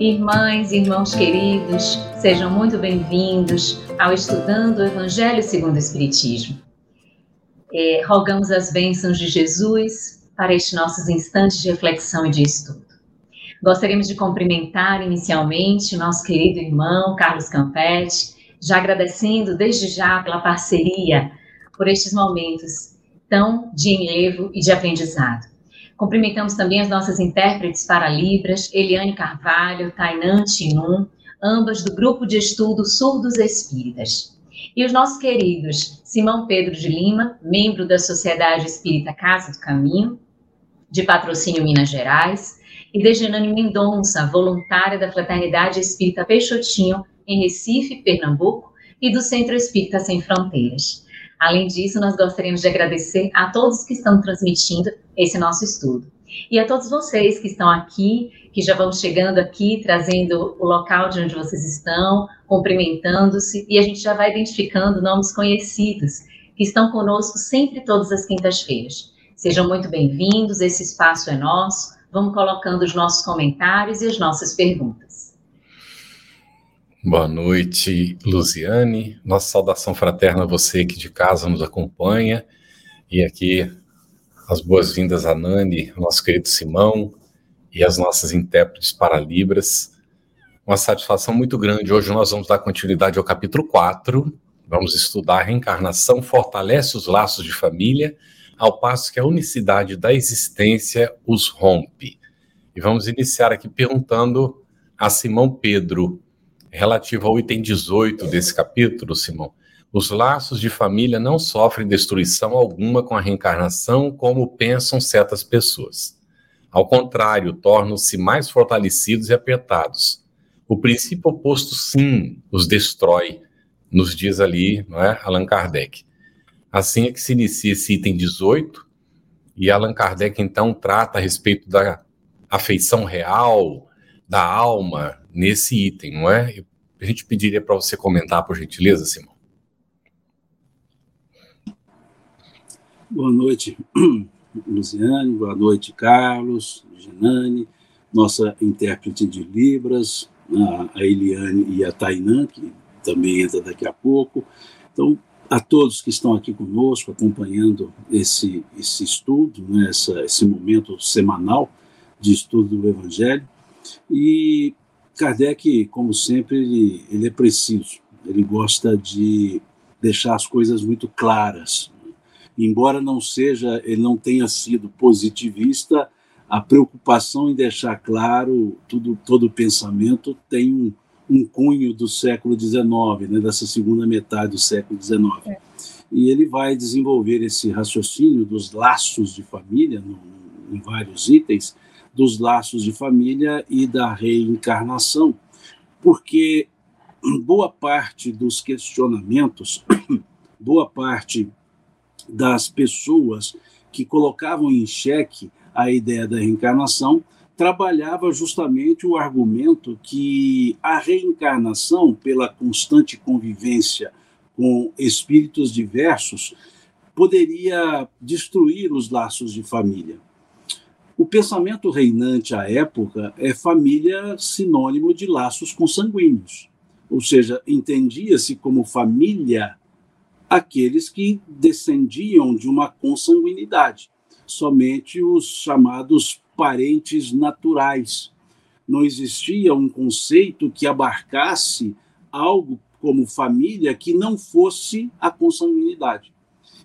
Irmãs 0.00 0.70
e 0.70 0.76
irmãos 0.76 1.12
queridos, 1.12 1.98
sejam 2.20 2.48
muito 2.48 2.78
bem-vindos 2.78 3.80
ao 3.98 4.12
Estudando 4.12 4.78
o 4.78 4.86
Evangelho 4.86 5.42
segundo 5.42 5.74
o 5.74 5.78
Espiritismo. 5.78 6.56
É, 7.74 8.04
rogamos 8.06 8.48
as 8.52 8.72
bênçãos 8.72 9.18
de 9.18 9.26
Jesus 9.26 10.24
para 10.36 10.54
estes 10.54 10.74
nossos 10.74 11.08
instantes 11.08 11.60
de 11.60 11.72
reflexão 11.72 12.24
e 12.24 12.30
de 12.30 12.44
estudo. 12.44 12.86
Gostaríamos 13.60 14.06
de 14.06 14.14
cumprimentar 14.14 15.04
inicialmente 15.04 15.96
o 15.96 15.98
nosso 15.98 16.22
querido 16.22 16.60
irmão 16.60 17.16
Carlos 17.16 17.48
Campetti, 17.48 18.36
já 18.62 18.76
agradecendo 18.76 19.56
desde 19.56 19.88
já 19.88 20.22
pela 20.22 20.38
parceria 20.40 21.32
por 21.76 21.88
estes 21.88 22.12
momentos 22.12 22.96
tão 23.28 23.72
de 23.74 23.96
enlevo 23.96 24.52
e 24.54 24.60
de 24.60 24.70
aprendizado. 24.70 25.57
Cumprimentamos 25.98 26.54
também 26.54 26.80
as 26.80 26.88
nossas 26.88 27.18
intérpretes 27.18 27.84
para 27.84 28.08
Libras, 28.08 28.72
Eliane 28.72 29.16
Carvalho, 29.16 29.90
Tainan 29.90 30.44
Tinum, 30.44 31.08
ambas 31.42 31.82
do 31.82 31.92
Grupo 31.92 32.24
de 32.24 32.38
Estudo 32.38 32.84
Surdos 32.84 33.36
Espíritas. 33.36 34.38
E 34.76 34.84
os 34.84 34.92
nossos 34.92 35.18
queridos 35.18 36.00
Simão 36.04 36.46
Pedro 36.46 36.72
de 36.72 36.88
Lima, 36.88 37.36
membro 37.42 37.84
da 37.86 37.98
Sociedade 37.98 38.66
Espírita 38.66 39.12
Casa 39.12 39.50
do 39.50 39.58
Caminho, 39.58 40.20
de 40.88 41.02
patrocínio 41.02 41.64
Minas 41.64 41.88
Gerais, 41.88 42.60
e 42.94 43.02
Dejanane 43.02 43.52
Mendonça, 43.52 44.30
voluntária 44.32 45.00
da 45.00 45.10
Fraternidade 45.10 45.80
Espírita 45.80 46.24
Peixotinho, 46.24 47.04
em 47.26 47.42
Recife, 47.42 48.04
Pernambuco, 48.04 48.72
e 49.02 49.10
do 49.10 49.20
Centro 49.20 49.56
Espírita 49.56 49.98
Sem 49.98 50.22
Fronteiras. 50.22 51.07
Além 51.38 51.66
disso, 51.68 52.00
nós 52.00 52.16
gostaríamos 52.16 52.60
de 52.60 52.68
agradecer 52.68 53.30
a 53.32 53.50
todos 53.50 53.84
que 53.84 53.94
estão 53.94 54.20
transmitindo 54.20 54.90
esse 55.16 55.38
nosso 55.38 55.64
estudo. 55.64 56.10
E 56.50 56.58
a 56.58 56.66
todos 56.66 56.90
vocês 56.90 57.38
que 57.38 57.46
estão 57.46 57.70
aqui, 57.70 58.50
que 58.52 58.60
já 58.60 58.74
vão 58.74 58.92
chegando 58.92 59.38
aqui, 59.38 59.80
trazendo 59.82 60.56
o 60.58 60.66
local 60.66 61.08
de 61.08 61.20
onde 61.20 61.34
vocês 61.34 61.64
estão, 61.64 62.26
cumprimentando-se, 62.46 63.66
e 63.68 63.78
a 63.78 63.82
gente 63.82 64.00
já 64.00 64.14
vai 64.14 64.30
identificando 64.30 65.00
nomes 65.00 65.34
conhecidos 65.34 66.24
que 66.56 66.64
estão 66.64 66.90
conosco 66.90 67.38
sempre 67.38 67.84
todas 67.84 68.10
as 68.10 68.26
quintas-feiras. 68.26 69.12
Sejam 69.36 69.68
muito 69.68 69.88
bem-vindos, 69.88 70.60
esse 70.60 70.82
espaço 70.82 71.30
é 71.30 71.36
nosso. 71.36 71.96
Vamos 72.10 72.34
colocando 72.34 72.82
os 72.82 72.94
nossos 72.94 73.24
comentários 73.24 74.02
e 74.02 74.08
as 74.08 74.18
nossas 74.18 74.54
perguntas. 74.54 75.07
Boa 77.08 77.26
noite, 77.26 78.18
Luziane. 78.22 79.18
Nossa 79.24 79.48
saudação 79.48 79.94
fraterna 79.94 80.42
a 80.42 80.46
você 80.46 80.84
que 80.84 80.98
de 80.98 81.08
casa 81.08 81.48
nos 81.48 81.62
acompanha. 81.62 82.44
E 83.10 83.24
aqui 83.24 83.72
as 84.46 84.60
boas-vindas 84.60 85.24
a 85.24 85.34
Nani, 85.34 85.90
nosso 85.96 86.22
querido 86.22 86.48
Simão 86.48 87.14
e 87.72 87.82
as 87.82 87.96
nossas 87.96 88.34
intérpretes 88.34 88.92
para 88.92 89.18
Libras. 89.18 89.96
Uma 90.66 90.76
satisfação 90.76 91.32
muito 91.32 91.56
grande. 91.56 91.94
Hoje 91.94 92.12
nós 92.12 92.30
vamos 92.30 92.46
dar 92.46 92.58
continuidade 92.58 93.18
ao 93.18 93.24
capítulo 93.24 93.66
4. 93.66 94.30
Vamos 94.68 94.94
estudar 94.94 95.38
a 95.38 95.44
reencarnação 95.44 96.20
fortalece 96.20 96.94
os 96.94 97.06
laços 97.06 97.42
de 97.42 97.54
família, 97.54 98.18
ao 98.58 98.78
passo 98.78 99.10
que 99.10 99.18
a 99.18 99.24
unicidade 99.24 99.96
da 99.96 100.12
existência 100.12 101.10
os 101.26 101.48
rompe. 101.48 102.18
E 102.76 102.82
vamos 102.82 103.08
iniciar 103.08 103.50
aqui 103.50 103.66
perguntando 103.66 104.62
a 104.98 105.08
Simão 105.08 105.50
Pedro 105.50 106.22
relativo 106.70 107.26
ao 107.26 107.38
item 107.38 107.62
18 107.62 108.26
desse 108.26 108.54
capítulo, 108.54 109.14
Simão, 109.14 109.52
os 109.92 110.10
laços 110.10 110.60
de 110.60 110.68
família 110.68 111.18
não 111.18 111.38
sofrem 111.38 111.88
destruição 111.88 112.52
alguma 112.52 113.02
com 113.02 113.16
a 113.16 113.20
reencarnação, 113.20 114.10
como 114.10 114.56
pensam 114.56 115.00
certas 115.00 115.42
pessoas. 115.42 116.18
Ao 116.70 116.86
contrário, 116.86 117.54
tornam-se 117.54 118.18
mais 118.18 118.50
fortalecidos 118.50 119.30
e 119.30 119.34
apertados. 119.34 120.22
O 120.66 120.76
princípio 120.76 121.30
oposto, 121.30 121.74
sim, 121.74 122.42
os 122.50 122.66
destrói, 122.66 123.40
nos 123.90 124.14
diz 124.14 124.38
ali 124.38 124.84
não 124.88 125.02
é, 125.02 125.18
Allan 125.22 125.46
Kardec. 125.46 126.04
Assim 126.70 127.06
é 127.06 127.12
que 127.12 127.20
se 127.20 127.32
inicia 127.32 127.72
esse 127.72 127.94
item 127.94 128.14
18, 128.14 128.86
e 129.56 129.70
Allan 129.70 129.94
Kardec 129.94 130.40
então 130.42 130.74
trata 130.74 131.18
a 131.18 131.20
respeito 131.22 131.68
da 131.68 132.02
afeição 132.50 133.04
real, 133.04 133.88
da 134.28 134.44
alma, 134.44 135.18
nesse 135.38 135.86
item, 135.86 136.14
não 136.14 136.28
é? 136.28 136.64
A 137.00 137.04
gente 137.04 137.24
pediria 137.24 137.60
para 137.60 137.76
você 137.76 137.96
comentar, 137.96 138.44
por 138.44 138.56
gentileza, 138.56 139.06
Simão. 139.06 139.36
Boa 143.08 143.30
noite, 143.30 143.78
Luciane, 144.66 145.32
boa 145.32 145.54
noite, 145.54 145.92
Carlos, 145.92 146.84
Genane, 146.96 147.68
nossa 148.12 148.56
intérprete 148.60 149.28
de 149.28 149.44
Libras, 149.44 150.28
a 150.92 151.04
Eliane 151.04 151.64
e 151.68 151.84
a 151.84 151.92
Tainan, 151.92 152.46
que 152.46 152.72
também 153.04 153.42
entra 153.42 153.60
daqui 153.60 153.86
a 153.86 153.92
pouco. 153.92 154.44
Então, 154.92 155.16
a 155.48 155.60
todos 155.60 156.02
que 156.02 156.10
estão 156.10 156.34
aqui 156.34 156.52
conosco, 156.52 157.12
acompanhando 157.12 157.92
esse, 158.10 158.64
esse 158.76 159.04
estudo, 159.04 159.64
né, 159.68 159.88
essa, 159.88 160.20
esse 160.24 160.44
momento 160.44 161.00
semanal 161.00 161.70
de 162.20 162.32
estudo 162.32 162.76
do 162.76 162.88
Evangelho. 162.88 163.48
E 164.10 164.74
Kardec, 165.18 165.86
como 165.86 166.14
sempre, 166.14 166.58
ele, 166.58 167.04
ele 167.10 167.26
é 167.26 167.30
preciso, 167.30 167.98
ele 168.24 168.42
gosta 168.42 168.96
de 168.96 169.60
deixar 170.00 170.34
as 170.34 170.46
coisas 170.46 170.82
muito 170.82 171.08
claras. 171.08 171.90
Embora 172.56 173.00
não 173.00 173.20
seja, 173.20 173.80
ele 173.84 174.02
não 174.02 174.16
tenha 174.16 174.48
sido 174.48 174.88
positivista, 174.88 176.08
a 176.48 176.60
preocupação 176.60 177.50
em 177.50 177.54
deixar 177.54 177.96
claro 177.96 178.76
tudo, 178.88 179.18
todo 179.24 179.46
o 179.46 179.50
pensamento 179.50 180.36
tem 180.48 180.72
um, 180.72 180.92
um 181.28 181.44
cunho 181.44 181.92
do 181.92 182.08
século 182.08 182.58
XIX, 182.58 182.82
né, 183.28 183.40
dessa 183.40 183.66
segunda 183.66 184.06
metade 184.06 184.52
do 184.52 184.58
século 184.58 185.00
XIX. 185.00 185.20
É. 185.46 185.58
E 186.10 186.30
ele 186.30 186.46
vai 186.46 186.74
desenvolver 186.74 187.42
esse 187.42 187.70
raciocínio 187.70 188.46
dos 188.46 188.72
laços 188.72 189.34
de 189.34 189.42
família, 189.42 190.00
no, 190.00 190.18
em 190.72 190.80
vários 190.80 191.28
itens, 191.28 191.76
dos 192.18 192.40
laços 192.40 192.82
de 192.82 192.90
família 192.90 193.64
e 193.70 193.86
da 193.86 194.12
reencarnação, 194.12 195.32
porque 196.02 196.66
boa 197.44 197.70
parte 197.70 198.32
dos 198.32 198.60
questionamentos, 198.60 199.84
boa 200.58 200.90
parte 200.90 201.48
das 202.28 202.68
pessoas 202.68 203.54
que 203.92 204.04
colocavam 204.04 204.68
em 204.68 204.84
xeque 204.84 205.48
a 205.72 205.92
ideia 205.92 206.26
da 206.26 206.38
reencarnação 206.38 207.22
trabalhava 207.56 208.32
justamente 208.32 209.06
o 209.06 209.16
argumento 209.16 209.96
que 210.02 210.76
a 210.82 210.98
reencarnação, 210.98 212.12
pela 212.12 212.48
constante 212.48 213.16
convivência 213.16 214.12
com 214.56 214.92
espíritos 214.98 215.72
diversos, 215.72 216.52
poderia 217.14 218.08
destruir 218.20 218.92
os 218.92 219.08
laços 219.08 219.52
de 219.52 219.62
família. 219.62 220.18
O 221.18 221.26
pensamento 221.26 221.90
reinante 221.90 222.54
à 222.54 222.70
época 222.70 223.34
é 223.36 223.52
família 223.52 224.38
sinônimo 224.38 225.12
de 225.12 225.26
laços 225.26 225.72
consanguíneos, 225.72 226.70
ou 227.10 227.20
seja, 227.20 227.60
entendia-se 227.66 228.54
como 228.54 228.84
família 228.84 229.76
aqueles 230.48 231.08
que 231.08 231.40
descendiam 231.48 232.54
de 232.54 232.68
uma 232.68 232.88
consanguinidade, 232.88 234.08
somente 234.46 235.20
os 235.20 235.44
chamados 235.44 236.40
parentes 236.56 237.32
naturais. 237.32 238.32
Não 238.86 239.04
existia 239.04 239.74
um 239.74 239.88
conceito 239.88 240.70
que 240.70 240.86
abarcasse 240.86 241.96
algo 242.30 242.78
como 243.00 243.26
família 243.26 243.92
que 243.92 244.14
não 244.14 244.38
fosse 244.38 245.10
a 245.20 245.32
consanguinidade. 245.32 246.32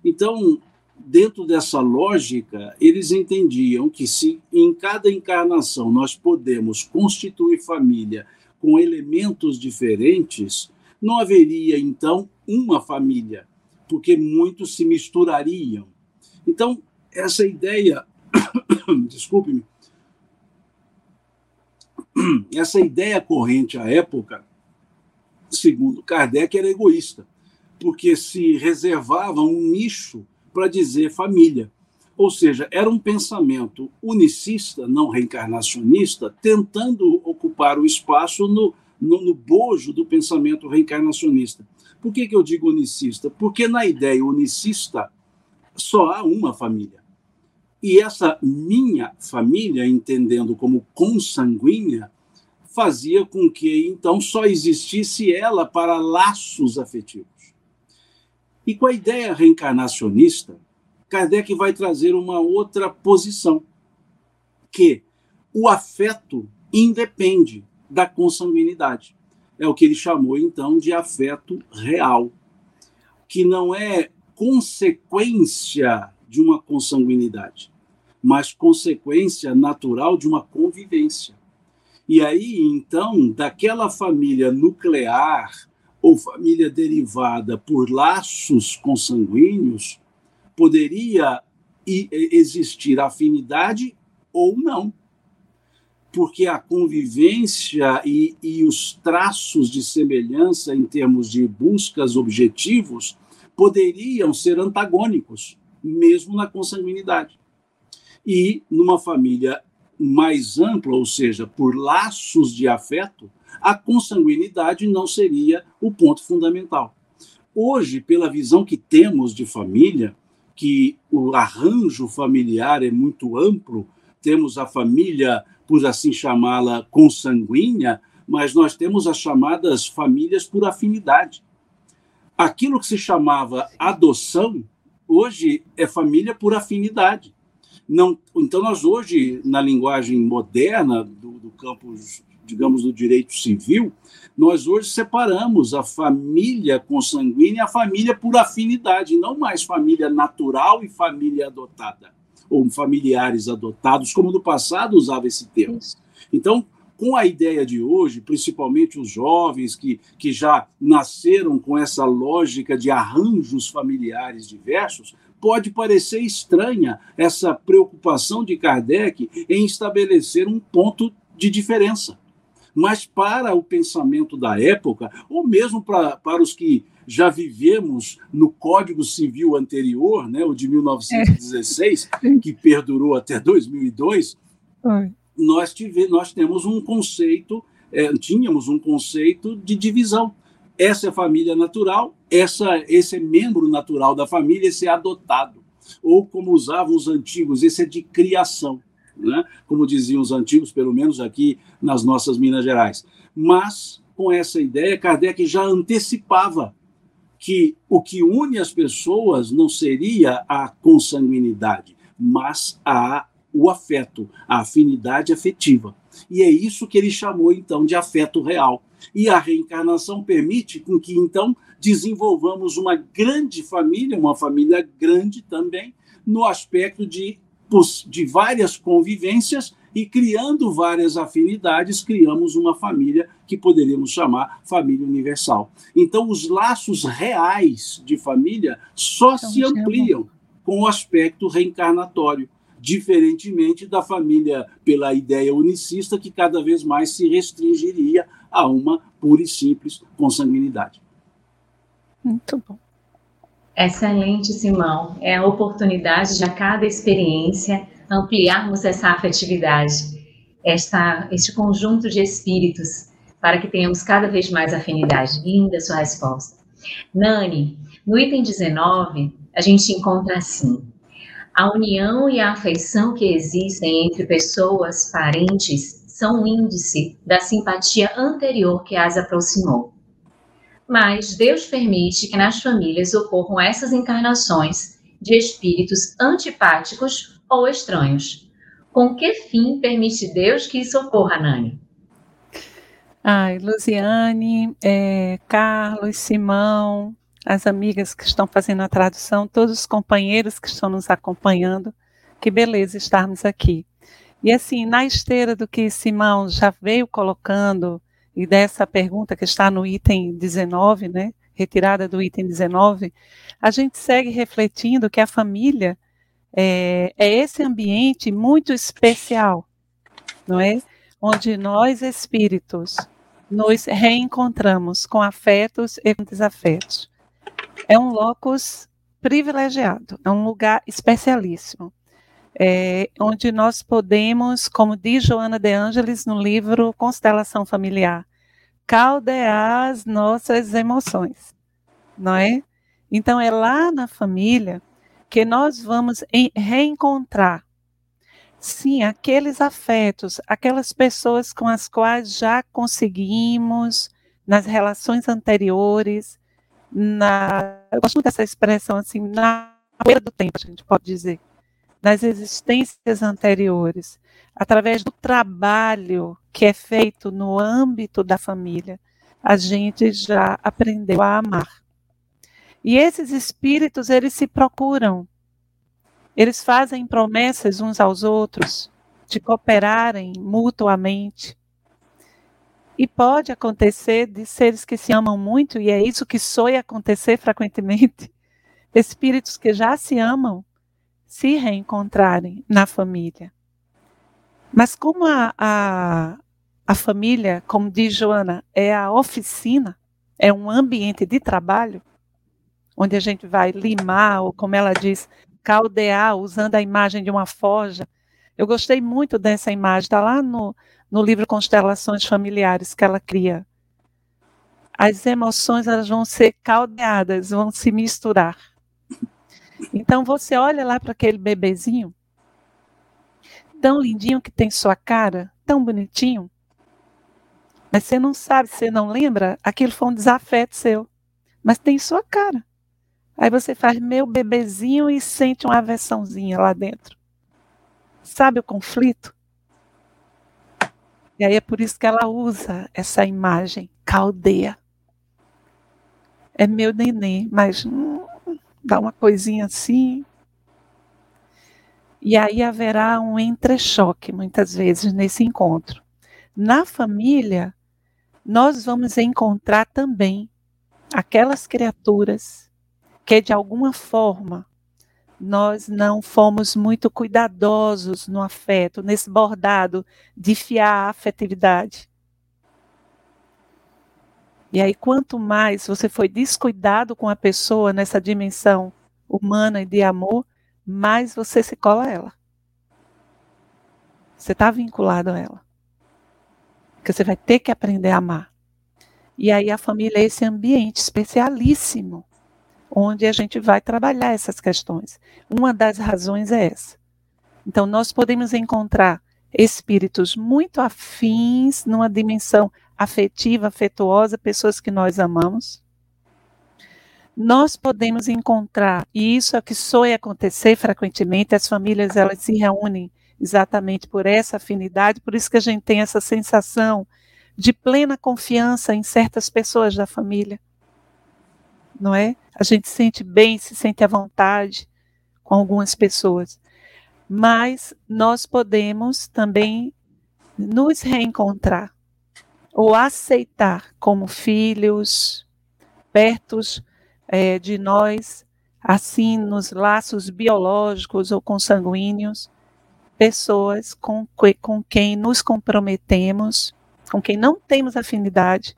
Então, 0.04 0.60
dentro 0.98 1.46
dessa 1.46 1.80
lógica, 1.80 2.76
eles 2.80 3.12
entendiam 3.12 3.90
que 3.90 4.08
se 4.08 4.40
em 4.52 4.74
cada 4.74 5.12
encarnação 5.12 5.92
nós 5.92 6.16
podemos 6.16 6.84
constituir 6.84 7.62
família 7.62 8.26
com 8.60 8.80
elementos 8.80 9.60
diferentes, 9.60 10.72
não 11.02 11.20
haveria 11.20 11.78
então 11.78 12.30
uma 12.48 12.82
família, 12.82 13.48
porque 13.90 14.16
muitos 14.16 14.76
se 14.76 14.86
misturariam. 14.86 15.88
Então, 16.48 16.82
essa 17.12 17.46
ideia, 17.46 18.06
desculpe-me, 19.08 19.64
essa 22.56 22.80
ideia 22.80 23.20
corrente 23.20 23.78
à 23.78 23.90
época, 23.90 24.46
segundo 25.50 26.02
Kardec, 26.02 26.58
era 26.58 26.70
egoísta, 26.70 27.28
porque 27.80 28.16
se 28.16 28.58
reservava 28.58 29.42
um 29.42 29.60
nicho 29.60 30.26
para 30.54 30.68
dizer 30.68 31.12
família. 31.12 31.72
Ou 32.16 32.30
seja, 32.30 32.68
era 32.72 32.90
um 32.90 33.00
pensamento 33.00 33.90
unicista, 34.02 34.88
não 34.88 35.10
reencarnacionista, 35.10 36.34
tentando 36.42 37.20
ocupar 37.24 37.80
o 37.80 37.86
espaço 37.86 38.48
no, 38.48 38.74
no, 39.02 39.22
no 39.22 39.34
bojo 39.34 39.92
do 39.92 40.06
pensamento 40.06 40.68
reencarnacionista. 40.68 41.68
Por 42.00 42.14
que, 42.14 42.28
que 42.28 42.36
eu 42.36 42.44
digo 42.44 42.70
unicista? 42.70 43.30
Porque 43.30 43.68
na 43.68 43.86
ideia 43.86 44.24
unicista 44.24 45.10
só 45.76 46.12
há 46.12 46.24
uma 46.24 46.54
família. 46.54 47.02
E 47.82 48.00
essa 48.00 48.38
minha 48.42 49.12
família, 49.20 49.86
entendendo 49.86 50.56
como 50.56 50.86
consanguínea, 50.94 52.12
fazia 52.74 53.26
com 53.26 53.50
que 53.50 53.88
então 53.88 54.22
só 54.22 54.46
existisse 54.46 55.34
ela 55.34 55.66
para 55.66 55.98
laços 55.98 56.78
afetivos. 56.78 57.33
E 58.66 58.76
com 58.76 58.86
a 58.86 58.94
ideia 58.94 59.34
reencarnacionista, 59.34 60.58
Kardec 61.10 61.54
vai 61.56 61.74
trazer 61.74 62.16
uma 62.16 62.40
outra 62.40 62.90
posição, 62.90 63.64
que 64.72 65.04
o 65.54 65.68
afeto 65.68 66.50
independe 66.72 67.64
da 67.90 68.08
consanguinidade. 68.08 69.16
É 69.60 69.68
o 69.68 69.74
que 69.74 69.86
ele 69.86 69.94
chamou 69.94 70.38
então 70.38 70.80
de 70.80 70.92
afeto 70.92 71.62
real, 71.72 72.32
que 73.28 73.46
não 73.46 73.76
é 73.76 74.10
consequência 74.34 76.10
de 76.28 76.42
uma 76.42 76.60
consanguinidade, 76.60 77.72
mas 78.22 78.52
consequência 78.52 79.54
natural 79.54 80.18
de 80.18 80.28
uma 80.28 80.42
convivência. 80.42 81.36
E 82.10 82.22
aí, 82.22 82.60
então, 82.60 83.30
daquela 83.30 83.90
família 83.90 84.52
nuclear 84.52 85.70
ou 86.04 86.18
família 86.18 86.70
derivada 86.70 87.58
por 87.58 87.90
laços 87.90 88.76
consanguíneos, 88.76 90.02
poderia 90.54 91.42
existir 91.88 93.00
afinidade 93.00 93.96
ou 94.34 94.58
não. 94.58 94.94
Porque 96.12 96.46
a 96.46 96.60
convivência 96.60 98.02
e, 98.06 98.36
e 98.44 98.66
os 98.66 99.00
traços 99.02 99.72
de 99.72 99.82
semelhança 99.82 100.76
em 100.76 100.84
termos 100.84 101.32
de 101.32 101.48
buscas 101.48 102.18
objetivos 102.18 103.18
poderiam 103.56 104.34
ser 104.34 104.60
antagônicos, 104.60 105.58
mesmo 105.82 106.36
na 106.36 106.48
consanguinidade. 106.48 107.40
E 108.28 108.62
numa 108.70 109.00
família 109.00 109.62
mais 109.98 110.60
ampla, 110.60 110.98
ou 110.98 111.06
seja, 111.06 111.48
por 111.48 111.76
laços 111.78 112.54
de 112.54 112.68
afeto, 112.68 113.32
a 113.64 113.74
consanguinidade 113.74 114.86
não 114.88 115.08
seria 115.08 115.64
o 115.80 115.90
ponto 115.90 116.22
fundamental. 116.22 116.94
Hoje, 117.56 118.02
pela 118.02 118.30
visão 118.30 118.66
que 118.66 118.76
temos 118.76 119.34
de 119.34 119.46
família, 119.46 120.14
que 120.54 120.98
o 121.10 121.34
arranjo 121.34 122.10
familiar 122.10 122.84
é 122.84 122.92
muito 122.92 123.38
amplo, 123.38 123.88
temos 124.22 124.58
a 124.58 124.68
família, 124.68 125.44
por 125.66 125.86
assim 125.86 126.12
chamá-la, 126.12 126.86
consanguínea, 126.92 128.02
mas 128.28 128.54
nós 128.54 128.76
temos 128.76 129.08
as 129.08 129.18
chamadas 129.18 129.88
famílias 129.88 130.46
por 130.46 130.66
afinidade. 130.66 131.42
Aquilo 132.38 132.80
que 132.80 132.88
se 132.88 132.98
chamava 132.98 133.70
adoção, 133.80 134.62
hoje 135.08 135.64
é 135.78 135.88
família 135.88 136.36
por 136.36 136.54
afinidade. 136.54 137.34
Não, 137.88 138.18
então, 138.36 138.62
nós 138.62 138.84
hoje, 138.84 139.42
na 139.46 139.62
linguagem 139.62 140.20
moderna 140.20 141.04
do, 141.04 141.32
do 141.40 141.50
campo, 141.52 141.94
digamos, 142.46 142.84
do 142.84 142.94
direito 142.94 143.34
civil, 143.34 143.92
nós 144.38 144.68
hoje 144.68 144.90
separamos 144.90 145.74
a 145.74 145.84
família 145.84 146.80
consanguínea 146.80 147.58
e 147.58 147.62
a 147.62 147.68
família 147.68 148.16
por 148.16 148.36
afinidade, 148.36 149.18
não 149.18 149.38
mais 149.38 149.64
família 149.64 150.10
natural 150.10 150.84
e 150.84 150.90
família 150.90 151.48
adotada, 151.48 152.14
ou 152.50 152.68
familiares 152.70 153.48
adotados, 153.48 154.14
como 154.14 154.32
no 154.32 154.42
passado 154.42 154.96
usava 154.96 155.28
esse 155.28 155.48
termo. 155.48 155.80
Então, 156.32 156.66
com 156.98 157.16
a 157.16 157.26
ideia 157.26 157.66
de 157.66 157.82
hoje, 157.82 158.22
principalmente 158.22 159.00
os 159.00 159.10
jovens 159.10 159.76
que, 159.76 160.00
que 160.18 160.32
já 160.32 160.68
nasceram 160.80 161.60
com 161.60 161.78
essa 161.78 162.06
lógica 162.06 162.78
de 162.78 162.90
arranjos 162.90 163.68
familiares 163.68 164.48
diversos, 164.48 165.16
pode 165.42 165.72
parecer 165.72 166.22
estranha 166.22 167.00
essa 167.18 167.54
preocupação 167.54 168.46
de 168.46 168.56
Kardec 168.56 169.30
em 169.50 169.66
estabelecer 169.66 170.48
um 170.48 170.60
ponto 170.60 171.14
de 171.38 171.50
diferença. 171.50 172.18
Mas 172.74 173.06
para 173.06 173.54
o 173.54 173.64
pensamento 173.64 174.36
da 174.36 174.60
época, 174.60 175.12
ou 175.30 175.46
mesmo 175.46 175.82
para, 175.82 176.18
para 176.18 176.42
os 176.42 176.54
que 176.54 176.86
já 177.06 177.30
vivemos 177.30 178.18
no 178.32 178.50
Código 178.50 179.04
Civil 179.04 179.56
anterior, 179.56 180.30
né, 180.30 180.44
o 180.44 180.54
de 180.54 180.68
1916, 180.68 182.10
é. 182.24 182.40
que 182.40 182.54
perdurou 182.54 183.16
até 183.16 183.40
2002, 183.40 184.38
nós, 185.38 185.74
tive, 185.74 186.08
nós 186.08 186.34
temos 186.34 186.66
um 186.66 186.82
conceito, 186.82 187.64
é, 187.92 188.12
tínhamos 188.14 188.68
um 188.68 188.80
conceito 188.80 189.56
de 189.56 189.76
divisão 189.76 190.34
essa 190.78 191.10
é 191.10 191.12
família 191.12 191.56
natural, 191.56 192.16
essa, 192.30 192.84
esse 192.88 193.18
é 193.18 193.20
membro 193.20 193.70
natural 193.70 194.16
da 194.16 194.26
família, 194.26 194.68
esse 194.68 194.88
é 194.88 194.90
adotado. 194.90 195.64
Ou, 196.02 196.26
como 196.26 196.52
usavam 196.52 196.96
os 196.96 197.08
antigos, 197.08 197.62
esse 197.62 197.84
é 197.84 197.86
de 197.86 198.02
criação, 198.02 198.82
né? 199.16 199.44
como 199.68 199.88
diziam 199.88 200.22
os 200.22 200.32
antigos, 200.32 200.72
pelo 200.72 200.94
menos 200.94 201.20
aqui 201.20 201.58
nas 201.82 202.04
nossas 202.04 202.38
Minas 202.38 202.64
Gerais. 202.64 203.06
Mas, 203.36 204.02
com 204.16 204.32
essa 204.32 204.62
ideia, 204.62 204.98
Kardec 204.98 205.46
já 205.46 205.64
antecipava 205.64 206.76
que 207.38 207.76
o 207.90 208.02
que 208.02 208.24
une 208.24 208.58
as 208.58 208.74
pessoas 208.74 209.52
não 209.52 209.68
seria 209.68 210.46
a 210.48 210.70
consanguinidade, 210.70 211.96
mas 212.18 212.80
a, 212.86 213.28
o 213.54 213.70
afeto, 213.70 214.30
a 214.48 214.62
afinidade 214.62 215.34
afetiva. 215.34 215.94
E 216.30 216.42
é 216.42 216.50
isso 216.50 216.88
que 216.88 216.98
ele 216.98 217.12
chamou, 217.12 217.52
então, 217.52 217.86
de 217.86 217.96
afeto 217.96 218.42
real 218.42 218.82
e 219.14 219.28
a 219.28 219.40
reencarnação 219.40 220.24
permite 220.24 220.80
com 220.80 221.00
que, 221.00 221.14
então, 221.14 221.56
desenvolvamos 221.80 222.78
uma 222.78 222.96
grande 222.96 223.64
família, 223.64 224.18
uma 224.18 224.36
família 224.36 224.88
grande 225.00 225.42
também, 225.42 225.94
no 226.26 226.46
aspecto 226.46 227.06
de, 227.06 227.38
de 228.08 228.26
várias 228.26 228.78
convivências 228.78 229.76
e 229.96 230.06
criando 230.06 230.74
várias 230.74 231.18
afinidades, 231.18 232.02
criamos 232.02 232.56
uma 232.56 232.74
família 232.76 233.30
que 233.46 233.56
poderíamos 233.58 234.12
chamar 234.12 234.62
família 234.64 235.06
universal. 235.06 235.72
Então, 235.96 236.30
os 236.30 236.50
laços 236.50 237.04
reais 237.04 238.02
de 238.06 238.18
família 238.18 238.80
só 238.96 239.36
então, 239.36 239.50
se 239.50 239.64
ampliam 239.64 240.28
com 240.64 240.82
o 240.82 240.88
aspecto 240.88 241.48
reencarnatório, 241.48 242.50
diferentemente 242.80 243.86
da 243.86 244.02
família 244.02 244.68
pela 244.84 245.14
ideia 245.14 245.54
unicista, 245.54 246.20
que 246.20 246.32
cada 246.32 246.64
vez 246.64 246.84
mais 246.84 247.12
se 247.12 247.28
restringiria 247.28 248.28
a 248.52 248.68
uma 248.68 249.00
pura 249.20 249.42
e 249.42 249.48
simples 249.48 250.02
consanguinidade. 250.18 251.02
Muito 252.24 252.62
bom. 252.68 252.83
Excelente, 253.76 254.54
Simão. 254.54 255.18
É 255.22 255.36
a 255.36 255.46
oportunidade 255.46 256.38
de 256.38 256.44
a 256.44 256.50
cada 256.50 256.86
experiência 256.86 257.88
ampliarmos 258.10 258.86
essa 258.86 259.10
afetividade, 259.10 259.94
esta, 260.64 261.28
este 261.32 261.54
conjunto 261.54 262.10
de 262.10 262.22
espíritos, 262.22 263.10
para 263.42 263.60
que 263.60 263.68
tenhamos 263.68 264.04
cada 264.04 264.28
vez 264.28 264.50
mais 264.52 264.74
afinidade. 264.74 265.42
Linda 265.44 265.80
sua 265.80 265.98
resposta. 265.98 266.58
Nani, 267.14 267.78
no 268.06 268.18
item 268.18 268.44
19, 268.44 269.34
a 269.56 269.62
gente 269.62 269.92
encontra 269.92 270.38
assim: 270.38 270.84
a 271.54 271.72
união 271.72 272.30
e 272.30 272.40
a 272.40 272.52
afeição 272.52 273.14
que 273.14 273.34
existem 273.34 274.08
entre 274.08 274.26
pessoas, 274.26 275.12
parentes, 275.12 276.04
são 276.08 276.44
um 276.44 276.48
índice 276.48 277.18
da 277.26 277.40
simpatia 277.40 278.12
anterior 278.16 278.84
que 278.84 278.96
as 278.96 279.18
aproximou. 279.18 279.93
Mas 280.88 281.36
Deus 281.36 281.66
permite 281.66 282.28
que 282.28 282.38
nas 282.38 282.62
famílias 282.62 283.14
ocorram 283.14 283.60
essas 283.60 283.94
encarnações 283.94 285.00
de 285.22 285.38
espíritos 285.38 286.16
antipáticos 286.20 287.42
ou 287.50 287.68
estranhos. 287.68 288.52
Com 288.92 289.16
que 289.16 289.34
fim 289.34 289.80
permite 289.80 290.34
Deus 290.34 290.68
que 290.68 290.80
isso 290.80 291.00
ocorra, 291.00 291.40
Nani? 291.40 291.80
Ai, 293.24 293.58
Luciane, 293.58 294.76
é, 294.84 295.40
Carlos, 295.48 296.18
Simão, 296.18 297.16
as 297.46 297.66
amigas 297.66 298.14
que 298.14 298.26
estão 298.26 298.46
fazendo 298.46 298.82
a 298.82 298.90
tradução, 298.90 299.48
todos 299.48 299.80
os 299.80 299.86
companheiros 299.86 300.60
que 300.60 300.68
estão 300.68 300.90
nos 300.90 301.10
acompanhando, 301.10 301.94
que 302.42 302.52
beleza 302.52 302.98
estarmos 302.98 303.46
aqui. 303.46 303.86
E 304.44 304.52
assim, 304.52 304.86
na 304.86 305.06
esteira 305.06 305.56
do 305.56 305.66
que 305.66 305.90
Simão 305.90 306.50
já 306.50 306.74
veio 306.82 307.08
colocando, 307.08 308.02
e 308.36 308.48
dessa 308.48 308.88
pergunta 308.88 309.36
que 309.36 309.44
está 309.44 309.70
no 309.70 309.86
item 309.86 310.34
19, 310.34 311.08
né, 311.08 311.34
retirada 311.54 312.08
do 312.08 312.22
item 312.22 312.48
19, 312.48 313.14
a 313.62 313.72
gente 313.72 313.98
segue 313.98 314.30
refletindo 314.30 315.10
que 315.10 315.22
a 315.22 315.28
família 315.28 315.98
é, 316.56 317.14
é 317.18 317.28
esse 317.28 317.64
ambiente 317.64 318.32
muito 318.32 318.74
especial, 318.74 319.68
não 320.48 320.60
é? 320.60 320.82
Onde 321.22 321.58
nós 321.58 322.02
espíritos 322.02 322.98
nos 323.50 323.86
reencontramos 323.86 325.06
com 325.06 325.22
afetos 325.22 326.00
e 326.04 326.14
desafetos. 326.16 327.10
é 327.88 327.98
um 327.98 328.10
locus 328.10 328.88
privilegiado, 329.22 330.20
é 330.24 330.30
um 330.30 330.44
lugar 330.44 330.82
especialíssimo, 330.88 331.94
é, 332.60 333.10
onde 333.20 333.52
nós 333.52 333.82
podemos, 333.82 334.68
como 334.68 334.96
diz 334.96 335.24
Joana 335.24 335.58
de 335.58 335.74
Ângeles 335.74 336.26
no 336.26 336.40
livro 336.40 336.94
Constelação 336.94 337.66
Familiar, 337.66 338.26
caldear 338.86 339.90
as 339.90 340.06
nossas 340.06 340.74
emoções, 340.74 341.54
não 342.18 342.36
é? 342.36 342.62
Então 343.12 343.40
é 343.40 343.50
lá 343.50 343.92
na 343.92 344.08
família 344.08 344.82
que 345.30 345.46
nós 345.46 345.82
vamos 345.82 346.24
reencontrar, 346.56 347.66
sim, 348.60 349.04
aqueles 349.04 349.60
afetos, 349.60 350.40
aquelas 350.48 350.94
pessoas 350.94 351.52
com 351.52 351.68
as 351.68 351.88
quais 351.88 352.38
já 352.38 352.62
conseguimos 352.72 354.10
nas 354.46 354.66
relações 354.66 355.28
anteriores, 355.28 356.40
na, 356.92 357.80
eu 357.92 358.00
gosto 358.00 358.16
muito 358.16 358.26
dessa 358.26 358.44
expressão 358.44 358.98
assim, 358.98 359.20
na 359.20 359.76
poeira 359.98 360.22
do 360.22 360.32
tempo, 360.32 360.54
a 360.64 360.68
gente 360.68 360.84
pode 360.84 361.04
dizer, 361.04 361.40
nas 362.04 362.22
existências 362.22 363.24
anteriores, 363.24 364.20
através 364.54 365.06
do 365.06 365.12
trabalho 365.12 366.38
que 366.52 366.66
é 366.66 366.74
feito 366.74 367.32
no 367.32 367.58
âmbito 367.58 368.26
da 368.26 368.38
família, 368.38 369.00
a 369.42 369.56
gente 369.56 370.12
já 370.12 370.60
aprendeu 370.62 371.22
a 371.22 371.38
amar. 371.38 371.82
E 372.84 372.98
esses 372.98 373.32
espíritos, 373.32 374.10
eles 374.10 374.34
se 374.34 374.46
procuram. 374.46 375.26
Eles 376.36 376.62
fazem 376.62 377.08
promessas 377.08 377.80
uns 377.80 378.02
aos 378.02 378.22
outros 378.22 378.92
de 379.26 379.40
cooperarem 379.40 380.34
mutuamente. 380.38 381.58
E 382.98 383.08
pode 383.08 383.50
acontecer 383.50 384.28
de 384.28 384.46
seres 384.46 384.84
que 384.84 384.98
se 384.98 385.14
amam 385.14 385.38
muito, 385.38 385.80
e 385.80 385.90
é 385.90 386.04
isso 386.04 386.26
que 386.26 386.38
soe 386.38 386.76
acontecer 386.76 387.38
frequentemente, 387.38 388.32
espíritos 388.94 389.56
que 389.56 389.74
já 389.74 389.96
se 389.96 390.20
amam 390.20 390.66
se 391.34 391.56
reencontrarem 391.56 392.64
na 392.70 392.86
família. 392.86 393.52
Mas 394.72 394.96
como 394.96 395.26
a, 395.26 395.52
a, 395.58 396.38
a 396.86 396.94
família, 396.94 397.64
como 397.66 397.90
diz 397.90 398.14
Joana, 398.14 398.64
é 398.72 398.94
a 398.94 399.12
oficina, 399.12 399.98
é 400.38 400.54
um 400.54 400.70
ambiente 400.70 401.26
de 401.26 401.40
trabalho, 401.40 402.04
onde 402.96 403.16
a 403.16 403.20
gente 403.20 403.48
vai 403.48 403.72
limar, 403.72 404.44
ou 404.44 404.54
como 404.54 404.76
ela 404.76 404.94
diz, 404.94 405.28
caldear, 405.64 406.38
usando 406.38 406.76
a 406.76 406.82
imagem 406.84 407.24
de 407.24 407.32
uma 407.32 407.48
forja. 407.48 408.08
Eu 408.56 408.68
gostei 408.68 409.02
muito 409.02 409.40
dessa 409.40 409.72
imagem, 409.72 410.06
está 410.06 410.22
lá 410.22 410.40
no, 410.40 410.76
no 411.10 411.24
livro 411.24 411.48
Constelações 411.48 412.24
Familiares 412.24 412.94
que 412.94 413.04
ela 413.04 413.20
cria. 413.20 413.66
As 414.96 415.26
emoções 415.26 415.88
elas 415.88 416.08
vão 416.08 416.26
ser 416.26 416.54
caldeadas, 416.64 417.50
vão 417.50 417.72
se 417.72 417.92
misturar. 417.92 418.73
Então 419.92 420.24
você 420.24 420.56
olha 420.56 420.86
lá 420.86 421.00
para 421.00 421.12
aquele 421.12 421.38
bebezinho, 421.38 422.14
tão 423.82 424.00
lindinho 424.00 424.42
que 424.42 424.52
tem 424.52 424.70
sua 424.70 424.96
cara, 424.96 425.52
tão 425.66 425.84
bonitinho, 425.84 426.50
mas 427.92 428.04
você 428.06 428.18
não 428.18 428.34
sabe, 428.34 428.70
você 428.70 428.90
não 428.90 429.08
lembra, 429.08 429.58
aquilo 429.64 429.92
foi 429.92 430.08
um 430.08 430.14
desafeto 430.14 430.76
seu, 430.76 431.08
mas 431.64 431.78
tem 431.78 432.00
sua 432.00 432.24
cara. 432.24 432.64
Aí 433.38 433.50
você 433.50 433.76
faz 433.76 434.00
meu 434.00 434.26
bebezinho 434.26 435.10
e 435.10 435.20
sente 435.20 435.66
uma 435.66 435.78
aversãozinha 435.78 436.60
lá 436.60 436.74
dentro. 436.74 437.18
Sabe 438.24 438.60
o 438.60 438.64
conflito? 438.64 439.36
E 441.38 441.44
aí 441.44 441.56
é 441.56 441.62
por 441.62 441.82
isso 441.82 442.00
que 442.00 442.06
ela 442.06 442.28
usa 442.28 442.90
essa 442.94 443.26
imagem, 443.26 443.90
caldeia. 444.06 444.78
É 446.56 446.66
meu 446.68 446.94
neném, 446.94 447.50
mas 447.52 447.86
hum, 447.86 448.26
dá 448.84 449.00
uma 449.00 449.12
coisinha 449.12 449.66
assim. 449.66 450.26
E 452.22 452.38
aí 452.38 452.62
haverá 452.64 453.20
um 453.20 453.38
entrechoque, 453.38 454.32
muitas 454.32 454.74
vezes, 454.74 455.12
nesse 455.14 455.44
encontro. 455.44 456.02
Na 456.56 456.86
família, 456.86 457.74
nós 458.46 458.86
vamos 458.86 459.18
encontrar 459.18 459.86
também 459.86 460.50
aquelas 461.14 461.68
criaturas 461.68 462.70
que, 463.26 463.42
de 463.42 463.54
alguma 463.54 463.94
forma, 463.94 464.66
nós 465.40 465.90
não 465.90 466.22
fomos 466.22 466.76
muito 466.76 467.10
cuidadosos 467.10 468.28
no 468.28 468.42
afeto, 468.42 469.04
nesse 469.04 469.30
bordado 469.30 470.06
de 470.36 470.56
fiar 470.56 471.08
a 471.08 471.10
afetividade. 471.10 472.10
E 474.74 474.82
aí, 474.82 474.96
quanto 474.96 475.38
mais 475.38 475.86
você 475.86 476.10
foi 476.10 476.28
descuidado 476.28 477.16
com 477.16 477.30
a 477.30 477.36
pessoa 477.36 477.94
nessa 477.94 478.20
dimensão 478.20 478.92
humana 479.30 479.84
e 479.84 479.86
de 479.86 480.02
amor, 480.02 480.44
mais 480.84 481.36
você 481.36 481.62
se 481.62 481.76
cola 481.76 482.06
a 482.06 482.10
ela. 482.10 482.34
Você 484.36 484.54
está 484.54 484.72
vinculado 484.72 485.30
a 485.30 485.38
ela. 485.38 485.62
Porque 486.96 487.14
você 487.14 487.24
vai 487.24 487.36
ter 487.36 487.60
que 487.60 487.70
aprender 487.72 488.10
a 488.10 488.18
amar. 488.18 488.52
E 489.38 489.52
aí 489.52 489.70
a 489.70 489.78
família 489.78 490.18
é 490.18 490.24
esse 490.24 490.44
ambiente 490.44 490.98
especialíssimo 490.98 492.26
onde 492.90 493.28
a 493.28 493.32
gente 493.32 493.60
vai 493.60 493.80
trabalhar 493.80 494.34
essas 494.34 494.60
questões. 494.60 495.20
Uma 495.48 495.72
das 495.72 496.00
razões 496.00 496.52
é 496.52 496.66
essa. 496.66 496.98
Então, 497.66 497.86
nós 497.86 498.12
podemos 498.12 498.54
encontrar 498.56 499.22
espíritos 499.54 500.36
muito 500.36 500.82
afins 500.82 501.86
numa 501.86 502.10
dimensão 502.10 502.72
afetiva, 503.04 503.68
afetuosa, 503.68 504.38
pessoas 504.38 504.80
que 504.80 504.92
nós 504.92 505.20
amamos. 505.20 505.82
Nós 507.36 507.76
podemos 507.76 508.28
encontrar, 508.28 509.08
e 509.14 509.36
isso 509.36 509.56
é 509.56 509.60
o 509.60 509.64
que 509.64 509.74
soe 509.74 510.14
acontecer 510.14 510.76
frequentemente, 510.76 511.56
as 511.56 511.68
famílias 511.68 512.16
elas 512.16 512.40
se 512.40 512.54
reúnem 512.54 513.12
exatamente 513.42 514.08
por 514.08 514.26
essa 514.26 514.58
afinidade, 514.58 515.20
por 515.20 515.34
isso 515.34 515.50
que 515.50 515.58
a 515.58 515.62
gente 515.62 515.82
tem 515.82 516.02
essa 516.02 516.22
sensação 516.22 517.08
de 517.58 517.74
plena 517.74 518.18
confiança 518.18 518.94
em 518.94 519.04
certas 519.04 519.50
pessoas 519.50 519.96
da 519.96 520.06
família 520.06 520.60
não 522.04 522.14
é? 522.14 522.36
A 522.54 522.64
gente 522.64 522.90
sente 522.90 523.24
bem, 523.24 523.58
se 523.58 523.76
sente 523.76 524.04
à 524.04 524.08
vontade 524.08 524.88
com 525.44 525.56
algumas 525.56 525.96
pessoas. 525.96 526.60
Mas 527.30 527.94
nós 528.08 528.46
podemos 528.46 529.28
também 529.28 529.94
nos 530.58 531.02
reencontrar 531.02 531.93
ou 532.74 532.96
aceitar 532.96 533.94
como 534.00 534.26
filhos, 534.28 535.46
perto 536.12 536.60
é, 537.28 537.60
de 537.60 537.78
nós, 537.78 538.46
assim 538.82 539.38
nos 539.38 539.72
laços 539.72 540.30
biológicos 540.30 541.32
ou 541.32 541.40
consanguíneos, 541.40 542.50
pessoas 543.18 543.94
com, 543.94 544.28
com 544.60 544.84
quem 544.84 545.16
nos 545.16 545.42
comprometemos, 545.42 546.74
com 547.12 547.22
quem 547.22 547.38
não 547.38 547.60
temos 547.60 547.96
afinidade, 547.96 548.76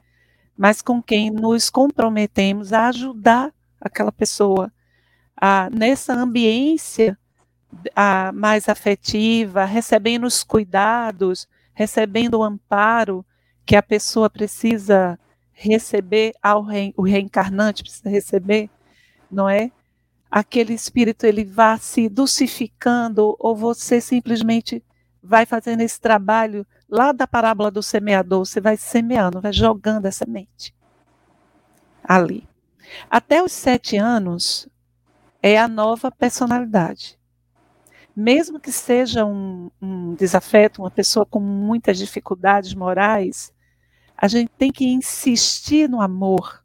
mas 0.58 0.82
com 0.82 1.02
quem 1.02 1.32
nos 1.32 1.70
comprometemos 1.70 2.74
a 2.74 2.88
ajudar 2.90 3.54
aquela 3.80 4.12
pessoa 4.12 4.72
a, 5.36 5.70
nessa 5.70 6.14
ambiência 6.14 7.18
a, 7.96 8.32
mais 8.34 8.68
afetiva, 8.68 9.64
recebendo 9.66 10.26
os 10.26 10.44
cuidados, 10.44 11.48
recebendo 11.74 12.36
o 12.40 12.44
amparo 12.44 13.26
que 13.66 13.76
a 13.76 13.84
pessoa 13.84 14.30
precisa 14.30 15.18
receber 15.52 16.34
ao 16.42 16.62
re, 16.62 16.94
o 16.98 17.02
reencarnante 17.02 17.84
precisa 17.84 18.10
receber, 18.10 18.70
não 19.32 19.50
é? 19.50 19.72
Aquele 20.30 20.74
espírito 20.74 21.26
ele 21.26 21.44
vá 21.44 21.78
se 21.78 22.10
dulcificando 22.10 23.36
ou 23.40 23.56
você 23.56 24.02
simplesmente 24.02 24.84
vai 25.24 25.46
fazendo 25.46 25.82
esse 25.82 26.00
trabalho 26.00 26.66
lá 26.90 27.12
da 27.12 27.26
parábola 27.26 27.72
do 27.72 27.82
semeador, 27.82 28.46
você 28.46 28.62
vai 28.62 28.78
semeando, 28.78 29.42
vai 29.42 29.54
jogando 29.54 30.06
a 30.06 30.12
semente 30.12 30.76
ali. 32.08 32.48
Até 33.10 33.42
os 33.42 33.52
sete 33.52 33.98
anos 33.98 34.68
é 35.42 35.58
a 35.58 35.68
nova 35.68 36.12
personalidade. 36.12 37.18
Mesmo 38.16 38.60
que 38.60 38.72
seja 38.72 39.26
um, 39.26 39.70
um 39.82 40.14
desafeto, 40.14 40.82
uma 40.82 40.92
pessoa 40.92 41.26
com 41.26 41.40
muitas 41.40 41.98
dificuldades 41.98 42.74
morais, 42.74 43.52
a 44.18 44.28
gente 44.28 44.50
tem 44.58 44.72
que 44.72 44.86
insistir 44.86 45.90
no 45.90 46.02
amor. 46.02 46.64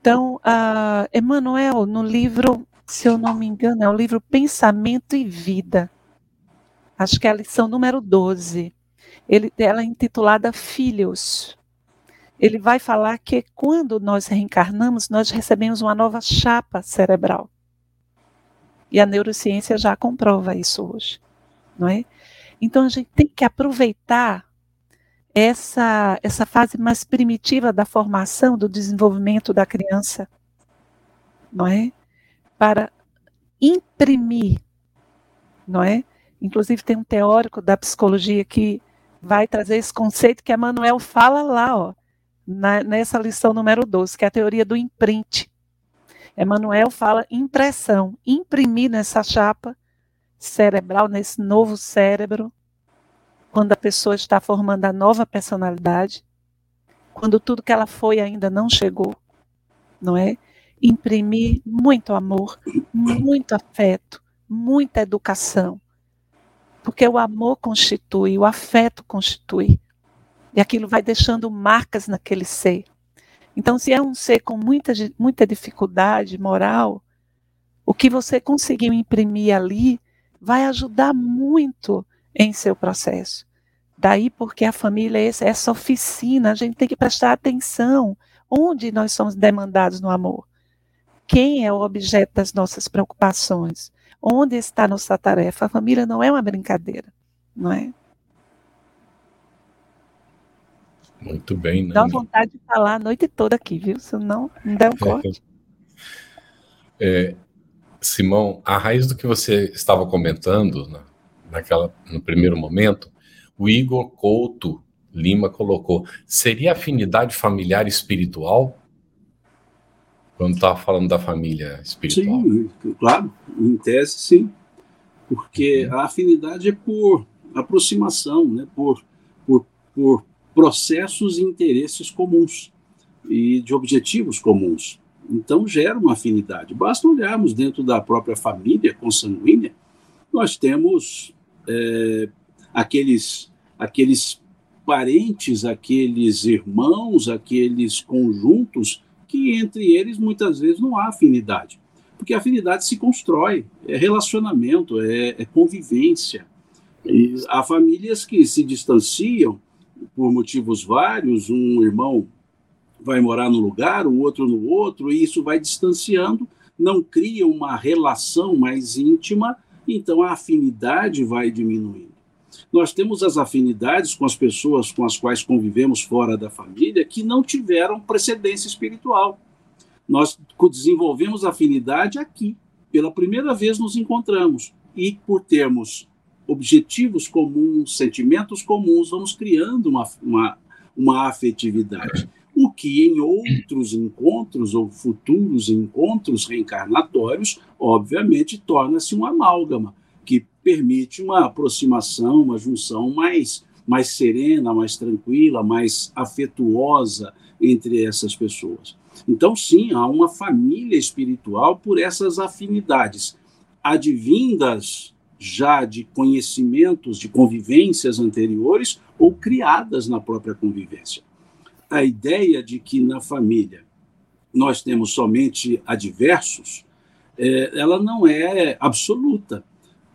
Então, 0.00 0.36
uh, 0.36 1.08
Emmanuel, 1.12 1.86
no 1.86 2.02
livro, 2.02 2.66
se 2.86 3.08
eu 3.08 3.16
não 3.16 3.34
me 3.34 3.46
engano, 3.46 3.82
é 3.82 3.88
o 3.88 3.94
livro 3.94 4.20
Pensamento 4.20 5.16
e 5.16 5.24
Vida, 5.24 5.90
acho 6.98 7.18
que 7.18 7.26
é 7.26 7.30
a 7.30 7.34
lição 7.34 7.66
número 7.66 8.00
12. 8.00 8.74
Ele, 9.26 9.50
ela 9.56 9.80
é 9.80 9.84
intitulada 9.84 10.52
Filhos. 10.52 11.56
Ele 12.38 12.58
vai 12.58 12.78
falar 12.78 13.16
que 13.18 13.44
quando 13.54 13.98
nós 13.98 14.26
reencarnamos, 14.26 15.08
nós 15.08 15.30
recebemos 15.30 15.80
uma 15.80 15.94
nova 15.94 16.20
chapa 16.20 16.82
cerebral. 16.82 17.48
E 18.90 19.00
a 19.00 19.06
neurociência 19.06 19.78
já 19.78 19.96
comprova 19.96 20.54
isso 20.54 20.84
hoje, 20.84 21.20
não 21.78 21.88
é? 21.88 22.04
Então 22.60 22.84
a 22.84 22.88
gente 22.88 23.08
tem 23.14 23.26
que 23.26 23.44
aproveitar 23.44 24.43
essa, 25.34 26.18
essa 26.22 26.46
fase 26.46 26.78
mais 26.78 27.02
primitiva 27.02 27.72
da 27.72 27.84
formação, 27.84 28.56
do 28.56 28.68
desenvolvimento 28.68 29.52
da 29.52 29.66
criança, 29.66 30.28
não 31.52 31.66
é? 31.66 31.92
Para 32.56 32.92
imprimir, 33.60 34.60
não 35.66 35.82
é? 35.82 36.04
Inclusive 36.40 36.84
tem 36.84 36.96
um 36.96 37.04
teórico 37.04 37.60
da 37.60 37.76
psicologia 37.76 38.44
que 38.44 38.80
vai 39.20 39.48
trazer 39.48 39.76
esse 39.76 39.92
conceito 39.92 40.44
que 40.44 40.52
Emmanuel 40.52 40.98
fala 40.98 41.42
lá, 41.42 41.76
ó, 41.76 41.94
na, 42.46 42.84
nessa 42.84 43.18
lição 43.18 43.52
número 43.52 43.84
12, 43.86 44.16
que 44.16 44.24
é 44.24 44.28
a 44.28 44.30
teoria 44.30 44.64
do 44.64 44.76
imprint. 44.76 45.50
Emmanuel 46.36 46.90
fala 46.90 47.26
impressão, 47.30 48.16
imprimir 48.26 48.90
nessa 48.90 49.22
chapa 49.22 49.76
cerebral, 50.38 51.08
nesse 51.08 51.40
novo 51.40 51.76
cérebro, 51.76 52.52
quando 53.54 53.70
a 53.70 53.76
pessoa 53.76 54.16
está 54.16 54.40
formando 54.40 54.84
a 54.84 54.92
nova 54.92 55.24
personalidade, 55.24 56.24
quando 57.12 57.38
tudo 57.38 57.62
que 57.62 57.70
ela 57.70 57.86
foi 57.86 58.18
ainda 58.18 58.50
não 58.50 58.68
chegou, 58.68 59.14
não 60.02 60.16
é? 60.16 60.36
Imprimir 60.82 61.62
muito 61.64 62.14
amor, 62.14 62.58
muito 62.92 63.54
afeto, 63.54 64.20
muita 64.48 65.02
educação. 65.02 65.80
Porque 66.82 67.06
o 67.06 67.16
amor 67.16 67.58
constitui, 67.58 68.36
o 68.36 68.44
afeto 68.44 69.04
constitui. 69.04 69.80
E 70.52 70.60
aquilo 70.60 70.88
vai 70.88 71.00
deixando 71.00 71.48
marcas 71.48 72.08
naquele 72.08 72.44
ser. 72.44 72.84
Então, 73.56 73.78
se 73.78 73.92
é 73.92 74.02
um 74.02 74.16
ser 74.16 74.40
com 74.40 74.56
muita, 74.56 74.92
muita 75.16 75.46
dificuldade 75.46 76.36
moral, 76.38 77.04
o 77.86 77.94
que 77.94 78.10
você 78.10 78.40
conseguiu 78.40 78.92
imprimir 78.92 79.54
ali 79.54 80.00
vai 80.40 80.64
ajudar 80.64 81.14
muito 81.14 82.04
em 82.34 82.52
seu 82.52 82.74
processo. 82.74 83.46
Daí 83.96 84.28
porque 84.28 84.64
a 84.64 84.72
família 84.72 85.18
é 85.18 85.26
essa 85.26 85.70
oficina, 85.70 86.50
a 86.50 86.54
gente 86.54 86.76
tem 86.76 86.88
que 86.88 86.96
prestar 86.96 87.32
atenção 87.32 88.16
onde 88.50 88.92
nós 88.92 89.12
somos 89.12 89.34
demandados 89.34 90.00
no 90.00 90.10
amor. 90.10 90.46
Quem 91.26 91.64
é 91.64 91.72
o 91.72 91.80
objeto 91.80 92.32
das 92.34 92.52
nossas 92.52 92.88
preocupações? 92.88 93.92
Onde 94.20 94.56
está 94.56 94.86
nossa 94.86 95.16
tarefa? 95.16 95.66
A 95.66 95.68
família 95.68 96.06
não 96.06 96.22
é 96.22 96.30
uma 96.30 96.42
brincadeira, 96.42 97.12
não 97.54 97.72
é? 97.72 97.92
Muito 101.20 101.56
bem, 101.56 101.86
né? 101.86 101.94
Dá 101.94 102.06
vontade 102.06 102.52
de 102.52 102.60
falar 102.66 102.96
a 102.96 102.98
noite 102.98 103.26
toda 103.26 103.56
aqui, 103.56 103.78
viu? 103.78 103.98
Se 103.98 104.16
não, 104.18 104.50
não 104.64 104.76
der 104.76 104.92
um 104.92 104.96
corte. 104.96 105.42
É, 107.00 107.34
Simão, 108.00 108.62
a 108.64 108.78
raiz 108.78 109.08
do 109.08 109.16
que 109.16 109.26
você 109.26 109.64
estava 109.74 110.06
comentando 110.06 110.88
na, 110.88 111.02
naquela, 111.54 111.94
no 112.10 112.20
primeiro 112.20 112.56
momento, 112.56 113.10
o 113.56 113.68
Igor 113.68 114.10
Couto 114.10 114.82
Lima 115.12 115.48
colocou: 115.48 116.04
seria 116.26 116.72
afinidade 116.72 117.34
familiar 117.34 117.86
espiritual? 117.86 118.78
Quando 120.36 120.54
estava 120.54 120.76
falando 120.76 121.08
da 121.08 121.18
família 121.18 121.80
espiritual. 121.82 122.42
Sim, 122.42 122.68
claro, 122.98 123.32
em 123.56 123.76
tese 123.76 124.18
sim. 124.18 124.50
Porque 125.28 125.86
uhum. 125.86 125.94
a 125.94 126.04
afinidade 126.04 126.68
é 126.68 126.72
por 126.72 127.24
aproximação, 127.54 128.44
né? 128.44 128.66
por, 128.74 129.02
por, 129.46 129.64
por 129.94 130.24
processos 130.52 131.38
e 131.38 131.42
interesses 131.42 132.10
comuns 132.10 132.72
e 133.28 133.60
de 133.60 133.72
objetivos 133.72 134.38
comuns. 134.38 135.00
Então 135.30 135.66
gera 135.66 135.98
uma 135.98 136.12
afinidade. 136.12 136.74
Basta 136.74 137.08
olharmos 137.08 137.54
dentro 137.54 137.82
da 137.82 138.00
própria 138.00 138.36
família 138.36 138.94
consanguínea, 138.94 139.72
nós 140.32 140.56
temos 140.56 141.33
é, 141.68 142.28
aqueles, 142.72 143.52
aqueles 143.78 144.40
parentes, 144.84 145.64
aqueles 145.64 146.44
irmãos, 146.44 147.28
aqueles 147.28 148.00
conjuntos 148.00 149.02
que 149.26 149.54
entre 149.54 149.92
eles 149.96 150.18
muitas 150.18 150.60
vezes 150.60 150.80
não 150.80 150.96
há 150.96 151.08
afinidade. 151.08 151.80
Porque 152.16 152.34
a 152.34 152.38
afinidade 152.38 152.86
se 152.86 152.96
constrói, 152.96 153.66
é 153.86 153.96
relacionamento, 153.96 155.00
é, 155.00 155.30
é 155.38 155.44
convivência. 155.44 156.46
E 157.04 157.34
há 157.48 157.62
famílias 157.62 158.24
que 158.24 158.46
se 158.46 158.62
distanciam 158.62 159.60
por 160.14 160.32
motivos 160.32 160.84
vários, 160.84 161.50
um 161.50 161.82
irmão 161.82 162.26
vai 163.00 163.20
morar 163.20 163.50
num 163.50 163.60
lugar, 163.60 164.06
o 164.06 164.20
outro 164.20 164.46
no 164.46 164.66
outro, 164.68 165.12
e 165.12 165.22
isso 165.22 165.42
vai 165.42 165.60
distanciando, 165.60 166.48
não 166.78 167.02
cria 167.02 167.46
uma 167.46 167.76
relação 167.76 168.56
mais 168.56 168.96
íntima, 168.96 169.56
então 169.86 170.22
a 170.22 170.32
afinidade 170.32 171.24
vai 171.24 171.50
diminuindo. 171.50 172.14
Nós 172.72 172.92
temos 172.92 173.22
as 173.22 173.36
afinidades 173.36 174.14
com 174.14 174.24
as 174.24 174.36
pessoas 174.36 174.92
com 174.92 175.04
as 175.04 175.16
quais 175.16 175.42
convivemos 175.42 176.02
fora 176.02 176.36
da 176.36 176.50
família 176.50 177.04
que 177.04 177.22
não 177.22 177.42
tiveram 177.42 178.00
precedência 178.00 178.68
espiritual. 178.68 179.38
Nós 180.08 180.38
desenvolvemos 180.70 181.44
afinidade 181.44 182.18
aqui. 182.18 182.56
Pela 182.92 183.10
primeira 183.10 183.52
vez 183.54 183.78
nos 183.78 183.96
encontramos. 183.96 184.72
E 184.94 185.18
por 185.26 185.40
termos 185.40 186.08
objetivos 186.46 187.26
comuns, 187.26 187.96
sentimentos 187.96 188.62
comuns, 188.62 189.10
vamos 189.10 189.32
criando 189.32 189.86
uma, 189.88 190.08
uma, 190.22 190.58
uma 190.96 191.28
afetividade. 191.28 192.28
O 192.56 192.70
que 192.70 193.06
em 193.06 193.20
outros 193.20 193.92
encontros 193.92 194.74
ou 194.74 194.88
futuros 194.88 195.68
encontros 195.68 196.46
reencarnatórios, 196.46 197.58
obviamente, 197.78 198.58
torna-se 198.58 199.14
um 199.14 199.26
amálgama, 199.26 199.94
que 200.24 200.46
permite 200.62 201.20
uma 201.20 201.44
aproximação, 201.46 202.42
uma 202.42 202.56
junção 202.56 203.10
mais, 203.10 203.64
mais 203.86 204.08
serena, 204.16 204.72
mais 204.72 204.96
tranquila, 204.96 205.62
mais 205.62 206.12
afetuosa 206.14 207.34
entre 207.60 208.04
essas 208.04 208.36
pessoas. 208.36 208.96
Então, 209.28 209.56
sim, 209.56 209.92
há 209.92 210.06
uma 210.06 210.28
família 210.28 210.96
espiritual 210.96 211.76
por 211.76 211.98
essas 211.98 212.38
afinidades, 212.38 213.36
advindas 213.82 215.12
já 215.38 215.84
de 215.84 216.04
conhecimentos, 216.04 217.18
de 217.18 217.28
convivências 217.28 218.18
anteriores 218.20 219.00
ou 219.18 219.34
criadas 219.34 220.08
na 220.08 220.20
própria 220.20 220.54
convivência. 220.54 221.22
A 221.94 222.02
ideia 222.02 222.60
de 222.60 222.80
que 222.80 223.00
na 223.00 223.20
família 223.20 223.84
nós 224.52 224.82
temos 224.82 225.12
somente 225.12 225.80
adversos, 225.86 226.84
é, 227.38 227.78
ela 227.78 228.02
não 228.02 228.26
é 228.26 228.76
absoluta. 228.80 229.64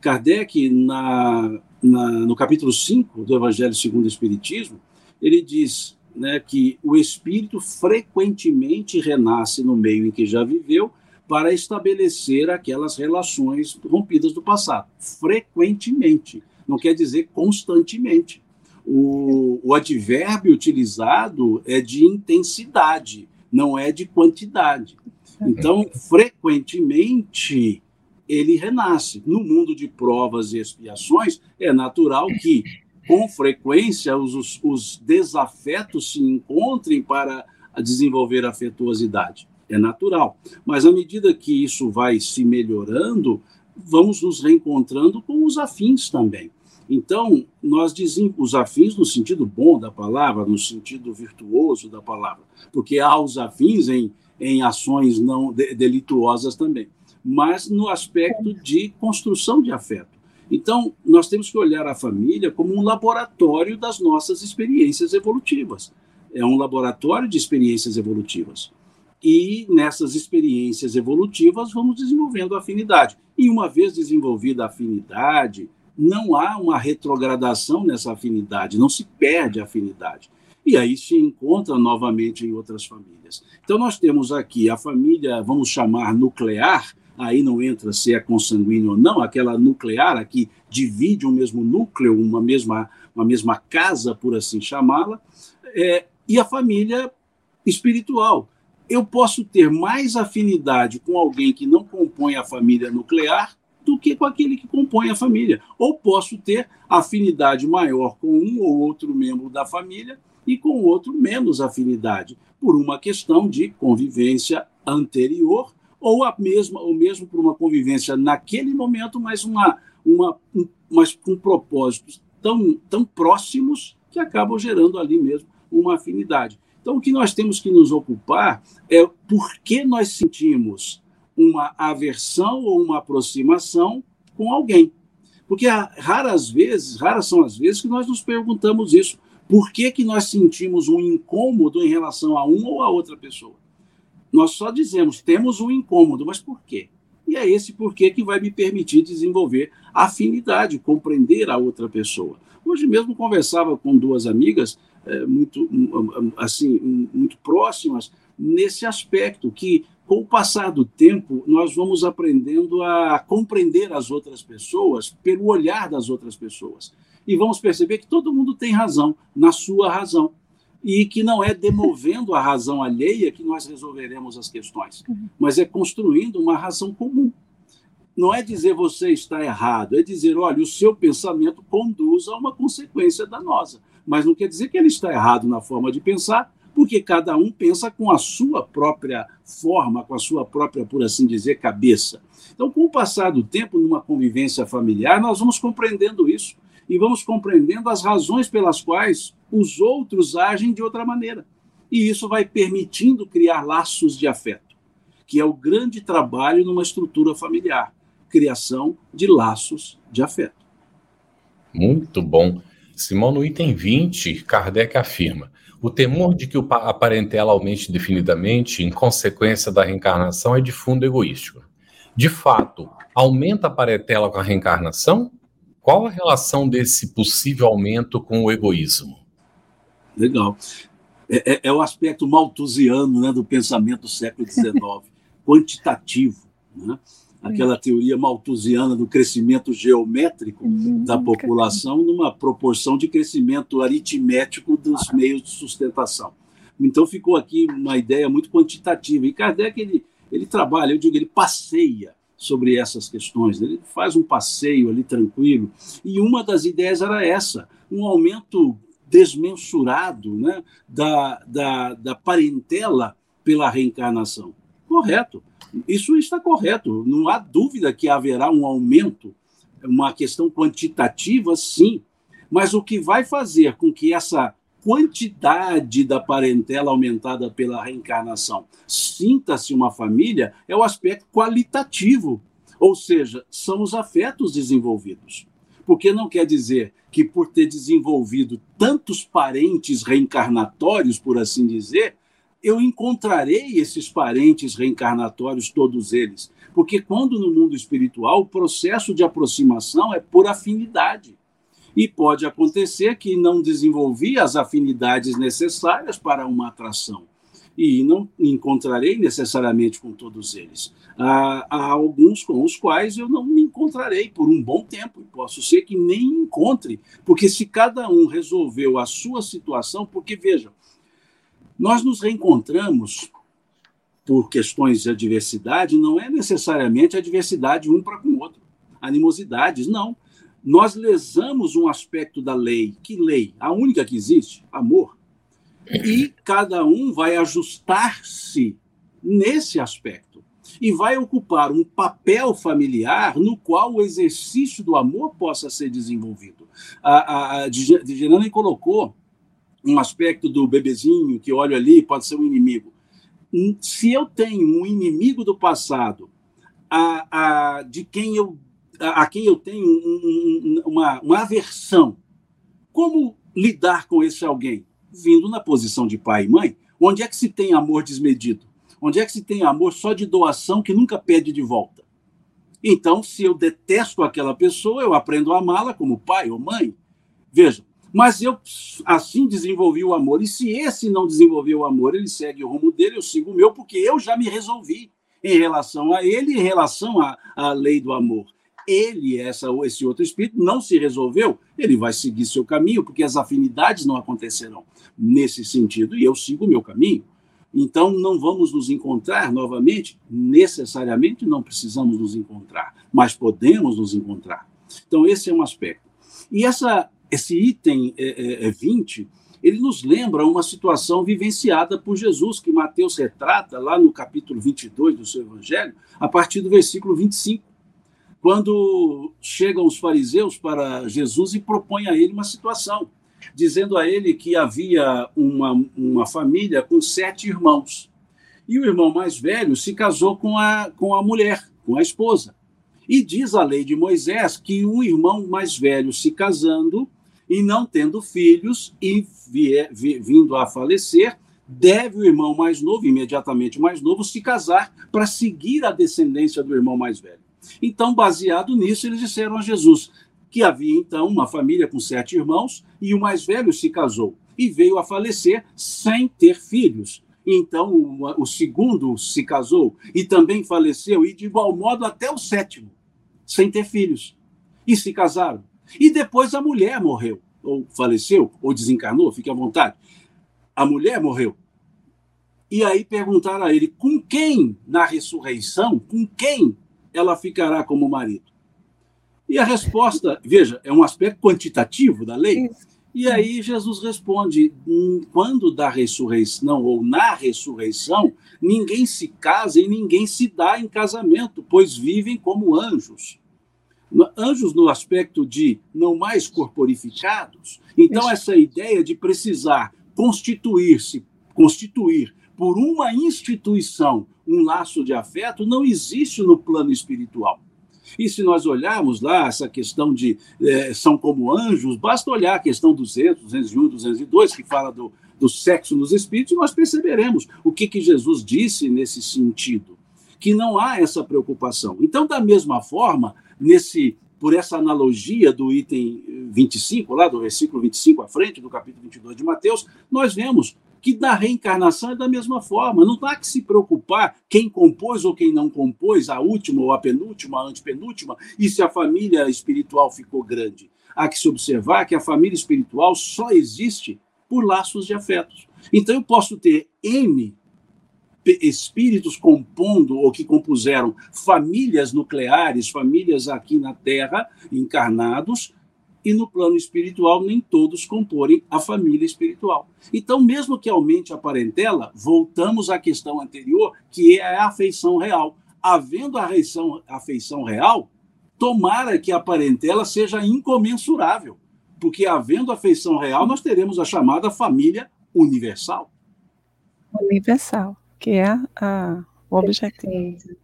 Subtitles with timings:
[0.02, 4.78] Kardec, na, na, no capítulo 5 do Evangelho segundo o Espiritismo,
[5.22, 10.92] ele diz né, que o espírito frequentemente renasce no meio em que já viveu
[11.30, 14.90] para estabelecer aquelas relações rompidas do passado.
[15.00, 18.42] Frequentemente, não quer dizer constantemente.
[18.92, 24.98] O, o advérbio utilizado é de intensidade, não é de quantidade.
[25.40, 27.84] Então, frequentemente,
[28.28, 29.22] ele renasce.
[29.26, 32.64] No mundo de provas e expiações, é natural que,
[33.08, 37.46] com frequência, os, os desafetos se encontrem para
[37.84, 40.38] desenvolver afetuosidade é natural.
[40.66, 43.40] Mas à medida que isso vai se melhorando,
[43.76, 46.50] vamos nos reencontrando com os afins também.
[46.90, 52.44] Então, nós dizemos os afins no sentido bom da palavra, no sentido virtuoso da palavra,
[52.74, 56.90] porque há os afins em, em ações não delituosas também,
[57.24, 60.18] mas no aspecto de construção de afeto.
[60.52, 65.94] Então, nós temos que olhar a família como um laboratório das nossas experiências evolutivas.
[66.34, 68.72] É um laboratório de experiências evolutivas.
[69.22, 73.16] E nessas experiências evolutivas vamos desenvolvendo afinidade.
[73.38, 75.70] E uma vez desenvolvida a afinidade,
[76.00, 80.30] não há uma retrogradação nessa afinidade, não se perde a afinidade.
[80.66, 83.44] E aí se encontra novamente em outras famílias.
[83.62, 88.92] Então nós temos aqui a família, vamos chamar nuclear, aí não entra se é consanguíneo
[88.92, 94.16] ou não, aquela nuclear, a que divide um mesmo núcleo, uma mesma, uma mesma casa,
[94.16, 95.20] por assim chamá-la,
[95.66, 97.12] é, e a família
[97.66, 98.48] espiritual.
[98.90, 103.59] Eu posso ter mais afinidade com alguém que não compõe a família nuclear
[103.90, 105.62] do que com aquele que compõe a família.
[105.78, 111.12] Ou posso ter afinidade maior com um ou outro membro da família e com outro
[111.12, 117.56] menos afinidade, por uma questão de convivência anterior ou a mesma ou mesmo por uma
[117.56, 124.58] convivência naquele momento, mas uma, uma um, mas com propósitos tão, tão próximos que acabam
[124.58, 126.60] gerando ali mesmo uma afinidade.
[126.82, 131.02] Então, o que nós temos que nos ocupar é por que nós sentimos
[131.40, 134.04] uma aversão ou uma aproximação
[134.36, 134.92] com alguém.
[135.48, 139.18] Porque raras vezes, raras são as vezes que nós nos perguntamos isso.
[139.48, 143.56] Por que, que nós sentimos um incômodo em relação a uma ou a outra pessoa?
[144.32, 146.90] Nós só dizemos, temos um incômodo, mas por quê?
[147.28, 152.38] E é esse porquê que vai me permitir desenvolver afinidade, compreender a outra pessoa.
[152.64, 155.68] Hoje mesmo conversava com duas amigas é, muito
[156.38, 163.20] assim muito próximas nesse aspecto que com o passar do tempo, nós vamos aprendendo a
[163.20, 166.92] compreender as outras pessoas pelo olhar das outras pessoas.
[167.28, 170.32] E vamos perceber que todo mundo tem razão, na sua razão.
[170.84, 175.04] E que não é demovendo a razão alheia que nós resolveremos as questões,
[175.38, 177.32] mas é construindo uma razão comum.
[178.18, 182.52] Não é dizer você está errado, é dizer, olha, o seu pensamento conduz a uma
[182.52, 183.80] consequência danosa.
[184.08, 187.52] Mas não quer dizer que ele está errado na forma de pensar, porque cada um
[187.52, 192.22] pensa com a sua própria forma, com a sua própria, por assim dizer, cabeça.
[192.54, 196.56] Então, com o passar do tempo, numa convivência familiar, nós vamos compreendendo isso
[196.88, 201.46] e vamos compreendendo as razões pelas quais os outros agem de outra maneira.
[201.92, 204.74] E isso vai permitindo criar laços de afeto,
[205.28, 207.94] que é o grande trabalho numa estrutura familiar
[208.30, 210.66] criação de laços de afeto.
[211.74, 212.62] Muito bom.
[212.96, 218.90] Simão, no item 20, Kardec afirma: o temor de que a parentela aumente definidamente em
[218.90, 221.64] consequência da reencarnação é de fundo egoístico.
[222.16, 225.32] De fato, aumenta a parentela com a reencarnação?
[225.82, 229.18] Qual a relação desse possível aumento com o egoísmo?
[230.18, 230.58] Legal.
[231.30, 234.74] É, é, é o aspecto malthusiano né, do pensamento do século XIX,
[235.46, 236.42] quantitativo.
[236.76, 237.00] Né?
[237.42, 241.04] Aquela teoria malthusiana do crescimento geométrico uhum.
[241.04, 246.34] da população numa proporção de crescimento aritmético dos meios de sustentação.
[246.80, 249.26] Então ficou aqui uma ideia muito quantitativa.
[249.26, 254.24] E Kardec ele, ele trabalha, eu digo, ele passeia sobre essas questões, ele faz um
[254.24, 255.70] passeio ali tranquilo.
[256.06, 258.78] E uma das ideias era essa, um aumento
[259.10, 264.54] desmensurado né, da, da, da parentela pela reencarnação.
[264.88, 265.44] Correto.
[265.88, 267.04] Isso está correto.
[267.06, 269.34] Não há dúvida que haverá um aumento,
[269.84, 272.02] uma questão quantitativa, sim.
[272.50, 274.54] Mas o que vai fazer com que essa
[274.84, 282.42] quantidade da parentela aumentada pela reencarnação sinta-se uma família é o aspecto qualitativo,
[282.80, 285.46] ou seja, são os afetos desenvolvidos.
[285.86, 292.16] Porque não quer dizer que por ter desenvolvido tantos parentes reencarnatórios, por assim dizer,
[292.62, 296.52] eu encontrarei esses parentes reencarnatórios, todos eles.
[296.74, 301.38] Porque quando no mundo espiritual o processo de aproximação é por afinidade.
[301.96, 307.24] E pode acontecer que não desenvolvi as afinidades necessárias para uma atração.
[307.78, 310.94] E não encontrarei necessariamente com todos eles.
[311.18, 315.22] Há, há alguns com os quais eu não me encontrarei por um bom tempo.
[315.22, 317.00] E posso ser que nem encontre.
[317.26, 320.72] Porque se cada um resolveu a sua situação, porque vejam,
[321.80, 323.32] nós nos reencontramos
[324.26, 328.62] por questões de adversidade, não é necessariamente adversidade um para com o outro,
[329.02, 330.16] animosidades, não.
[330.64, 332.96] Nós lesamos um aspecto da lei.
[333.02, 333.56] Que lei?
[333.58, 334.64] A única que existe?
[334.72, 335.18] Amor.
[335.90, 338.78] E cada um vai ajustar-se
[339.24, 340.44] nesse aspecto
[340.80, 346.68] e vai ocupar um papel familiar no qual o exercício do amor possa ser desenvolvido.
[347.02, 347.70] A, a, a
[348.52, 349.16] colocou
[349.84, 352.92] um aspecto do bebezinho que olho ali pode ser um inimigo.
[353.82, 356.30] Se eu tenho um inimigo do passado,
[356.90, 358.58] a, a, de quem eu,
[359.00, 362.18] a, a quem eu tenho um, uma, uma aversão,
[362.92, 364.86] como lidar com esse alguém?
[365.12, 368.66] Vindo na posição de pai e mãe, onde é que se tem amor desmedido?
[369.02, 372.04] Onde é que se tem amor só de doação que nunca pede de volta?
[372.84, 376.96] Então, se eu detesto aquela pessoa, eu aprendo a amá-la como pai ou mãe.
[377.52, 378.58] Veja, mas eu
[379.06, 380.42] assim desenvolvi o amor.
[380.42, 383.56] E se esse não desenvolveu o amor, ele segue o rumo dele, eu sigo o
[383.56, 385.12] meu, porque eu já me resolvi.
[385.44, 388.46] em relação a ele, em relação à, à lei do amor.
[388.88, 393.38] Ele, essa, esse outro espírito, não se resolveu, ele vai seguir seu caminho, porque as
[393.38, 394.84] afinidades não acontecerão
[395.18, 397.24] nesse sentido, e eu sigo o meu caminho.
[397.74, 400.20] Então, não vamos nos encontrar novamente?
[400.30, 404.68] Necessariamente não precisamos nos encontrar, mas podemos nos encontrar.
[405.08, 406.10] Então, esse é um aspecto.
[406.52, 412.16] E essa, esse item é, é, 20, é ele nos lembra uma situação vivenciada por
[412.16, 417.16] Jesus, que Mateus retrata lá no capítulo 22 do seu evangelho, a partir do versículo
[417.16, 417.64] 25,
[418.42, 423.10] quando chegam os fariseus para Jesus e propõem a ele uma situação
[423.54, 428.10] dizendo a ele que havia uma, uma família com sete irmãos.
[428.68, 432.56] E o irmão mais velho se casou com a, com a mulher, com a esposa.
[433.08, 437.10] E diz a lei de Moisés que um irmão mais velho se casando
[437.50, 443.80] e não tendo filhos e vier, vindo a falecer, deve o irmão mais novo, imediatamente
[443.80, 447.40] mais novo, se casar para seguir a descendência do irmão mais velho.
[447.82, 450.12] Então, baseado nisso, eles disseram a Jesus:
[450.50, 454.70] que havia então uma família com sete irmãos e o mais velho se casou e
[454.70, 457.24] veio a falecer sem ter filhos.
[457.46, 462.38] Então o, o segundo se casou e também faleceu, e de igual modo até o
[462.38, 462.92] sétimo,
[463.46, 464.38] sem ter filhos.
[464.86, 465.64] E se casaram.
[466.00, 469.96] E depois a mulher morreu, ou faleceu, ou desencarnou, fique à vontade.
[470.76, 471.56] A mulher morreu.
[472.70, 476.78] E aí perguntaram a ele: com quem na ressurreição, com quem
[477.14, 478.50] ela ficará como marido?
[479.48, 482.70] E a resposta, veja, é um aspecto quantitativo da lei.
[483.14, 489.88] E aí Jesus responde: hum, quando da ressurreição ou na ressurreição, ninguém se casa e
[489.88, 493.40] ninguém se dá em casamento, pois vivem como anjos.
[494.38, 497.80] Anjos no aspecto de não mais corporificados.
[497.98, 505.86] Então, essa ideia de precisar constituir-se, constituir por uma instituição um laço de afeto não
[505.86, 507.62] existe no plano espiritual.
[508.18, 512.60] E se nós olharmos lá essa questão de é, são como anjos, basta olhar a
[512.60, 517.72] questão 200, 201, 202, que fala do, do sexo nos espíritos, e nós perceberemos o
[517.72, 519.98] que, que Jesus disse nesse sentido,
[520.40, 521.98] que não há essa preocupação.
[522.02, 528.22] Então, da mesma forma, nesse por essa analogia do item 25, lá do versículo 25
[528.22, 532.62] à frente, do capítulo 22 de Mateus, nós vemos que na reencarnação é da mesma
[532.62, 533.06] forma.
[533.06, 536.98] Não há que se preocupar quem compôs ou quem não compôs, a última ou a
[536.98, 540.90] penúltima, a antepenúltima, e se a família espiritual ficou grande.
[541.16, 545.68] Há que se observar que a família espiritual só existe por laços de afetos.
[545.92, 547.56] Então eu posso ter N
[548.46, 555.74] espíritos compondo ou que compuseram famílias nucleares, famílias aqui na Terra, encarnados,
[556.24, 559.88] e no plano espiritual nem todos comporem a família espiritual.
[560.14, 565.58] Então, mesmo que aumente a parentela, voltamos à questão anterior, que é a afeição real.
[565.82, 568.10] Havendo a afeição, afeição real,
[568.58, 571.58] tomara que a parentela seja incomensurável,
[572.00, 576.12] porque havendo afeição real, nós teremos a chamada família universal.
[577.14, 580.12] Universal, que é a, o objetivo.
[580.12, 580.56] Perfeito,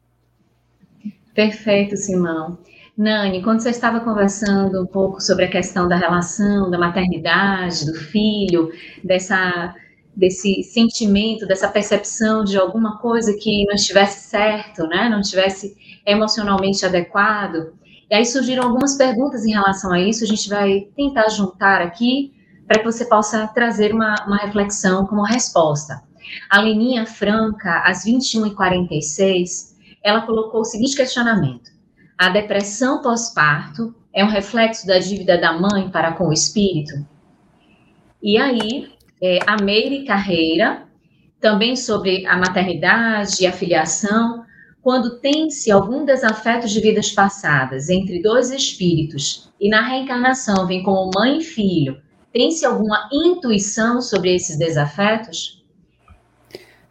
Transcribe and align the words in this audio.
Perfeito 1.33 1.97
Simão. 1.97 2.57
Nani, 2.97 3.43
quando 3.43 3.59
você 3.59 3.69
estava 3.71 3.99
conversando 3.99 4.81
um 4.81 4.85
pouco 4.85 5.19
sobre 5.19 5.45
a 5.45 5.49
questão 5.49 5.87
da 5.87 5.97
relação, 5.97 6.71
da 6.71 6.77
maternidade, 6.77 7.85
do 7.85 7.93
filho, 7.93 8.71
dessa, 9.03 9.75
desse 10.15 10.63
sentimento, 10.63 11.45
dessa 11.45 11.67
percepção 11.67 12.43
de 12.45 12.57
alguma 12.57 12.99
coisa 12.99 13.35
que 13.37 13.65
não 13.65 13.75
estivesse 13.75 14.29
certo, 14.29 14.87
né, 14.87 15.09
não 15.09 15.19
estivesse 15.19 15.75
emocionalmente 16.05 16.85
adequado, 16.85 17.73
e 18.09 18.15
aí 18.15 18.25
surgiram 18.25 18.63
algumas 18.63 18.95
perguntas 18.95 19.45
em 19.45 19.51
relação 19.51 19.91
a 19.91 19.99
isso, 19.99 20.23
a 20.23 20.27
gente 20.27 20.47
vai 20.47 20.87
tentar 20.95 21.27
juntar 21.29 21.81
aqui 21.81 22.33
para 22.67 22.79
que 22.79 22.85
você 22.85 23.05
possa 23.05 23.47
trazer 23.47 23.93
uma, 23.93 24.15
uma 24.25 24.37
reflexão 24.37 25.05
como 25.05 25.23
resposta. 25.23 26.01
A 26.49 26.61
Leninha 26.61 27.05
Franca, 27.05 27.81
às 27.85 28.05
21h46, 28.05 29.75
ela 30.03 30.21
colocou 30.21 30.61
o 30.61 30.65
seguinte 30.65 30.95
questionamento. 30.95 31.71
A 32.17 32.29
depressão 32.29 33.01
pós-parto 33.01 33.93
é 34.13 34.23
um 34.23 34.29
reflexo 34.29 34.87
da 34.87 34.99
dívida 34.99 35.37
da 35.37 35.53
mãe 35.53 35.89
para 35.89 36.13
com 36.13 36.29
o 36.29 36.33
espírito? 36.33 36.93
E 38.23 38.37
aí, 38.37 38.89
é, 39.21 39.39
a 39.45 39.61
Meire 39.61 40.05
Carreira, 40.05 40.83
também 41.39 41.75
sobre 41.75 42.25
a 42.25 42.37
maternidade 42.37 43.43
e 43.43 43.47
a 43.47 43.51
filiação, 43.51 44.45
quando 44.81 45.19
tem-se 45.19 45.71
algum 45.71 46.05
desafeto 46.05 46.67
de 46.67 46.79
vidas 46.79 47.11
passadas 47.11 47.89
entre 47.89 48.21
dois 48.21 48.51
espíritos 48.51 49.51
e 49.59 49.67
na 49.67 49.81
reencarnação 49.81 50.67
vem 50.67 50.83
como 50.83 51.11
mãe 51.15 51.39
e 51.39 51.43
filho, 51.43 51.99
tem-se 52.31 52.65
alguma 52.65 53.09
intuição 53.11 54.01
sobre 54.01 54.35
esses 54.35 54.57
desafetos? 54.57 55.64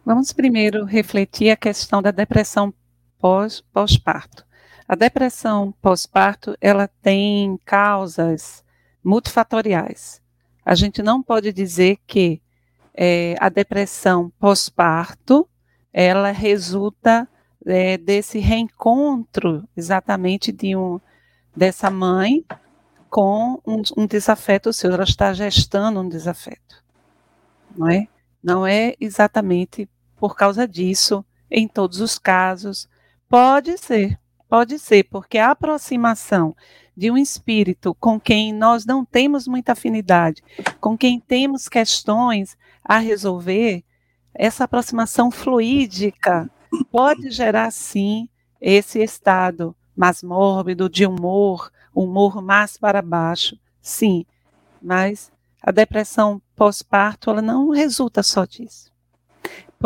Vamos 0.05 0.31
primeiro 0.31 0.85
refletir 0.85 1.49
a 1.49 1.55
questão 1.55 1.99
da 1.99 2.11
depressão 2.11 2.71
pós-parto. 3.19 3.63
pós 3.73 3.97
parto 3.97 4.45
a 4.87 4.95
depressão 4.95 5.73
pós-parto, 5.81 6.55
ela 6.61 6.87
tem 7.01 7.59
causas 7.65 8.63
multifatoriais. 9.03 10.21
A 10.63 10.75
gente 10.75 11.01
não 11.01 11.23
pode 11.23 11.51
dizer 11.51 11.97
que 12.05 12.39
é, 12.93 13.35
a 13.39 13.49
depressão 13.49 14.31
pós-parto, 14.39 15.49
ela 15.91 16.29
resulta 16.29 17.27
é, 17.65 17.97
desse 17.97 18.37
reencontro 18.37 19.67
exatamente 19.75 20.51
de 20.51 20.75
um, 20.75 21.01
dessa 21.55 21.89
mãe 21.89 22.45
com 23.09 23.59
um, 23.65 23.81
um 23.97 24.05
desafeto 24.05 24.71
seu, 24.71 24.93
ela 24.93 25.03
está 25.03 25.33
gestando 25.33 25.99
um 25.99 26.07
desafeto, 26.07 26.83
não 27.75 27.89
é? 27.89 28.07
Não 28.43 28.67
é 28.67 28.93
exatamente 28.99 29.89
por 30.25 30.35
causa 30.35 30.67
disso, 30.67 31.23
em 31.51 31.67
todos 31.67 32.01
os 32.01 32.17
casos, 32.17 32.89
pode 33.29 33.77
ser, 33.77 34.19
Pode 34.47 34.79
ser, 34.79 35.03
porque 35.05 35.37
a 35.37 35.51
aproximação 35.51 36.55
de 36.95 37.11
um 37.11 37.17
espírito 37.17 37.93
com 37.95 38.19
quem 38.19 38.53
nós 38.53 38.85
não 38.85 39.03
temos 39.03 39.47
muita 39.47 39.73
afinidade, 39.73 40.41
com 40.79 40.97
quem 40.97 41.19
temos 41.19 41.67
questões 41.67 42.57
a 42.83 42.97
resolver, 42.97 43.83
essa 44.33 44.63
aproximação 44.63 45.29
fluídica 45.29 46.49
pode 46.91 47.31
gerar 47.31 47.69
sim 47.71 48.29
esse 48.61 49.03
estado 49.03 49.75
mais 49.95 50.23
mórbido 50.23 50.89
de 50.89 51.05
humor, 51.05 51.71
humor 51.93 52.41
mais 52.41 52.77
para 52.77 53.01
baixo, 53.01 53.59
sim, 53.81 54.25
mas 54.81 55.31
a 55.61 55.71
depressão 55.71 56.41
pós-parto 56.55 57.29
ela 57.29 57.41
não 57.41 57.71
resulta 57.71 58.23
só 58.23 58.45
disso. 58.45 58.94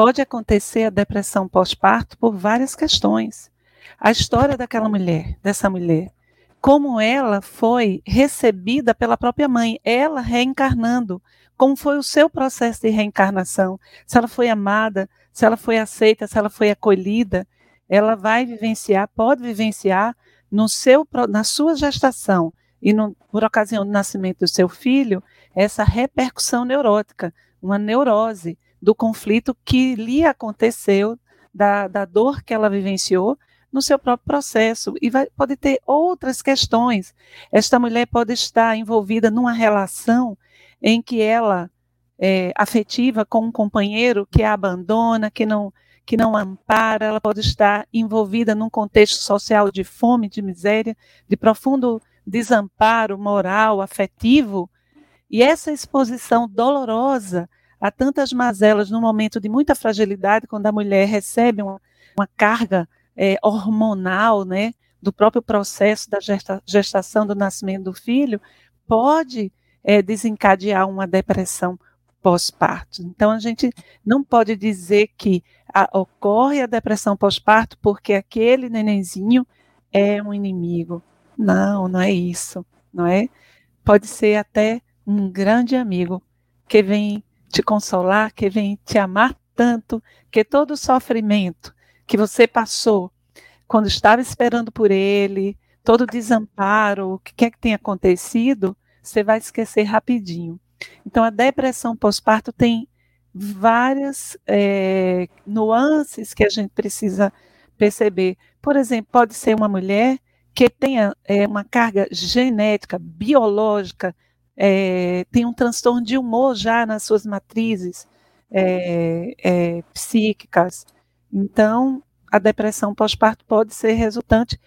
Pode 0.01 0.21
acontecer 0.21 0.85
a 0.85 0.89
depressão 0.89 1.45
pós-parto 1.45 2.17
por 2.17 2.33
várias 2.33 2.73
questões. 2.73 3.51
A 3.99 4.09
história 4.09 4.55
daquela 4.55 4.88
mulher, 4.88 5.38
dessa 5.43 5.69
mulher, 5.69 6.13
como 6.62 7.01
ela 7.01 7.41
foi 7.41 8.01
recebida 8.07 8.95
pela 8.95 9.17
própria 9.17 9.49
mãe, 9.49 9.77
ela 9.83 10.21
reencarnando, 10.21 11.21
como 11.57 11.75
foi 11.75 11.97
o 11.97 12.01
seu 12.01 12.29
processo 12.29 12.79
de 12.83 12.88
reencarnação, 12.88 13.77
se 14.07 14.17
ela 14.17 14.29
foi 14.29 14.47
amada, 14.47 15.09
se 15.33 15.45
ela 15.45 15.57
foi 15.57 15.77
aceita, 15.77 16.27
se 16.27 16.38
ela 16.38 16.49
foi 16.49 16.71
acolhida, 16.71 17.45
ela 17.89 18.15
vai 18.15 18.45
vivenciar, 18.45 19.09
pode 19.13 19.43
vivenciar 19.43 20.15
no 20.49 20.69
seu, 20.69 21.05
na 21.27 21.43
sua 21.43 21.75
gestação 21.75 22.53
e 22.81 22.93
no, 22.93 23.13
por 23.29 23.43
ocasião 23.43 23.85
do 23.85 23.91
nascimento 23.91 24.39
do 24.39 24.47
seu 24.47 24.69
filho, 24.69 25.21
essa 25.53 25.83
repercussão 25.83 26.63
neurótica, 26.63 27.33
uma 27.62 27.77
neurose 27.77 28.57
do 28.82 28.96
conflito 28.96 29.56
que 29.65 29.96
lhe 29.96 30.26
aconteceu, 30.26 31.18
da, 31.54 31.88
da 31.88 32.06
dor 32.06 32.44
que 32.44 32.54
ela 32.54 32.70
vivenciou 32.70 33.38
no 33.72 33.82
seu 33.82 34.00
próprio 34.00 34.26
processo. 34.26 34.94
E 35.02 35.10
vai, 35.10 35.28
pode 35.36 35.56
ter 35.56 35.80
outras 35.86 36.42
questões. 36.42 37.13
Esta 37.52 37.80
mulher 37.80 38.08
pode 38.08 38.34
estar 38.34 38.76
envolvida 38.76 39.30
numa 39.30 39.54
relação 39.54 40.38
em 40.82 41.02
que 41.02 41.22
ela 41.22 41.70
é 42.18 42.52
afetiva 42.56 43.26
com 43.26 43.46
um 43.46 43.52
companheiro 43.52 44.28
que 44.30 44.44
a 44.44 44.54
abandona, 44.54 45.32
que 45.32 45.46
não 45.46 45.72
que 46.06 46.18
não 46.18 46.36
ampara, 46.36 47.06
ela 47.06 47.22
pode 47.22 47.39
estar 47.39 47.88
envolvida 47.94 48.56
num 48.56 48.68
contexto 48.68 49.22
social 49.22 49.70
de 49.70 49.84
fome, 49.84 50.28
de 50.28 50.42
miséria, 50.42 50.98
de 51.28 51.38
profundo 51.38 52.02
desamparo 52.26 53.15
moral, 53.15 53.80
afetivo, 53.80 54.68
e 55.30 55.44
essa 55.44 55.72
exposição 55.72 56.50
dolorosa 56.50 57.48
a 57.80 57.89
tantas 57.92 58.34
mazelas 58.34 58.89
no 58.89 59.00
momento 59.00 59.39
de 59.39 59.48
muita 59.48 59.76
fragilidade, 59.76 60.48
quando 60.48 60.65
a 60.65 60.72
mulher 60.72 61.08
recebe 61.08 61.62
uma, 61.62 61.82
uma 62.18 62.28
carga 62.36 62.88
é, 63.15 63.38
hormonal, 63.42 64.44
né, 64.44 64.74
do 65.02 65.13
próprio 65.13 65.42
processo 65.42 66.10
da 66.10 66.20
gesta, 66.20 66.62
gestação, 66.65 67.26
do 67.26 67.36
nascimento 67.36 67.86
do 67.86 67.94
filho, 67.94 68.42
pode 68.88 69.52
é, 69.84 70.02
desencadear 70.02 70.88
uma 70.89 71.08
depressão 71.08 71.80
pós-parto. 72.22 73.02
Então, 73.02 73.32
a 73.32 73.39
gente 73.39 73.70
não 74.06 74.24
pode 74.24 74.56
dizer 74.56 75.10
que 75.18 75.44
a, 75.74 75.89
ocorre 75.98 76.62
a 76.62 76.65
depressão 76.65 77.15
pós-parto 77.15 77.78
porque 77.82 78.13
aquele 78.13 78.70
nenenzinho 78.70 79.48
é 79.92 80.22
um 80.22 80.34
inimigo. 80.34 81.02
Não, 81.38 81.88
não 81.88 82.02
é 82.02 82.12
isso, 82.12 82.65
não 82.94 83.06
é? 83.06 83.30
Pode 83.84 84.08
ser 84.08 84.36
até 84.36 84.82
um 85.08 85.30
grande 85.32 85.76
amigo 85.76 86.22
que 86.68 86.84
vem 86.84 87.24
te 87.49 87.63
consolar, 87.63 88.33
que 88.33 88.49
vem 88.49 88.79
te 88.85 88.97
amar 88.97 89.35
tanto, 89.55 90.01
que 90.31 90.43
todo 90.43 90.71
o 90.71 90.77
sofrimento 90.77 91.73
que 92.07 92.17
você 92.17 92.47
passou 92.47 93.12
quando 93.67 93.88
estava 93.88 94.21
esperando 94.21 94.71
por 94.71 94.89
ele, 94.89 95.57
todo 95.83 96.01
o 96.01 96.07
desamparo, 96.07 97.13
o 97.13 97.19
que 97.19 97.33
quer 97.33 97.51
que 97.51 97.59
tenha 97.59 97.75
acontecido, 97.75 98.75
você 99.01 99.23
vai 99.23 99.38
esquecer 99.38 99.83
rapidinho. 99.83 100.59
Então, 101.05 101.23
a 101.23 101.29
depressão 101.29 101.95
pós-parto 101.95 102.51
tem 102.51 102.88
várias 103.33 104.38
é, 104.47 105.27
nuances 105.45 106.33
que 106.33 106.43
a 106.43 106.49
gente 106.49 106.69
precisa 106.69 107.31
perceber. 107.77 108.38
Por 108.62 108.75
exemplo, 108.75 109.09
pode 109.12 109.33
ser 109.33 109.55
uma 109.55 109.67
mulher 109.67 110.17
que 110.53 110.69
tenha 110.69 111.15
é, 111.23 111.45
uma 111.47 111.63
carga 111.63 112.07
genética, 112.12 112.97
biológica, 112.99 114.15
é, 114.62 115.26
tem 115.32 115.45
um 115.45 115.54
transtorno 115.54 116.04
de 116.04 116.17
humor 116.17 116.54
já 116.54 116.86
nas 116.86 117.04
suas 117.04 117.26
matrizes 117.26 118.06
psíquicas. 119.93 120.86
Então, 121.32 122.04
a 122.32 122.39
depressão 122.39 122.93
pós-parto 122.93 123.45
pode 123.45 123.74
ser 123.74 123.93
resultante 123.93 124.60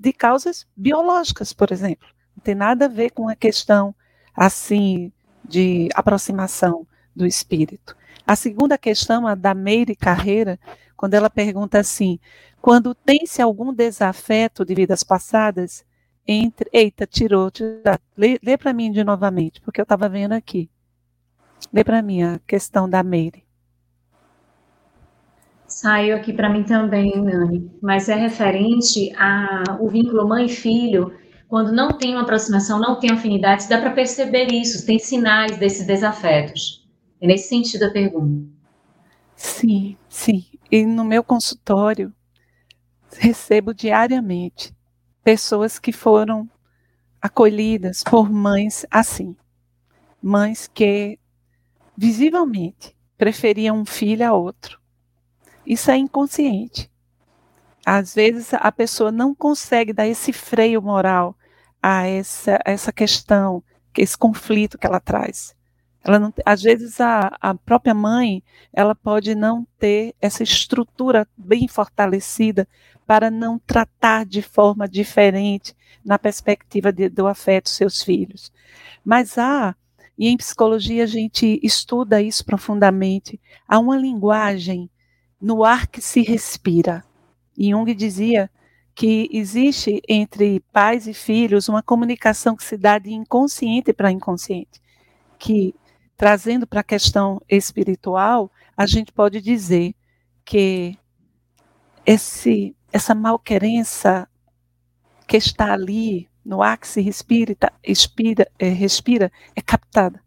de 0.00 0.12
causas 0.12 0.66
biológicas, 0.76 1.52
por 1.52 1.70
exemplo. 1.70 2.08
Não 2.36 2.42
tem 2.42 2.54
nada 2.54 2.86
a 2.86 2.88
ver 2.88 3.10
com 3.10 3.28
a 3.28 3.36
questão 3.36 3.94
assim 4.34 5.12
de 5.44 5.88
aproximação 5.94 6.86
do 7.14 7.26
espírito. 7.26 7.96
A 8.26 8.34
segunda 8.34 8.76
questão, 8.76 9.26
a 9.26 9.34
da 9.34 9.54
Meire 9.54 9.94
Carreira, 9.94 10.58
quando 10.96 11.14
ela 11.14 11.30
pergunta 11.30 11.78
assim: 11.78 12.18
quando 12.60 12.94
tem-se 12.94 13.40
algum 13.40 13.72
desafeto 13.72 14.64
de 14.64 14.74
vidas 14.74 15.02
passadas, 15.02 15.84
entre. 16.28 16.68
Eita, 16.72 17.06
tirou, 17.06 17.50
tirou. 17.50 17.80
Lê, 18.16 18.38
lê 18.44 18.58
para 18.58 18.74
mim 18.74 18.92
de 18.92 19.02
novamente, 19.02 19.60
porque 19.62 19.80
eu 19.80 19.84
estava 19.84 20.08
vendo 20.08 20.32
aqui. 20.32 20.70
Lê 21.72 21.82
para 21.82 22.02
mim 22.02 22.22
a 22.22 22.38
questão 22.46 22.88
da 22.88 23.02
Meire. 23.02 23.42
Saiu 25.66 26.16
aqui 26.16 26.32
para 26.32 26.48
mim 26.48 26.64
também, 26.64 27.20
Nani, 27.20 27.70
mas 27.82 28.08
é 28.08 28.14
referente 28.14 29.12
ao 29.16 29.88
vínculo 29.88 30.26
mãe-filho. 30.26 31.12
Quando 31.46 31.72
não 31.72 31.96
tem 31.96 32.12
uma 32.12 32.22
aproximação, 32.22 32.78
não 32.78 32.98
tem 32.98 33.10
afinidade, 33.10 33.68
dá 33.68 33.78
para 33.78 33.90
perceber 33.90 34.52
isso, 34.52 34.86
tem 34.86 34.98
sinais 34.98 35.56
desses 35.58 35.86
desafetos. 35.86 36.86
É 37.20 37.26
nesse 37.26 37.48
sentido 37.48 37.84
a 37.84 37.90
pergunta. 37.90 38.48
Sim, 39.34 39.96
sim. 40.08 40.46
E 40.70 40.84
no 40.84 41.04
meu 41.04 41.22
consultório, 41.22 42.12
recebo 43.18 43.74
diariamente 43.74 44.74
pessoas 45.28 45.78
que 45.78 45.92
foram 45.92 46.48
acolhidas 47.20 48.02
por 48.02 48.30
mães 48.30 48.86
assim. 48.90 49.36
Mães 50.22 50.66
que 50.72 51.18
visivelmente 51.94 52.96
preferiam 53.18 53.76
um 53.76 53.84
filho 53.84 54.26
a 54.26 54.32
outro 54.32 54.80
isso 55.66 55.90
é 55.90 55.98
inconsciente. 55.98 56.90
Às 57.84 58.14
vezes 58.14 58.54
a 58.54 58.72
pessoa 58.72 59.12
não 59.12 59.34
consegue 59.34 59.92
dar 59.92 60.06
esse 60.06 60.32
freio 60.32 60.80
moral 60.80 61.36
a 61.82 62.06
essa, 62.06 62.58
essa 62.64 62.90
questão, 62.90 63.62
esse 63.98 64.16
conflito 64.16 64.78
que 64.78 64.86
ela 64.86 64.98
traz. 64.98 65.54
Ela 66.02 66.18
não, 66.18 66.32
às 66.46 66.62
vezes 66.62 67.02
a, 67.02 67.36
a 67.38 67.54
própria 67.54 67.92
mãe 67.92 68.42
ela 68.72 68.94
pode 68.94 69.34
não 69.34 69.66
ter 69.78 70.14
essa 70.22 70.42
estrutura 70.42 71.28
bem 71.36 71.68
fortalecida 71.68 72.66
para 73.08 73.30
não 73.30 73.58
tratar 73.58 74.26
de 74.26 74.42
forma 74.42 74.86
diferente 74.86 75.74
na 76.04 76.18
perspectiva 76.18 76.92
de, 76.92 77.08
do 77.08 77.26
afeto 77.26 77.70
seus 77.70 78.02
filhos. 78.02 78.52
Mas 79.02 79.38
há, 79.38 79.74
e 80.18 80.28
em 80.28 80.36
psicologia 80.36 81.04
a 81.04 81.06
gente 81.06 81.58
estuda 81.62 82.20
isso 82.20 82.44
profundamente, 82.44 83.40
há 83.66 83.78
uma 83.78 83.96
linguagem 83.96 84.90
no 85.40 85.64
ar 85.64 85.86
que 85.86 86.02
se 86.02 86.20
respira. 86.20 87.02
Jung 87.58 87.94
dizia 87.94 88.50
que 88.94 89.26
existe 89.32 90.02
entre 90.06 90.60
pais 90.70 91.06
e 91.06 91.14
filhos 91.14 91.66
uma 91.66 91.82
comunicação 91.82 92.54
que 92.54 92.64
se 92.64 92.76
dá 92.76 92.98
de 92.98 93.10
inconsciente 93.10 93.90
para 93.94 94.12
inconsciente, 94.12 94.82
que 95.38 95.74
trazendo 96.14 96.66
para 96.66 96.80
a 96.80 96.84
questão 96.84 97.40
espiritual, 97.48 98.52
a 98.76 98.86
gente 98.86 99.12
pode 99.12 99.40
dizer 99.40 99.94
que 100.44 100.98
esse 102.04 102.76
essa 102.92 103.14
malquerença 103.14 104.28
que 105.26 105.36
está 105.36 105.72
ali 105.72 106.28
no 106.44 106.62
ar 106.62 106.78
que 106.78 106.88
se 106.88 107.00
respira, 107.00 107.54
expira, 107.82 108.50
é, 108.58 108.68
respira 108.68 109.30
é 109.54 109.60
captada 109.60 110.22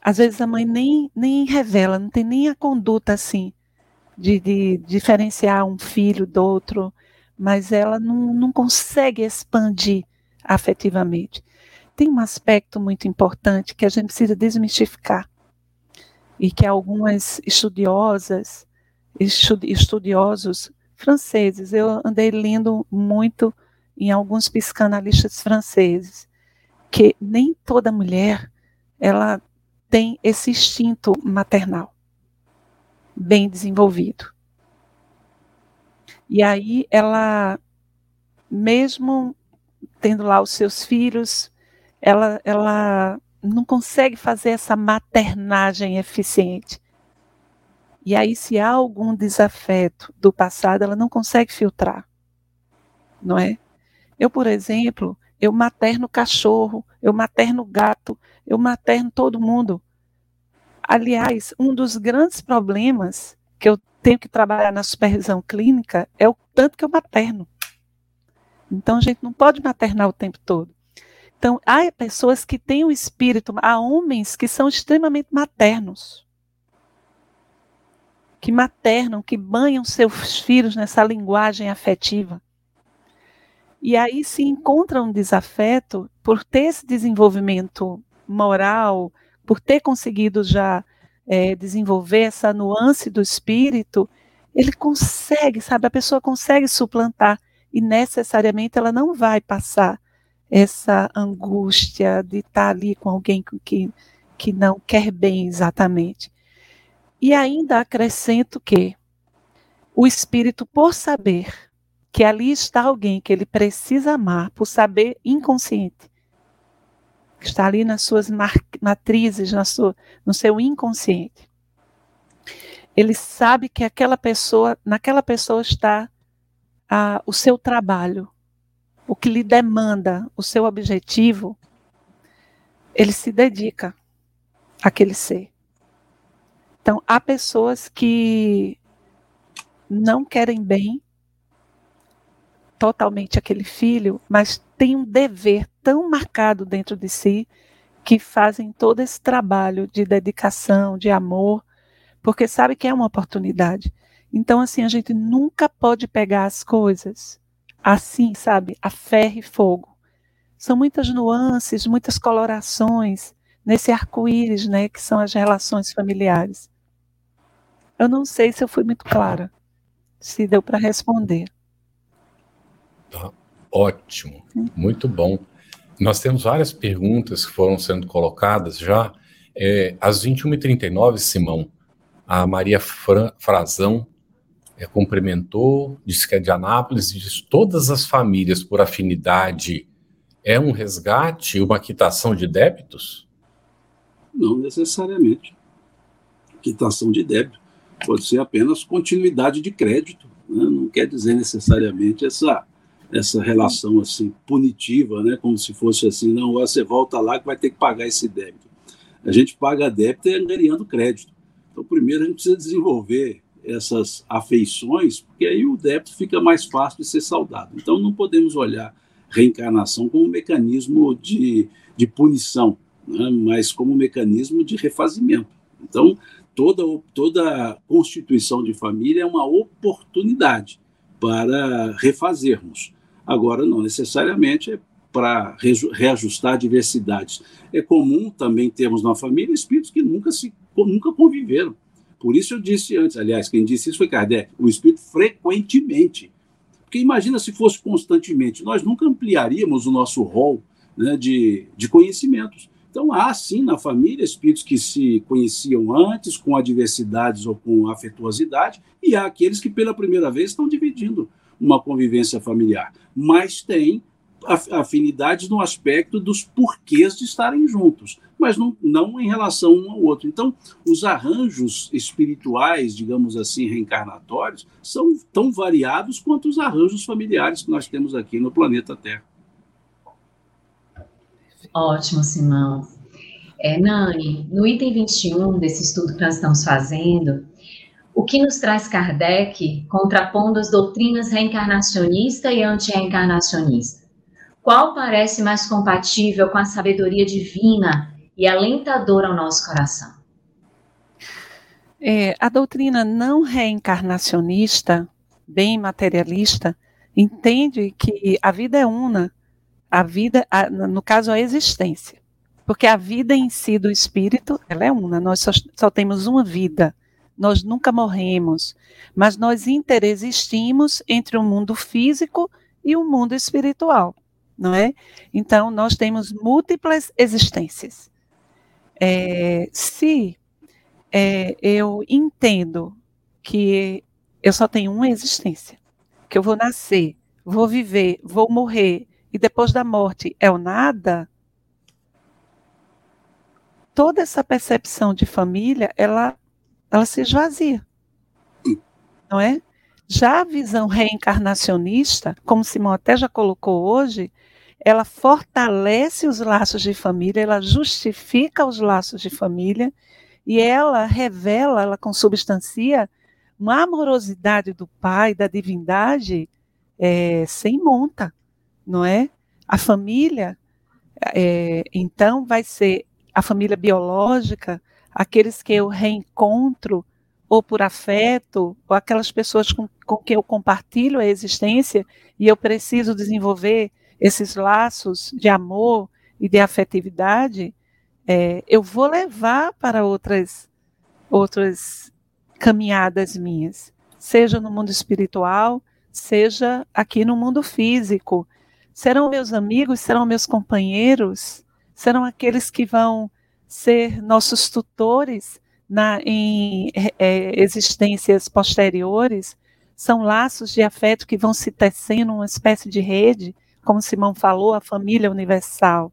às 0.00 0.16
vezes 0.16 0.40
a 0.40 0.46
mãe 0.46 0.64
nem, 0.64 1.10
nem 1.14 1.44
revela, 1.44 1.98
não 1.98 2.08
tem 2.08 2.24
nem 2.24 2.48
a 2.48 2.54
conduta 2.54 3.12
assim 3.12 3.52
de, 4.16 4.40
de 4.40 4.78
diferenciar 4.78 5.64
um 5.64 5.78
filho 5.78 6.26
do 6.26 6.42
outro, 6.42 6.92
mas 7.38 7.70
ela 7.72 8.00
não, 8.00 8.32
não 8.32 8.52
consegue 8.52 9.22
expandir 9.22 10.04
afetivamente. 10.42 11.44
Tem 11.94 12.08
um 12.08 12.18
aspecto 12.18 12.80
muito 12.80 13.06
importante 13.06 13.74
que 13.74 13.84
a 13.84 13.88
gente 13.88 14.06
precisa 14.06 14.34
desmistificar 14.34 15.28
e 16.38 16.50
que 16.50 16.66
algumas 16.66 17.40
estudiosas, 17.46 18.66
estudiosos 19.18 20.70
franceses, 20.94 21.72
eu 21.72 22.00
andei 22.04 22.30
lendo 22.30 22.86
muito 22.90 23.54
em 23.96 24.10
alguns 24.10 24.48
psicanalistas 24.48 25.42
franceses, 25.42 26.28
que 26.90 27.14
nem 27.20 27.54
toda 27.64 27.92
mulher 27.92 28.50
ela 28.98 29.40
tem 29.88 30.18
esse 30.22 30.50
instinto 30.50 31.12
maternal 31.22 31.94
bem 33.14 33.48
desenvolvido. 33.48 34.32
E 36.28 36.42
aí 36.42 36.86
ela, 36.90 37.58
mesmo 38.50 39.36
tendo 40.00 40.22
lá 40.22 40.40
os 40.40 40.50
seus 40.50 40.84
filhos, 40.84 41.52
ela, 42.00 42.40
ela 42.44 43.20
não 43.42 43.64
consegue 43.64 44.16
fazer 44.16 44.50
essa 44.50 44.74
maternagem 44.76 45.98
eficiente. 45.98 46.79
E 48.04 48.16
aí, 48.16 48.34
se 48.34 48.58
há 48.58 48.70
algum 48.70 49.14
desafeto 49.14 50.12
do 50.16 50.32
passado, 50.32 50.82
ela 50.82 50.96
não 50.96 51.08
consegue 51.08 51.52
filtrar, 51.52 52.08
não 53.22 53.38
é? 53.38 53.58
Eu, 54.18 54.30
por 54.30 54.46
exemplo, 54.46 55.16
eu 55.38 55.52
materno 55.52 56.08
cachorro, 56.08 56.84
eu 57.02 57.12
materno 57.12 57.64
gato, 57.64 58.18
eu 58.46 58.56
materno 58.56 59.10
todo 59.10 59.40
mundo. 59.40 59.82
Aliás, 60.82 61.54
um 61.58 61.74
dos 61.74 61.96
grandes 61.96 62.40
problemas 62.40 63.36
que 63.58 63.68
eu 63.68 63.78
tenho 64.02 64.18
que 64.18 64.28
trabalhar 64.28 64.72
na 64.72 64.82
supervisão 64.82 65.42
clínica 65.46 66.08
é 66.18 66.28
o 66.28 66.36
tanto 66.54 66.78
que 66.78 66.84
eu 66.84 66.88
materno. 66.88 67.46
Então, 68.72 68.96
a 68.96 69.00
gente 69.00 69.22
não 69.22 69.32
pode 69.32 69.62
maternar 69.62 70.08
o 70.08 70.12
tempo 70.12 70.38
todo. 70.38 70.74
Então, 71.38 71.60
há 71.66 71.90
pessoas 71.92 72.44
que 72.44 72.58
têm 72.58 72.84
o 72.84 72.90
espírito, 72.90 73.54
há 73.62 73.78
homens 73.78 74.36
que 74.36 74.48
são 74.48 74.68
extremamente 74.68 75.28
maternos 75.30 76.29
que 78.40 78.50
maternam, 78.50 79.22
que 79.22 79.36
banham 79.36 79.84
seus 79.84 80.40
filhos 80.40 80.74
nessa 80.74 81.04
linguagem 81.04 81.68
afetiva. 81.68 82.40
E 83.82 83.96
aí 83.96 84.24
se 84.24 84.42
encontra 84.42 85.02
um 85.02 85.12
desafeto 85.12 86.10
por 86.22 86.44
ter 86.44 86.64
esse 86.64 86.86
desenvolvimento 86.86 88.02
moral, 88.26 89.12
por 89.46 89.60
ter 89.60 89.80
conseguido 89.80 90.44
já 90.44 90.84
é, 91.26 91.54
desenvolver 91.54 92.20
essa 92.20 92.52
nuance 92.52 93.10
do 93.10 93.20
espírito, 93.20 94.08
ele 94.54 94.72
consegue, 94.72 95.60
sabe? 95.60 95.86
A 95.86 95.90
pessoa 95.90 96.20
consegue 96.20 96.66
suplantar 96.66 97.38
e 97.72 97.80
necessariamente 97.80 98.78
ela 98.78 98.92
não 98.92 99.14
vai 99.14 99.40
passar 99.40 100.00
essa 100.50 101.08
angústia 101.14 102.22
de 102.22 102.38
estar 102.38 102.70
ali 102.70 102.96
com 102.96 103.08
alguém 103.08 103.44
que, 103.64 103.90
que 104.36 104.52
não 104.52 104.80
quer 104.84 105.10
bem 105.12 105.46
exatamente. 105.46 106.32
E 107.20 107.34
ainda 107.34 107.80
acrescento 107.80 108.58
que 108.58 108.96
o 109.94 110.06
espírito, 110.06 110.64
por 110.64 110.94
saber 110.94 111.70
que 112.12 112.24
ali 112.24 112.50
está 112.50 112.82
alguém 112.82 113.20
que 113.20 113.32
ele 113.32 113.46
precisa 113.46 114.12
amar, 114.12 114.50
por 114.50 114.66
saber 114.66 115.18
inconsciente, 115.24 116.10
que 117.38 117.46
está 117.46 117.66
ali 117.66 117.84
nas 117.84 118.02
suas 118.02 118.28
matrizes, 118.80 119.52
na 119.52 119.64
sua, 119.64 119.94
no 120.24 120.32
seu 120.32 120.60
inconsciente, 120.60 121.50
ele 122.96 123.14
sabe 123.14 123.68
que 123.68 123.84
aquela 123.84 124.16
pessoa, 124.16 124.76
naquela 124.84 125.22
pessoa 125.22 125.62
está 125.62 126.10
ah, 126.88 127.22
o 127.24 127.32
seu 127.32 127.56
trabalho, 127.56 128.28
o 129.06 129.14
que 129.14 129.28
lhe 129.28 129.44
demanda, 129.44 130.26
o 130.36 130.42
seu 130.42 130.64
objetivo, 130.64 131.56
ele 132.94 133.12
se 133.12 133.30
dedica 133.30 133.94
àquele 134.82 135.14
ser. 135.14 135.49
Então, 136.82 137.02
há 137.06 137.20
pessoas 137.20 137.88
que 137.88 138.78
não 139.88 140.24
querem 140.24 140.62
bem 140.62 141.02
totalmente 142.78 143.38
aquele 143.38 143.64
filho, 143.64 144.20
mas 144.28 144.64
têm 144.78 144.96
um 144.96 145.04
dever 145.04 145.68
tão 145.82 146.08
marcado 146.08 146.64
dentro 146.64 146.96
de 146.96 147.08
si 147.08 147.46
que 148.02 148.18
fazem 148.18 148.72
todo 148.72 149.00
esse 149.00 149.20
trabalho 149.20 149.86
de 149.86 150.04
dedicação, 150.04 150.96
de 150.96 151.10
amor, 151.10 151.62
porque 152.22 152.48
sabe 152.48 152.74
que 152.74 152.88
é 152.88 152.94
uma 152.94 153.06
oportunidade. 153.06 153.92
Então, 154.32 154.60
assim, 154.60 154.82
a 154.82 154.88
gente 154.88 155.12
nunca 155.12 155.68
pode 155.68 156.08
pegar 156.08 156.44
as 156.44 156.64
coisas 156.64 157.38
assim, 157.82 158.34
sabe, 158.34 158.76
a 158.80 158.90
ferro 158.90 159.38
e 159.38 159.42
fogo. 159.42 159.96
São 160.56 160.76
muitas 160.76 161.12
nuances, 161.12 161.86
muitas 161.86 162.18
colorações 162.18 163.34
nesse 163.64 163.90
arco-íris, 163.90 164.66
né, 164.66 164.88
que 164.88 165.00
são 165.00 165.18
as 165.18 165.32
relações 165.32 165.92
familiares. 165.92 166.70
Eu 167.98 168.08
não 168.08 168.24
sei 168.24 168.52
se 168.52 168.64
eu 168.64 168.68
fui 168.68 168.82
muito 168.82 169.04
clara, 169.04 169.50
se 170.18 170.46
deu 170.46 170.62
para 170.62 170.78
responder. 170.78 171.44
Tá 173.10 173.30
ótimo, 173.70 174.44
muito 174.74 175.08
bom. 175.08 175.38
Nós 175.98 176.20
temos 176.20 176.44
várias 176.44 176.72
perguntas 176.72 177.44
que 177.44 177.52
foram 177.52 177.78
sendo 177.78 178.06
colocadas 178.06 178.78
já. 178.78 179.12
É, 179.54 179.96
às 180.00 180.24
21h39, 180.24 181.18
Simão, 181.18 181.70
a 182.26 182.46
Maria 182.46 182.80
Fra 182.80 183.34
Frazão 183.38 184.06
é, 184.78 184.86
cumprimentou, 184.86 186.00
disse 186.06 186.26
que 186.26 186.36
é 186.36 186.38
de 186.38 186.50
Anápolis, 186.50 187.10
e 187.10 187.18
disse 187.18 187.44
todas 187.44 187.90
as 187.90 188.06
famílias 188.06 188.64
por 188.64 188.80
afinidade 188.80 189.86
é 190.42 190.58
um 190.58 190.72
resgate, 190.72 191.60
uma 191.60 191.78
quitação 191.78 192.34
de 192.34 192.46
débitos? 192.46 193.28
Não 194.34 194.56
necessariamente. 194.58 195.54
Quitação 196.62 197.10
de 197.10 197.22
débito 197.24 197.58
pode 198.06 198.24
ser 198.24 198.38
apenas 198.38 198.84
continuidade 198.84 199.60
de 199.60 199.70
crédito, 199.70 200.26
né? 200.48 200.64
não 200.64 200.88
quer 200.88 201.06
dizer 201.06 201.34
necessariamente 201.34 202.24
essa 202.24 202.66
essa 203.12 203.42
relação 203.42 204.00
assim 204.00 204.32
punitiva, 204.46 205.22
né? 205.22 205.36
Como 205.36 205.58
se 205.58 205.74
fosse 205.74 206.06
assim, 206.06 206.32
não, 206.32 206.52
você 206.52 206.84
volta 206.84 207.18
lá 207.18 207.38
que 207.38 207.46
vai 207.46 207.56
ter 207.56 207.70
que 207.70 207.76
pagar 207.76 208.06
esse 208.06 208.28
débito. 208.28 208.68
A 209.24 209.32
gente 209.32 209.56
paga 209.56 209.90
débito 209.90 210.28
angariando 210.28 210.84
crédito. 210.84 211.32
Então, 211.72 211.84
primeiro 211.84 212.22
a 212.22 212.26
gente 212.26 212.34
precisa 212.34 212.56
desenvolver 212.56 213.42
essas 213.64 214.24
afeições, 214.28 215.20
porque 215.20 215.44
aí 215.44 215.66
o 215.66 215.76
débito 215.76 216.14
fica 216.14 216.40
mais 216.40 216.64
fácil 216.64 216.98
de 216.98 217.06
ser 217.06 217.20
saudado. 217.20 217.72
Então, 217.76 217.98
não 217.98 218.12
podemos 218.12 218.56
olhar 218.56 218.94
reencarnação 219.28 220.08
como 220.08 220.24
um 220.24 220.28
mecanismo 220.28 221.14
de, 221.14 221.68
de 221.96 222.06
punição, 222.06 222.76
né? 223.10 223.30
mas 223.30 223.72
como 223.72 223.94
mecanismo 223.94 224.64
de 224.64 224.76
refazimento. 224.76 225.48
Então, 225.82 226.16
toda, 226.54 226.82
toda 227.14 227.78
constituição 227.88 228.62
de 228.62 228.74
família 228.74 229.22
é 229.22 229.26
uma 229.26 229.44
oportunidade 229.44 230.80
para 231.18 231.94
refazermos. 231.98 232.92
Agora, 233.26 233.64
não 233.64 233.82
necessariamente 233.82 234.72
é 234.72 234.80
para 235.12 235.56
reajustar 235.92 236.56
diversidades. 236.56 237.42
É 237.72 237.82
comum 237.82 238.30
também 238.30 238.70
termos 238.70 239.02
na 239.02 239.14
família 239.14 239.52
espíritos 239.52 239.90
que 239.90 240.02
nunca, 240.02 240.30
se, 240.30 240.52
nunca 240.76 241.12
conviveram. 241.12 241.74
Por 242.18 242.36
isso 242.36 242.54
eu 242.54 242.60
disse 242.60 242.96
antes, 242.96 243.16
aliás, 243.16 243.48
quem 243.48 243.64
disse 243.64 243.88
isso 243.88 243.98
foi 243.98 244.08
Kardec, 244.08 244.50
o 244.58 244.68
espírito 244.68 245.00
frequentemente. 245.00 246.30
Porque 246.84 246.98
imagina 246.98 247.38
se 247.38 247.52
fosse 247.52 247.80
constantemente, 247.80 248.64
nós 248.64 248.82
nunca 248.82 249.06
ampliaríamos 249.06 249.86
o 249.86 249.90
nosso 249.90 250.22
rol 250.22 250.62
né, 250.96 251.16
de, 251.16 251.66
de 251.76 251.88
conhecimentos. 251.88 252.68
Então, 252.90 253.12
há 253.12 253.32
sim 253.32 253.62
na 253.62 253.78
família 253.78 254.24
espíritos 254.24 254.64
que 254.64 254.76
se 254.76 255.22
conheciam 255.28 255.94
antes, 255.96 256.36
com 256.36 256.56
adversidades 256.56 257.46
ou 257.46 257.54
com 257.54 257.88
afetuosidade, 257.88 258.82
e 259.00 259.14
há 259.14 259.26
aqueles 259.26 259.60
que 259.60 259.70
pela 259.70 259.94
primeira 259.94 260.30
vez 260.30 260.50
estão 260.50 260.68
dividindo 260.68 261.28
uma 261.60 261.80
convivência 261.80 262.40
familiar. 262.40 262.92
Mas 263.14 263.62
tem 263.62 264.02
afinidades 264.72 265.48
no 265.48 265.60
aspecto 265.60 266.18
dos 266.18 266.42
porquês 266.42 267.16
de 267.16 267.24
estarem 267.24 267.68
juntos, 267.68 268.18
mas 268.38 268.56
não, 268.56 268.76
não 268.82 269.20
em 269.20 269.28
relação 269.28 269.74
um 269.74 269.90
ao 269.90 270.02
outro. 270.02 270.26
Então, 270.26 270.54
os 270.86 271.04
arranjos 271.04 271.90
espirituais, 271.92 272.96
digamos 272.96 273.36
assim, 273.36 273.68
reencarnatórios, 273.68 274.66
são 274.82 275.14
tão 275.32 275.52
variados 275.52 276.18
quanto 276.18 276.48
os 276.48 276.58
arranjos 276.58 277.04
familiares 277.04 277.62
que 277.62 277.70
nós 277.70 277.86
temos 277.86 278.14
aqui 278.14 278.40
no 278.40 278.50
planeta 278.50 278.96
Terra. 278.96 279.29
Ótimo, 281.72 282.24
Simão. 282.24 282.86
É, 283.60 283.78
Nani, 283.78 284.48
no 284.50 284.66
item 284.66 284.92
21 284.92 285.58
desse 285.58 285.82
estudo 285.82 286.14
que 286.14 286.20
nós 286.20 286.36
estamos 286.36 286.64
fazendo, 286.64 287.46
o 288.14 288.24
que 288.24 288.42
nos 288.42 288.58
traz 288.58 288.88
Kardec 288.88 289.86
contrapondo 289.88 290.58
as 290.58 290.70
doutrinas 290.70 291.30
reencarnacionista 291.30 292.50
e 292.52 292.62
anti-reencarnacionista? 292.62 294.08
Qual 294.62 294.94
parece 294.94 295.42
mais 295.42 295.68
compatível 295.68 296.48
com 296.48 296.58
a 296.58 296.64
sabedoria 296.64 297.24
divina 297.24 298.14
e 298.36 298.46
alentadora 298.46 299.28
ao 299.28 299.36
nosso 299.36 299.66
coração? 299.66 300.14
É, 302.00 302.34
a 302.40 302.48
doutrina 302.48 303.04
não 303.04 303.42
reencarnacionista, 303.42 305.06
bem 305.46 305.78
materialista, 305.78 306.76
entende 307.16 307.94
que 307.96 308.38
a 308.42 308.50
vida 308.50 308.78
é 308.78 308.86
una 308.86 309.30
a 309.90 310.02
vida, 310.02 310.46
a, 310.50 310.70
no 310.70 311.02
caso, 311.02 311.32
a 311.32 311.40
existência. 311.40 312.20
Porque 312.64 312.86
a 312.86 312.96
vida 312.96 313.34
em 313.34 313.50
si 313.50 313.78
do 313.78 313.90
espírito, 313.90 314.60
ela 314.68 314.84
é 314.84 314.92
uma, 314.92 315.18
nós 315.18 315.40
só, 315.40 315.50
só 315.74 315.90
temos 315.90 316.26
uma 316.26 316.44
vida, 316.44 316.94
nós 317.36 317.64
nunca 317.64 317.90
morremos, 317.90 318.76
mas 319.14 319.36
nós 319.36 319.66
interexistimos 319.66 321.02
entre 321.08 321.36
o 321.36 321.42
mundo 321.42 321.74
físico 321.74 322.48
e 322.84 322.94
o 322.94 323.04
mundo 323.04 323.34
espiritual, 323.34 324.14
não 324.56 324.74
é? 324.74 324.94
Então, 325.34 325.70
nós 325.70 325.96
temos 325.96 326.32
múltiplas 326.32 327.10
existências. 327.18 328.10
É, 329.00 329.68
se 329.72 330.38
é, 331.10 331.56
eu 331.60 332.04
entendo 332.08 332.94
que 333.42 334.04
eu 334.42 334.52
só 334.52 334.68
tenho 334.68 334.92
uma 334.92 335.08
existência, 335.08 335.78
que 336.28 336.38
eu 336.38 336.42
vou 336.42 336.56
nascer, 336.56 337.16
vou 337.44 337.66
viver, 337.66 338.20
vou 338.22 338.48
morrer, 338.48 339.08
e 339.32 339.38
depois 339.38 339.72
da 339.72 339.84
morte 339.84 340.36
é 340.40 340.50
o 340.50 340.58
nada, 340.58 341.28
toda 343.94 344.22
essa 344.22 344.42
percepção 344.42 345.12
de 345.14 345.26
família, 345.26 345.92
ela, 345.96 346.36
ela 346.90 347.06
se 347.06 347.20
esvazia. 347.20 347.86
não 349.30 349.38
é? 349.40 349.60
Já 350.08 350.40
a 350.40 350.44
visão 350.44 350.88
reencarnacionista, 350.88 352.34
como 352.44 352.64
Simão 352.64 352.92
até 352.92 353.16
já 353.16 353.28
colocou 353.28 353.84
hoje, 353.84 354.32
ela 354.84 355.04
fortalece 355.04 356.26
os 356.26 356.40
laços 356.40 356.82
de 356.82 356.94
família, 356.94 357.42
ela 357.42 357.60
justifica 357.60 358.66
os 358.66 358.80
laços 358.80 359.20
de 359.20 359.30
família 359.30 359.92
e 360.44 360.58
ela 360.58 361.04
revela, 361.04 361.82
ela 361.82 361.98
consubstancia 361.98 363.08
uma 363.58 363.82
amorosidade 363.82 364.72
do 364.72 364.86
Pai, 364.86 365.34
da 365.34 365.46
divindade, 365.46 366.48
é, 366.98 367.44
sem 367.46 367.78
monta, 367.78 368.34
não 368.90 369.04
é? 369.04 369.30
A 369.66 369.78
família, 369.78 370.58
é, 371.34 371.84
então, 371.94 372.44
vai 372.44 372.64
ser 372.64 373.06
a 373.32 373.40
família 373.40 373.76
biológica, 373.76 374.82
aqueles 375.12 375.62
que 375.62 375.72
eu 375.72 375.88
reencontro 375.88 377.04
ou 377.48 377.62
por 377.62 377.82
afeto, 377.82 378.76
ou 378.88 378.96
aquelas 378.96 379.30
pessoas 379.30 379.72
com, 379.72 379.88
com 380.06 380.16
quem 380.18 380.34
eu 380.34 380.42
compartilho 380.42 381.20
a 381.20 381.26
existência 381.26 382.04
e 382.38 382.46
eu 382.48 382.56
preciso 382.56 383.14
desenvolver 383.14 383.90
esses 384.20 384.54
laços 384.54 385.32
de 385.36 385.48
amor 385.48 386.08
e 386.38 386.48
de 386.48 386.58
afetividade, 386.58 387.74
é, 388.26 388.62
eu 388.68 388.82
vou 388.82 389.06
levar 389.06 389.72
para 389.74 390.04
outras, 390.04 390.68
outras 391.30 392.12
caminhadas 392.58 393.36
minhas, 393.36 393.92
seja 394.18 394.60
no 394.60 394.70
mundo 394.70 394.90
espiritual, 394.90 395.82
seja 396.12 396.86
aqui 396.92 397.24
no 397.24 397.36
mundo 397.36 397.62
físico. 397.62 398.46
Serão 398.92 399.30
meus 399.30 399.52
amigos, 399.52 400.00
serão 400.00 400.26
meus 400.26 400.46
companheiros, 400.46 401.64
serão 401.94 402.24
aqueles 402.24 402.70
que 402.70 402.84
vão 402.84 403.30
ser 403.66 404.22
nossos 404.22 404.68
tutores 404.68 405.60
na, 405.88 406.20
em 406.24 406.90
é, 407.18 407.60
existências 407.60 408.48
posteriores. 408.48 409.56
São 409.96 410.22
laços 410.22 410.72
de 410.72 410.82
afeto 410.82 411.26
que 411.26 411.36
vão 411.36 411.54
se 411.54 411.70
tecendo 411.70 412.34
uma 412.34 412.46
espécie 412.46 412.88
de 412.88 413.00
rede 413.00 413.54
como 413.84 414.02
Simão 414.02 414.34
falou, 414.34 414.74
a 414.74 414.80
família 414.80 415.30
universal. 415.30 416.12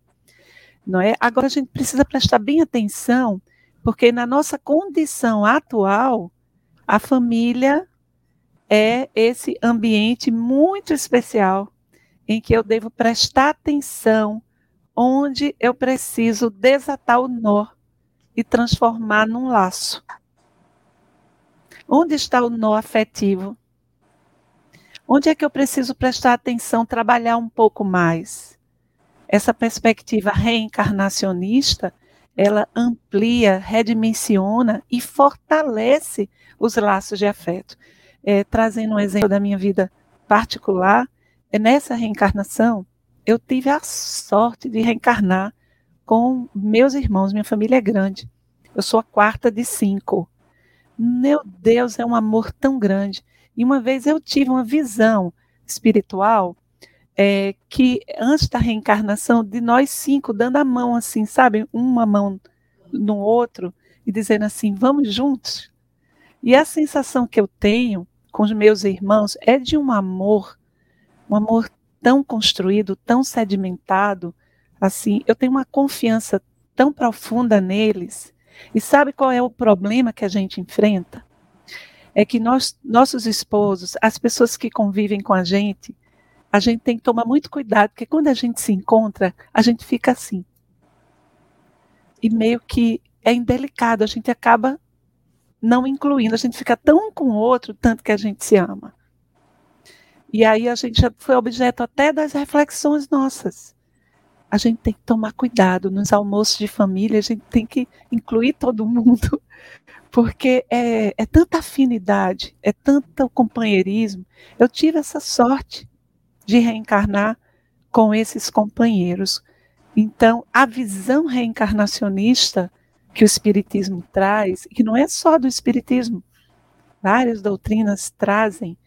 Não 0.85 1.01
é? 1.01 1.15
Agora 1.19 1.47
a 1.47 1.49
gente 1.49 1.69
precisa 1.69 2.05
prestar 2.05 2.39
bem 2.39 2.61
atenção, 2.61 3.41
porque 3.83 4.11
na 4.11 4.25
nossa 4.25 4.57
condição 4.57 5.45
atual, 5.45 6.31
a 6.87 6.99
família 6.99 7.87
é 8.69 9.09
esse 9.13 9.57
ambiente 9.61 10.31
muito 10.31 10.93
especial 10.93 11.71
em 12.27 12.41
que 12.41 12.53
eu 12.53 12.63
devo 12.63 12.89
prestar 12.89 13.49
atenção, 13.49 14.41
onde 14.95 15.55
eu 15.59 15.73
preciso 15.73 16.49
desatar 16.49 17.19
o 17.19 17.27
nó 17.27 17.67
e 18.35 18.43
transformar 18.43 19.27
num 19.27 19.47
laço. 19.47 20.03
Onde 21.87 22.15
está 22.15 22.43
o 22.43 22.49
nó 22.49 22.73
afetivo? 22.73 23.57
Onde 25.07 25.29
é 25.29 25.35
que 25.35 25.45
eu 25.45 25.49
preciso 25.49 25.95
prestar 25.95 26.33
atenção, 26.33 26.85
trabalhar 26.85 27.37
um 27.37 27.47
pouco 27.47 27.83
mais? 27.83 28.59
Essa 29.27 29.53
perspectiva 29.53 30.31
reencarnacionista, 30.31 31.93
ela 32.35 32.67
amplia, 32.75 33.57
redimensiona 33.57 34.83
e 34.91 34.99
fortalece 34.99 36.29
os 36.59 36.75
laços 36.75 37.17
de 37.17 37.25
afeto. 37.25 37.77
É, 38.23 38.43
trazendo 38.43 38.95
um 38.95 38.99
exemplo 38.99 39.29
da 39.29 39.39
minha 39.39 39.57
vida 39.57 39.89
particular, 40.27 41.07
nessa 41.53 41.95
reencarnação, 41.95 42.85
eu 43.25 43.37
tive 43.37 43.69
a 43.69 43.79
sorte 43.81 44.69
de 44.69 44.81
reencarnar 44.81 45.53
com 46.05 46.47
meus 46.55 46.93
irmãos, 46.93 47.33
minha 47.33 47.43
família 47.43 47.75
é 47.75 47.81
grande. 47.81 48.29
Eu 48.73 48.81
sou 48.81 48.99
a 48.99 49.03
quarta 49.03 49.51
de 49.51 49.65
cinco. 49.65 50.29
Meu 50.97 51.41
Deus, 51.43 51.99
é 51.99 52.05
um 52.05 52.15
amor 52.15 52.51
tão 52.51 52.79
grande. 52.79 53.23
E 53.55 53.63
uma 53.63 53.81
vez 53.81 54.05
eu 54.05 54.19
tive 54.19 54.49
uma 54.49 54.63
visão 54.63 55.33
espiritual 55.65 56.55
é, 57.17 57.55
que 57.67 57.99
antes 58.19 58.47
da 58.47 58.59
reencarnação, 58.59 59.43
de 59.43 59.59
nós 59.59 59.89
cinco, 59.89 60.31
dando 60.31 60.57
a 60.57 60.63
mão 60.63 60.95
assim, 60.95 61.25
sabe? 61.25 61.67
Uma 61.73 62.05
mão 62.05 62.39
no 62.93 63.17
outro 63.17 63.73
e 64.05 64.11
dizendo 64.11 64.45
assim: 64.45 64.73
vamos 64.75 65.13
juntos. 65.13 65.71
E 66.41 66.55
a 66.55 66.63
sensação 66.63 67.27
que 67.27 67.41
eu 67.41 67.47
tenho 67.47 68.07
com 68.31 68.43
os 68.43 68.53
meus 68.53 68.83
irmãos 68.83 69.35
é 69.41 69.57
de 69.57 69.75
um 69.75 69.91
amor, 69.91 70.57
um 71.29 71.35
amor 71.35 71.69
tão 72.01 72.23
construído, 72.23 72.95
tão 72.95 73.23
sedimentado, 73.23 74.33
assim, 74.79 75.21
eu 75.27 75.35
tenho 75.35 75.51
uma 75.51 75.65
confiança 75.65 76.41
tão 76.75 76.93
profunda 76.93 77.59
neles. 77.59 78.33
E 78.73 78.79
sabe 78.79 79.13
qual 79.13 79.31
é 79.31 79.41
o 79.41 79.49
problema 79.49 80.13
que 80.13 80.25
a 80.25 80.29
gente 80.29 80.61
enfrenta? 80.61 81.27
é 82.17 82.25
que 82.25 82.39
nós, 82.39 82.75
nossos 82.83 83.27
esposos, 83.27 83.95
as 84.01 84.17
pessoas 84.17 84.57
que 84.57 84.71
convivem 84.71 85.21
com 85.21 85.33
a 85.33 85.43
gente, 85.43 85.95
a 86.51 86.59
gente 86.59 86.79
tem 86.79 86.97
que 86.97 87.03
tomar 87.03 87.25
muito 87.25 87.47
cuidado, 87.47 87.91
porque 87.91 88.07
quando 88.07 88.27
a 88.27 88.33
gente 88.33 88.59
se 88.59 88.73
encontra, 88.73 89.35
a 89.53 89.61
gente 89.61 89.85
fica 89.85 90.13
assim. 90.13 90.43
E 92.19 92.27
meio 92.27 92.59
que 92.59 92.99
é 93.23 93.31
indelicado, 93.31 94.03
a 94.03 94.07
gente 94.07 94.31
acaba 94.31 94.79
não 95.61 95.85
incluindo, 95.85 96.33
a 96.33 96.39
gente 96.39 96.57
fica 96.57 96.75
tão 96.75 97.11
com 97.11 97.25
o 97.25 97.35
outro, 97.35 97.71
tanto 97.75 98.03
que 98.03 98.11
a 98.11 98.17
gente 98.17 98.43
se 98.43 98.55
ama. 98.55 98.95
E 100.31 100.43
aí 100.43 100.67
a 100.67 100.75
gente 100.75 101.01
foi 101.17 101.35
objeto 101.35 101.83
até 101.83 102.11
das 102.11 102.33
reflexões 102.33 103.09
nossas. 103.09 103.75
A 104.49 104.57
gente 104.57 104.77
tem 104.77 104.93
que 104.93 105.01
tomar 105.05 105.33
cuidado 105.33 105.91
nos 105.91 106.13
almoços 106.13 106.57
de 106.57 106.67
família, 106.67 107.19
a 107.19 107.23
gente 107.23 107.43
tem 107.49 107.65
que 107.65 107.87
incluir 108.11 108.53
todo 108.53 108.85
mundo, 108.85 109.41
porque 110.11 110.65
é, 110.69 111.13
é 111.17 111.25
tanta 111.25 111.59
afinidade, 111.59 112.55
é 112.61 112.71
tanto 112.71 113.29
companheirismo. 113.29 114.25
Eu 114.57 114.69
tive 114.69 114.99
essa 114.99 115.19
sorte 115.19 115.87
de 116.45 116.59
reencarnar 116.59 117.37
com 117.91 118.13
esses 118.13 118.49
companheiros. 118.49 119.41
Então, 119.95 120.45
a 120.53 120.65
visão 120.65 121.25
reencarnacionista 121.25 122.71
que 123.13 123.23
o 123.23 123.25
Espiritismo 123.25 124.03
traz, 124.11 124.67
que 124.69 124.83
não 124.83 124.95
é 124.95 125.07
só 125.07 125.37
do 125.37 125.47
Espiritismo, 125.47 126.23
várias 127.01 127.41
doutrinas 127.41 128.13
trazem 128.17 128.77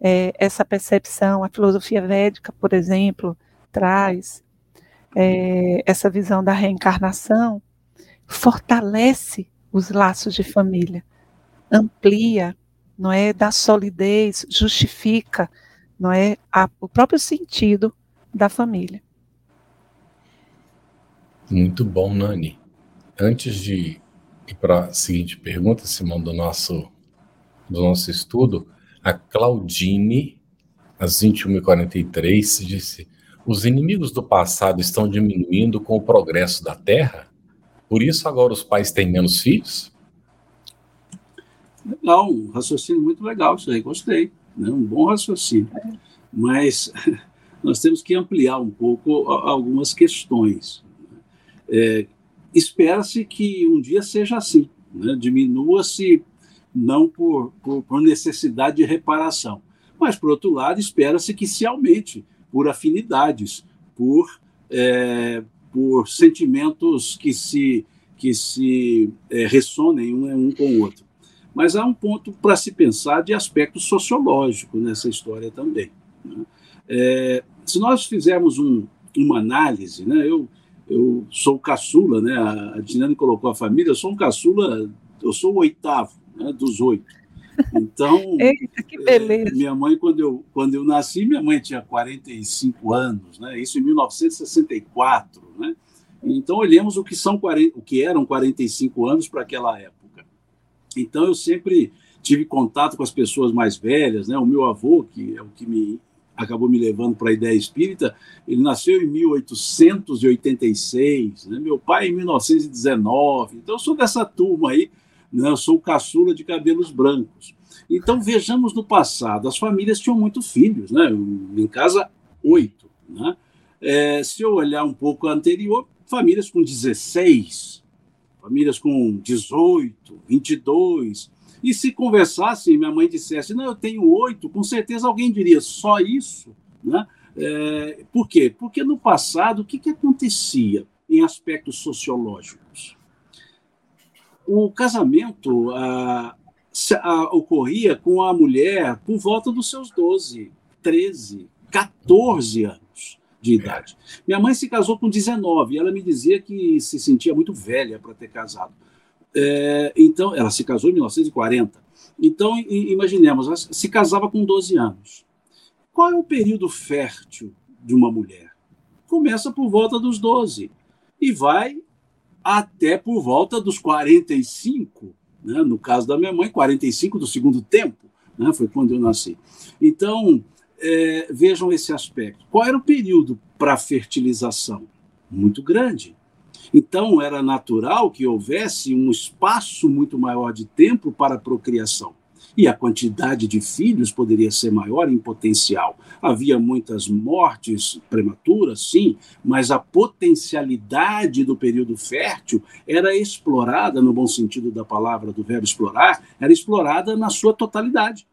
é, 0.00 0.32
essa 0.38 0.64
percepção. 0.64 1.44
A 1.44 1.48
filosofia 1.48 2.06
védica, 2.06 2.52
por 2.52 2.72
exemplo, 2.72 3.36
traz 3.70 4.42
é, 5.16 5.82
essa 5.86 6.08
visão 6.08 6.42
da 6.42 6.52
reencarnação, 6.52 7.62
fortalece 8.26 9.48
os 9.72 9.90
laços 9.90 10.34
de 10.34 10.42
família, 10.42 11.04
amplia, 11.70 12.56
não 12.98 13.12
é, 13.12 13.32
dá 13.32 13.50
solidez, 13.50 14.46
justifica, 14.48 15.50
não 15.98 16.12
é, 16.12 16.36
a, 16.52 16.68
o 16.80 16.88
próprio 16.88 17.18
sentido 17.18 17.94
da 18.34 18.48
família. 18.48 19.02
Muito 21.50 21.84
bom, 21.84 22.14
Nani. 22.14 22.58
Antes 23.18 23.56
de 23.56 24.00
ir 24.46 24.54
para 24.60 24.86
a 24.86 24.92
seguinte 24.92 25.36
pergunta, 25.36 25.84
Simão, 25.86 26.20
do 26.22 26.32
nosso, 26.32 26.90
do 27.68 27.82
nosso 27.82 28.10
estudo, 28.10 28.68
a 29.02 29.12
Claudine, 29.12 30.40
às 30.98 31.22
21h43, 31.22 32.64
disse: 32.64 33.08
Os 33.46 33.64
inimigos 33.64 34.12
do 34.12 34.22
passado 34.22 34.80
estão 34.80 35.08
diminuindo 35.08 35.80
com 35.80 35.96
o 35.96 36.02
progresso 36.02 36.62
da 36.62 36.74
Terra? 36.74 37.28
Por 37.88 38.02
isso 38.02 38.28
agora 38.28 38.52
os 38.52 38.62
pais 38.62 38.92
têm 38.92 39.10
menos 39.10 39.40
filhos? 39.40 39.92
Legal, 41.84 42.30
um 42.30 42.50
raciocínio 42.50 43.02
muito 43.02 43.24
legal 43.24 43.56
isso 43.56 43.70
aí, 43.70 43.80
gostei. 43.80 44.30
Né? 44.56 44.70
Um 44.70 44.84
bom 44.84 45.06
raciocínio. 45.06 45.68
Mas 46.32 46.92
nós 47.62 47.80
temos 47.80 48.02
que 48.02 48.14
ampliar 48.14 48.58
um 48.58 48.70
pouco 48.70 49.28
algumas 49.30 49.92
questões. 49.92 50.84
É, 51.68 52.06
Espera-se 52.54 53.24
que 53.24 53.66
um 53.68 53.80
dia 53.80 54.02
seja 54.02 54.36
assim, 54.36 54.68
né? 54.92 55.16
diminua-se 55.16 56.24
não 56.74 57.08
por, 57.08 57.52
por, 57.62 57.82
por, 57.82 58.00
necessidade 58.00 58.76
de 58.76 58.84
reparação, 58.84 59.60
mas, 59.98 60.16
por 60.16 60.30
outro 60.30 60.50
lado, 60.52 60.80
espera-se 60.80 61.34
que 61.34 61.46
se 61.46 61.66
aumente 61.66 62.24
por 62.50 62.68
afinidades, 62.68 63.64
por, 63.94 64.40
é, 64.70 65.42
por 65.72 66.08
sentimentos 66.08 67.16
que 67.16 67.32
se, 67.34 67.84
que 68.16 68.32
se 68.32 69.12
é, 69.28 69.46
ressonem 69.46 70.14
um, 70.14 70.48
um 70.48 70.52
com 70.52 70.64
o 70.64 70.80
outro. 70.80 71.04
Mas 71.54 71.76
há 71.76 71.84
um 71.84 71.92
ponto 71.92 72.32
para 72.32 72.56
se 72.56 72.72
pensar 72.72 73.22
de 73.22 73.34
aspecto 73.34 73.78
sociológico 73.78 74.78
nessa 74.78 75.08
história 75.08 75.50
também. 75.50 75.90
Né? 76.24 76.46
É, 76.88 77.44
se 77.66 77.78
nós 77.78 78.06
fizermos 78.06 78.58
um, 78.58 78.86
uma 79.16 79.38
análise, 79.38 80.06
né, 80.06 80.26
eu, 80.26 80.48
eu 80.88 81.26
sou 81.30 81.58
caçula, 81.58 82.20
né, 82.20 82.36
a 82.36 82.80
Dinane 82.80 83.14
colocou 83.14 83.50
a 83.50 83.54
família, 83.54 83.90
eu 83.90 83.94
sou 83.94 84.12
um 84.12 84.16
caçula, 84.16 84.90
eu 85.22 85.32
sou 85.32 85.52
o 85.54 85.58
oitavo 85.58 86.19
né, 86.42 86.52
dos 86.52 86.80
oito. 86.80 87.04
Então, 87.74 88.18
Eita, 88.40 88.82
que 88.82 89.02
beleza. 89.02 89.50
É, 89.50 89.52
minha 89.52 89.74
mãe, 89.74 89.96
quando 89.96 90.20
eu, 90.20 90.44
quando 90.52 90.74
eu 90.74 90.84
nasci, 90.84 91.26
minha 91.26 91.42
mãe 91.42 91.60
tinha 91.60 91.82
45 91.82 92.92
anos, 92.92 93.38
né? 93.38 93.60
isso 93.60 93.78
em 93.78 93.82
1964. 93.82 95.42
Né? 95.58 95.76
Então, 96.22 96.56
olhemos 96.56 96.96
o 96.96 97.04
que, 97.04 97.14
são 97.14 97.38
40, 97.38 97.78
o 97.78 97.82
que 97.82 98.02
eram 98.02 98.24
45 98.24 99.06
anos 99.06 99.28
para 99.28 99.42
aquela 99.42 99.78
época. 99.78 100.24
Então, 100.96 101.24
eu 101.24 101.34
sempre 101.34 101.92
tive 102.22 102.44
contato 102.44 102.96
com 102.96 103.02
as 103.02 103.10
pessoas 103.10 103.52
mais 103.52 103.76
velhas, 103.76 104.28
né? 104.28 104.36
O 104.36 104.44
meu 104.44 104.64
avô, 104.64 105.04
que 105.04 105.34
é 105.36 105.42
o 105.42 105.48
que 105.48 105.66
me 105.66 105.98
acabou 106.36 106.68
me 106.68 106.78
levando 106.78 107.16
para 107.16 107.30
a 107.30 107.32
ideia 107.32 107.54
espírita, 107.54 108.14
ele 108.48 108.62
nasceu 108.62 109.00
em 109.02 109.06
1886, 109.06 111.46
né? 111.46 111.58
meu 111.58 111.78
pai 111.78 112.08
em 112.08 112.16
1919. 112.16 113.58
Então 113.58 113.74
eu 113.74 113.78
sou 113.78 113.94
dessa 113.94 114.24
turma 114.24 114.70
aí, 114.70 114.90
né? 115.32 115.48
eu 115.48 115.56
sou 115.56 115.80
caçula 115.80 116.34
de 116.34 116.44
cabelos 116.44 116.90
brancos. 116.90 117.54
Então 117.88 118.20
vejamos 118.20 118.74
no 118.74 118.84
passado, 118.84 119.48
as 119.48 119.56
famílias 119.56 119.98
tinham 119.98 120.16
muito 120.16 120.40
filhos, 120.40 120.90
né? 120.90 121.10
Em 121.10 121.66
casa 121.66 122.08
oito, 122.42 122.88
né? 123.08 123.36
É, 123.80 124.22
se 124.22 124.42
eu 124.42 124.54
olhar 124.54 124.84
um 124.84 124.92
pouco 124.92 125.26
anterior, 125.26 125.88
famílias 126.06 126.50
com 126.50 126.62
16, 126.62 127.82
famílias 128.40 128.78
com 128.78 129.16
18, 129.16 130.20
22. 130.28 131.30
E 131.62 131.74
se 131.74 131.92
conversasse, 131.92 132.76
minha 132.76 132.90
mãe 132.90 133.08
dissesse, 133.08 133.54
não, 133.54 133.64
eu 133.64 133.74
tenho 133.74 134.08
oito, 134.08 134.48
com 134.48 134.62
certeza 134.62 135.06
alguém 135.06 135.30
diria, 135.30 135.60
só 135.60 135.98
isso? 135.98 136.54
Né? 136.82 137.06
É, 137.36 138.04
por 138.12 138.28
quê? 138.28 138.54
Porque 138.56 138.82
no 138.82 138.98
passado, 138.98 139.62
o 139.62 139.64
que, 139.64 139.78
que 139.78 139.90
acontecia 139.90 140.86
em 141.08 141.22
aspectos 141.22 141.78
sociológicos? 141.78 142.96
O 144.52 144.68
casamento 144.68 145.68
ocorria 147.30 147.94
com 147.94 148.20
a 148.20 148.34
mulher 148.34 148.98
por 149.06 149.16
volta 149.16 149.52
dos 149.52 149.70
seus 149.70 149.92
12, 149.92 150.50
13, 150.82 151.48
14 151.70 152.64
anos 152.64 153.20
de 153.40 153.54
idade. 153.54 153.96
Minha 154.26 154.40
mãe 154.40 154.52
se 154.52 154.68
casou 154.68 154.98
com 154.98 155.08
19 155.08 155.72
e 155.72 155.78
ela 155.78 155.92
me 155.92 156.02
dizia 156.02 156.42
que 156.42 156.80
se 156.80 156.98
sentia 156.98 157.32
muito 157.32 157.54
velha 157.54 158.00
para 158.00 158.12
ter 158.12 158.26
casado. 158.28 158.74
É, 159.32 159.92
então, 159.96 160.34
ela 160.34 160.50
se 160.50 160.64
casou 160.64 160.90
em 160.90 160.94
1940. 160.94 161.80
Então, 162.20 162.58
imaginemos, 162.58 163.46
ela 163.46 163.56
se 163.56 163.88
casava 163.88 164.28
com 164.28 164.44
12 164.44 164.76
anos. 164.76 165.24
Qual 165.92 166.10
é 166.10 166.16
o 166.16 166.24
período 166.24 166.68
fértil 166.68 167.54
de 167.84 167.94
uma 167.94 168.10
mulher? 168.10 168.50
Começa 169.06 169.52
por 169.52 169.70
volta 169.70 169.96
dos 170.00 170.18
12 170.18 170.72
e 171.20 171.30
vai 171.30 171.80
até 172.42 172.96
por 172.96 173.22
volta 173.22 173.60
dos 173.60 173.78
45, 173.78 175.14
né? 175.44 175.62
no 175.62 175.78
caso 175.78 176.06
da 176.06 176.18
minha 176.18 176.32
mãe, 176.32 176.48
45 176.48 177.18
do 177.18 177.26
segundo 177.26 177.60
tempo, 177.62 178.06
né? 178.38 178.52
foi 178.52 178.68
quando 178.68 178.94
eu 178.94 179.00
nasci. 179.00 179.36
Então, 179.80 180.42
é, 180.78 181.28
vejam 181.30 181.72
esse 181.72 181.92
aspecto. 181.92 182.44
Qual 182.50 182.66
era 182.66 182.76
o 182.76 182.82
período 182.82 183.38
para 183.58 183.76
fertilização? 183.76 184.86
Muito 185.30 185.62
grande. 185.62 186.16
Então, 186.72 187.20
era 187.20 187.42
natural 187.42 188.10
que 188.10 188.26
houvesse 188.26 188.94
um 188.94 189.10
espaço 189.10 189.88
muito 189.88 190.18
maior 190.18 190.52
de 190.52 190.64
tempo 190.64 191.12
para 191.12 191.34
a 191.34 191.38
procriação. 191.38 192.14
E 192.60 192.68
a 192.68 192.74
quantidade 192.74 193.48
de 193.48 193.58
filhos 193.58 194.12
poderia 194.12 194.50
ser 194.50 194.70
maior 194.70 195.10
em 195.10 195.16
potencial. 195.16 195.98
Havia 196.20 196.58
muitas 196.58 197.08
mortes 197.08 197.98
prematuras, 198.10 198.82
sim, 198.90 199.16
mas 199.42 199.70
a 199.70 199.78
potencialidade 199.78 201.42
do 201.42 201.56
período 201.56 201.96
fértil 201.96 202.62
era 202.86 203.16
explorada, 203.16 204.02
no 204.02 204.12
bom 204.12 204.26
sentido 204.26 204.70
da 204.70 204.84
palavra, 204.84 205.32
do 205.32 205.42
verbo 205.42 205.64
explorar, 205.64 206.22
era 206.38 206.52
explorada 206.52 207.16
na 207.16 207.30
sua 207.30 207.54
totalidade. 207.54 208.28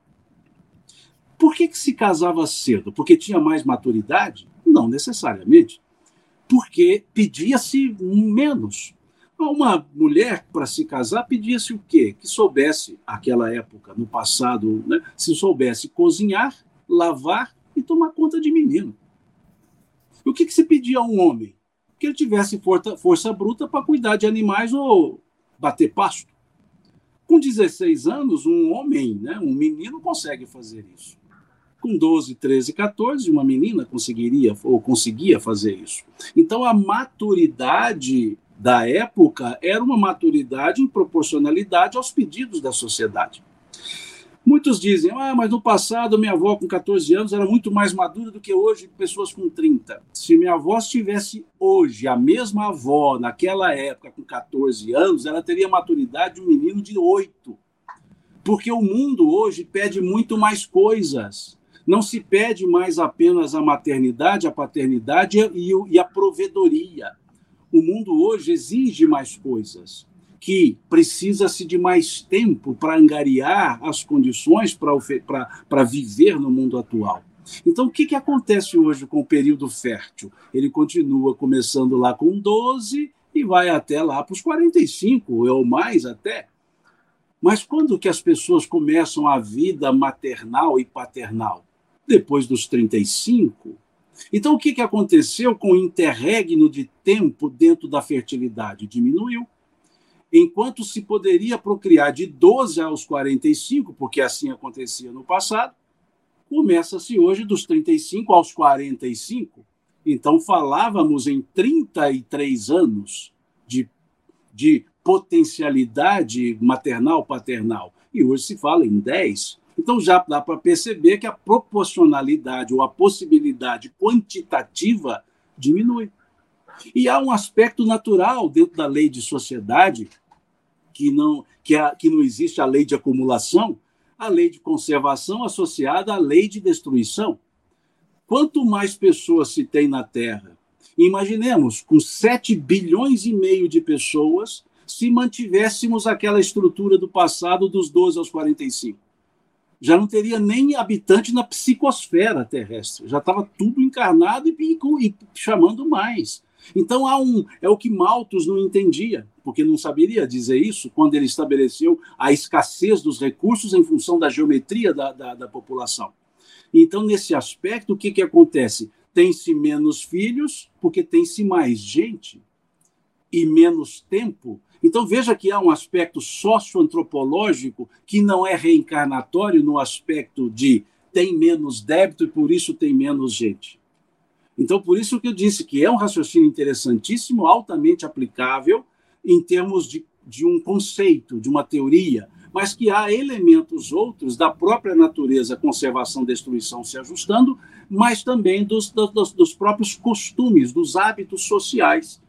Por 1.37 1.55
que, 1.55 1.69
que 1.69 1.77
se 1.77 1.93
casava 1.93 2.45
cedo? 2.45 2.91
Porque 2.91 3.15
tinha 3.15 3.39
mais 3.39 3.63
maturidade? 3.63 4.45
Não 4.65 4.89
necessariamente. 4.89 5.79
Porque 6.49 7.05
pedia-se 7.13 7.95
menos. 7.97 8.93
Uma 9.39 9.85
mulher, 9.93 10.47
para 10.51 10.65
se 10.65 10.83
casar, 10.83 11.23
pedia-se 11.23 11.71
o 11.71 11.79
quê? 11.87 12.15
Que 12.19 12.27
soubesse, 12.27 12.97
aquela 13.05 13.53
época, 13.53 13.93
no 13.95 14.07
passado, 14.07 14.83
né, 14.87 14.99
se 15.15 15.35
soubesse 15.35 15.87
cozinhar, 15.89 16.55
lavar 16.89 17.55
e 17.75 17.83
tomar 17.83 18.11
conta 18.13 18.41
de 18.41 18.51
menino. 18.51 18.95
E 20.25 20.29
o 20.29 20.33
que, 20.33 20.45
que 20.45 20.53
se 20.53 20.63
pedia 20.63 20.97
a 20.97 21.03
um 21.03 21.19
homem? 21.19 21.55
Que 21.99 22.07
ele 22.07 22.15
tivesse 22.15 22.57
força, 22.59 22.97
força 22.97 23.31
bruta 23.31 23.67
para 23.67 23.85
cuidar 23.85 24.15
de 24.15 24.25
animais 24.25 24.73
ou 24.73 25.21
bater 25.59 25.93
pasto. 25.93 26.31
Com 27.27 27.39
16 27.39 28.07
anos, 28.07 28.45
um 28.45 28.71
homem, 28.71 29.15
né, 29.15 29.37
um 29.39 29.53
menino, 29.53 30.01
consegue 30.01 30.47
fazer 30.47 30.83
isso. 30.95 31.15
Com 31.79 31.95
12, 31.95 32.33
13, 32.33 32.73
14, 32.73 33.29
uma 33.29 33.43
menina 33.43 33.85
conseguiria 33.85 34.57
ou 34.63 34.81
conseguia 34.81 35.39
fazer 35.39 35.75
isso. 35.75 36.03
Então, 36.35 36.63
a 36.63 36.73
maturidade 36.73 38.35
da 38.59 38.87
época 38.89 39.57
era 39.61 39.83
uma 39.83 39.97
maturidade 39.97 40.81
em 40.81 40.87
proporcionalidade 40.87 41.97
aos 41.97 42.11
pedidos 42.11 42.59
da 42.59 42.71
sociedade. 42.71 43.43
Muitos 44.43 44.79
dizem, 44.79 45.11
ah, 45.11 45.35
mas 45.35 45.49
no 45.49 45.61
passado 45.61 46.17
minha 46.17 46.31
avó 46.31 46.55
com 46.55 46.65
14 46.65 47.13
anos 47.13 47.33
era 47.33 47.45
muito 47.45 47.69
mais 47.69 47.93
madura 47.93 48.31
do 48.31 48.39
que 48.39 48.53
hoje 48.53 48.89
pessoas 48.97 49.33
com 49.33 49.49
30. 49.49 50.01
Se 50.13 50.37
minha 50.37 50.53
avó 50.53 50.77
estivesse 50.77 51.45
hoje, 51.59 52.07
a 52.07 52.15
mesma 52.15 52.69
avó, 52.69 53.19
naquela 53.19 53.73
época, 53.73 54.09
com 54.09 54.23
14 54.23 54.93
anos, 54.93 55.25
ela 55.25 55.43
teria 55.43 55.67
maturidade 55.67 56.35
de 56.35 56.41
um 56.41 56.47
menino 56.47 56.81
de 56.81 56.97
8. 56.97 57.57
Porque 58.41 58.71
o 58.71 58.81
mundo 58.81 59.29
hoje 59.29 59.65
pede 59.65 59.99
muito 59.99 60.37
mais 60.37 60.65
coisas. 60.65 61.59
Não 61.85 62.01
se 62.01 62.21
pede 62.21 62.65
mais 62.65 62.97
apenas 62.97 63.53
a 63.53 63.61
maternidade, 63.61 64.47
a 64.47 64.51
paternidade 64.51 65.39
e 65.53 65.99
a 65.99 66.05
provedoria. 66.05 67.11
O 67.71 67.81
mundo 67.81 68.21
hoje 68.21 68.51
exige 68.51 69.05
mais 69.05 69.35
coisas, 69.37 70.07
que 70.39 70.77
precisa-se 70.89 71.65
de 71.65 71.77
mais 71.77 72.21
tempo 72.21 72.73
para 72.73 72.97
angariar 72.97 73.79
as 73.83 74.03
condições 74.03 74.73
para 74.73 75.83
viver 75.83 76.39
no 76.39 76.49
mundo 76.49 76.77
atual. 76.77 77.23
Então, 77.65 77.85
o 77.85 77.89
que, 77.89 78.05
que 78.05 78.15
acontece 78.15 78.77
hoje 78.77 79.07
com 79.07 79.19
o 79.19 79.25
período 79.25 79.69
fértil? 79.69 80.31
Ele 80.53 80.69
continua 80.69 81.33
começando 81.33 81.95
lá 81.95 82.13
com 82.13 82.37
12 82.37 83.11
e 83.33 83.43
vai 83.43 83.69
até 83.69 84.03
lá 84.03 84.21
para 84.23 84.33
os 84.33 84.41
45, 84.41 85.47
ou 85.47 85.65
mais 85.65 86.05
até. 86.05 86.47
Mas 87.41 87.63
quando 87.63 87.99
que 87.99 88.09
as 88.09 88.21
pessoas 88.21 88.65
começam 88.65 89.27
a 89.27 89.39
vida 89.39 89.91
maternal 89.93 90.79
e 90.79 90.85
paternal? 90.85 91.63
depois 92.07 92.47
dos 92.47 92.65
35. 92.67 93.75
Então, 94.31 94.53
o 94.53 94.57
que, 94.57 94.73
que 94.73 94.81
aconteceu 94.81 95.55
com 95.55 95.71
o 95.71 95.75
interregno 95.75 96.69
de 96.69 96.89
tempo 97.03 97.49
dentro 97.49 97.87
da 97.87 98.01
fertilidade? 98.01 98.87
Diminuiu. 98.87 99.47
Enquanto 100.31 100.83
se 100.83 101.01
poderia 101.01 101.57
procriar 101.57 102.11
de 102.11 102.25
12 102.25 102.81
aos 102.81 103.05
45, 103.05 103.93
porque 103.93 104.19
assim 104.19 104.49
acontecia 104.51 105.11
no 105.11 105.23
passado, 105.23 105.73
começa-se 106.49 107.17
hoje 107.19 107.45
dos 107.45 107.65
35 107.65 108.33
aos 108.33 108.53
45. 108.53 109.65
Então, 110.05 110.39
falávamos 110.39 111.27
em 111.27 111.41
33 111.53 112.69
anos 112.69 113.33
de, 113.65 113.89
de 114.53 114.85
potencialidade 115.03 116.57
maternal-paternal, 116.61 117.93
e 118.13 118.23
hoje 118.23 118.43
se 118.43 118.57
fala 118.57 118.85
em 118.85 118.99
10. 118.99 119.59
Então 119.77 119.99
já 119.99 120.23
dá 120.27 120.41
para 120.41 120.57
perceber 120.57 121.17
que 121.17 121.27
a 121.27 121.31
proporcionalidade 121.31 122.73
ou 122.73 122.81
a 122.81 122.89
possibilidade 122.89 123.93
quantitativa 123.99 125.23
diminui. 125.57 126.11
E 126.95 127.07
há 127.07 127.19
um 127.19 127.31
aspecto 127.31 127.85
natural 127.85 128.49
dentro 128.49 128.75
da 128.75 128.87
lei 128.87 129.09
de 129.09 129.21
sociedade 129.21 130.09
que 130.93 131.11
não 131.11 131.45
que, 131.63 131.75
a, 131.75 131.93
que 131.93 132.09
não 132.09 132.21
existe 132.21 132.61
a 132.61 132.65
lei 132.65 132.85
de 132.85 132.95
acumulação, 132.95 133.77
a 134.17 134.29
lei 134.29 134.49
de 134.49 134.59
conservação 134.59 135.43
associada 135.43 136.13
à 136.13 136.17
lei 136.17 136.47
de 136.47 136.59
destruição. 136.59 137.37
Quanto 138.25 138.65
mais 138.65 138.95
pessoas 138.95 139.49
se 139.49 139.65
tem 139.65 139.87
na 139.87 140.03
Terra, 140.03 140.57
imaginemos, 140.97 141.81
com 141.81 141.99
7 141.99 142.55
bilhões 142.55 143.25
e 143.25 143.33
meio 143.33 143.67
de 143.67 143.81
pessoas, 143.81 144.63
se 144.87 145.09
mantivéssemos 145.11 146.07
aquela 146.07 146.39
estrutura 146.39 146.97
do 146.97 147.07
passado 147.07 147.67
dos 147.67 147.89
12 147.89 148.17
aos 148.17 148.29
45 148.29 149.06
já 149.79 149.97
não 149.97 150.07
teria 150.07 150.39
nem 150.39 150.75
habitante 150.75 151.33
na 151.33 151.43
psicosfera 151.43 152.43
terrestre, 152.43 153.07
já 153.07 153.19
estava 153.19 153.47
tudo 153.57 153.81
encarnado 153.81 154.47
e, 154.47 154.55
e, 154.59 155.07
e, 155.07 155.15
chamando 155.33 155.87
mais. 155.87 156.43
Então 156.75 157.07
há 157.07 157.17
um 157.19 157.45
é 157.61 157.69
o 157.69 157.77
que 157.77 157.89
Malthus 157.89 158.47
não 158.47 158.59
entendia, 158.59 159.27
porque 159.43 159.63
não 159.63 159.77
saberia 159.77 160.27
dizer 160.27 160.57
isso 160.57 160.89
quando 160.89 161.15
ele 161.15 161.25
estabeleceu 161.25 161.99
a 162.17 162.31
escassez 162.31 163.01
dos 163.01 163.19
recursos 163.19 163.73
em 163.73 163.83
função 163.83 164.19
da 164.19 164.29
geometria 164.29 164.93
da, 164.93 165.11
da, 165.11 165.35
da 165.35 165.47
população. 165.47 166.11
Então, 166.73 167.03
nesse 167.05 167.33
aspecto, 167.33 167.93
o 167.93 167.97
que, 167.97 168.11
que 168.11 168.21
acontece? 168.21 168.91
Tem-se 169.13 169.53
menos 169.53 170.03
filhos 170.03 170.69
porque 170.81 171.01
tem-se 171.01 171.43
mais 171.43 171.79
gente 171.79 172.41
e 173.31 173.45
menos 173.45 174.01
tempo 174.09 174.59
então 174.83 175.05
veja 175.05 175.35
que 175.35 175.51
há 175.51 175.59
um 175.59 175.69
aspecto 175.69 176.21
socioantropológico 176.21 177.89
que 178.05 178.21
não 178.21 178.45
é 178.45 178.55
reencarnatório 178.55 179.63
no 179.63 179.79
aspecto 179.79 180.49
de 180.49 180.83
tem 181.11 181.35
menos 181.35 181.81
débito 181.81 182.25
e 182.25 182.27
por 182.27 182.51
isso 182.51 182.73
tem 182.73 182.93
menos 182.93 183.33
gente. 183.33 183.79
Então 184.57 184.81
por 184.81 184.97
isso 184.97 185.19
que 185.19 185.27
eu 185.27 185.33
disse 185.33 185.63
que 185.63 185.83
é 185.83 185.89
um 185.89 185.95
raciocínio 185.95 186.47
interessantíssimo, 186.47 187.47
altamente 187.47 188.05
aplicável 188.05 188.85
em 189.25 189.41
termos 189.41 189.87
de, 189.87 190.05
de 190.25 190.45
um 190.45 190.59
conceito, 190.59 191.39
de 191.39 191.49
uma 191.49 191.63
teoria, 191.63 192.27
mas 192.53 192.73
que 192.73 192.89
há 192.89 193.11
elementos 193.11 193.91
outros 193.91 194.35
da 194.35 194.49
própria 194.49 194.95
natureza, 194.95 195.55
conservação, 195.55 196.23
destruição 196.23 196.83
se 196.83 196.97
ajustando, 196.97 197.57
mas 197.89 198.23
também 198.23 198.63
dos, 198.63 198.89
dos, 198.89 199.31
dos 199.31 199.53
próprios 199.53 199.95
costumes, 199.95 200.71
dos 200.71 200.95
hábitos 200.95 201.43
sociais. 201.43 202.21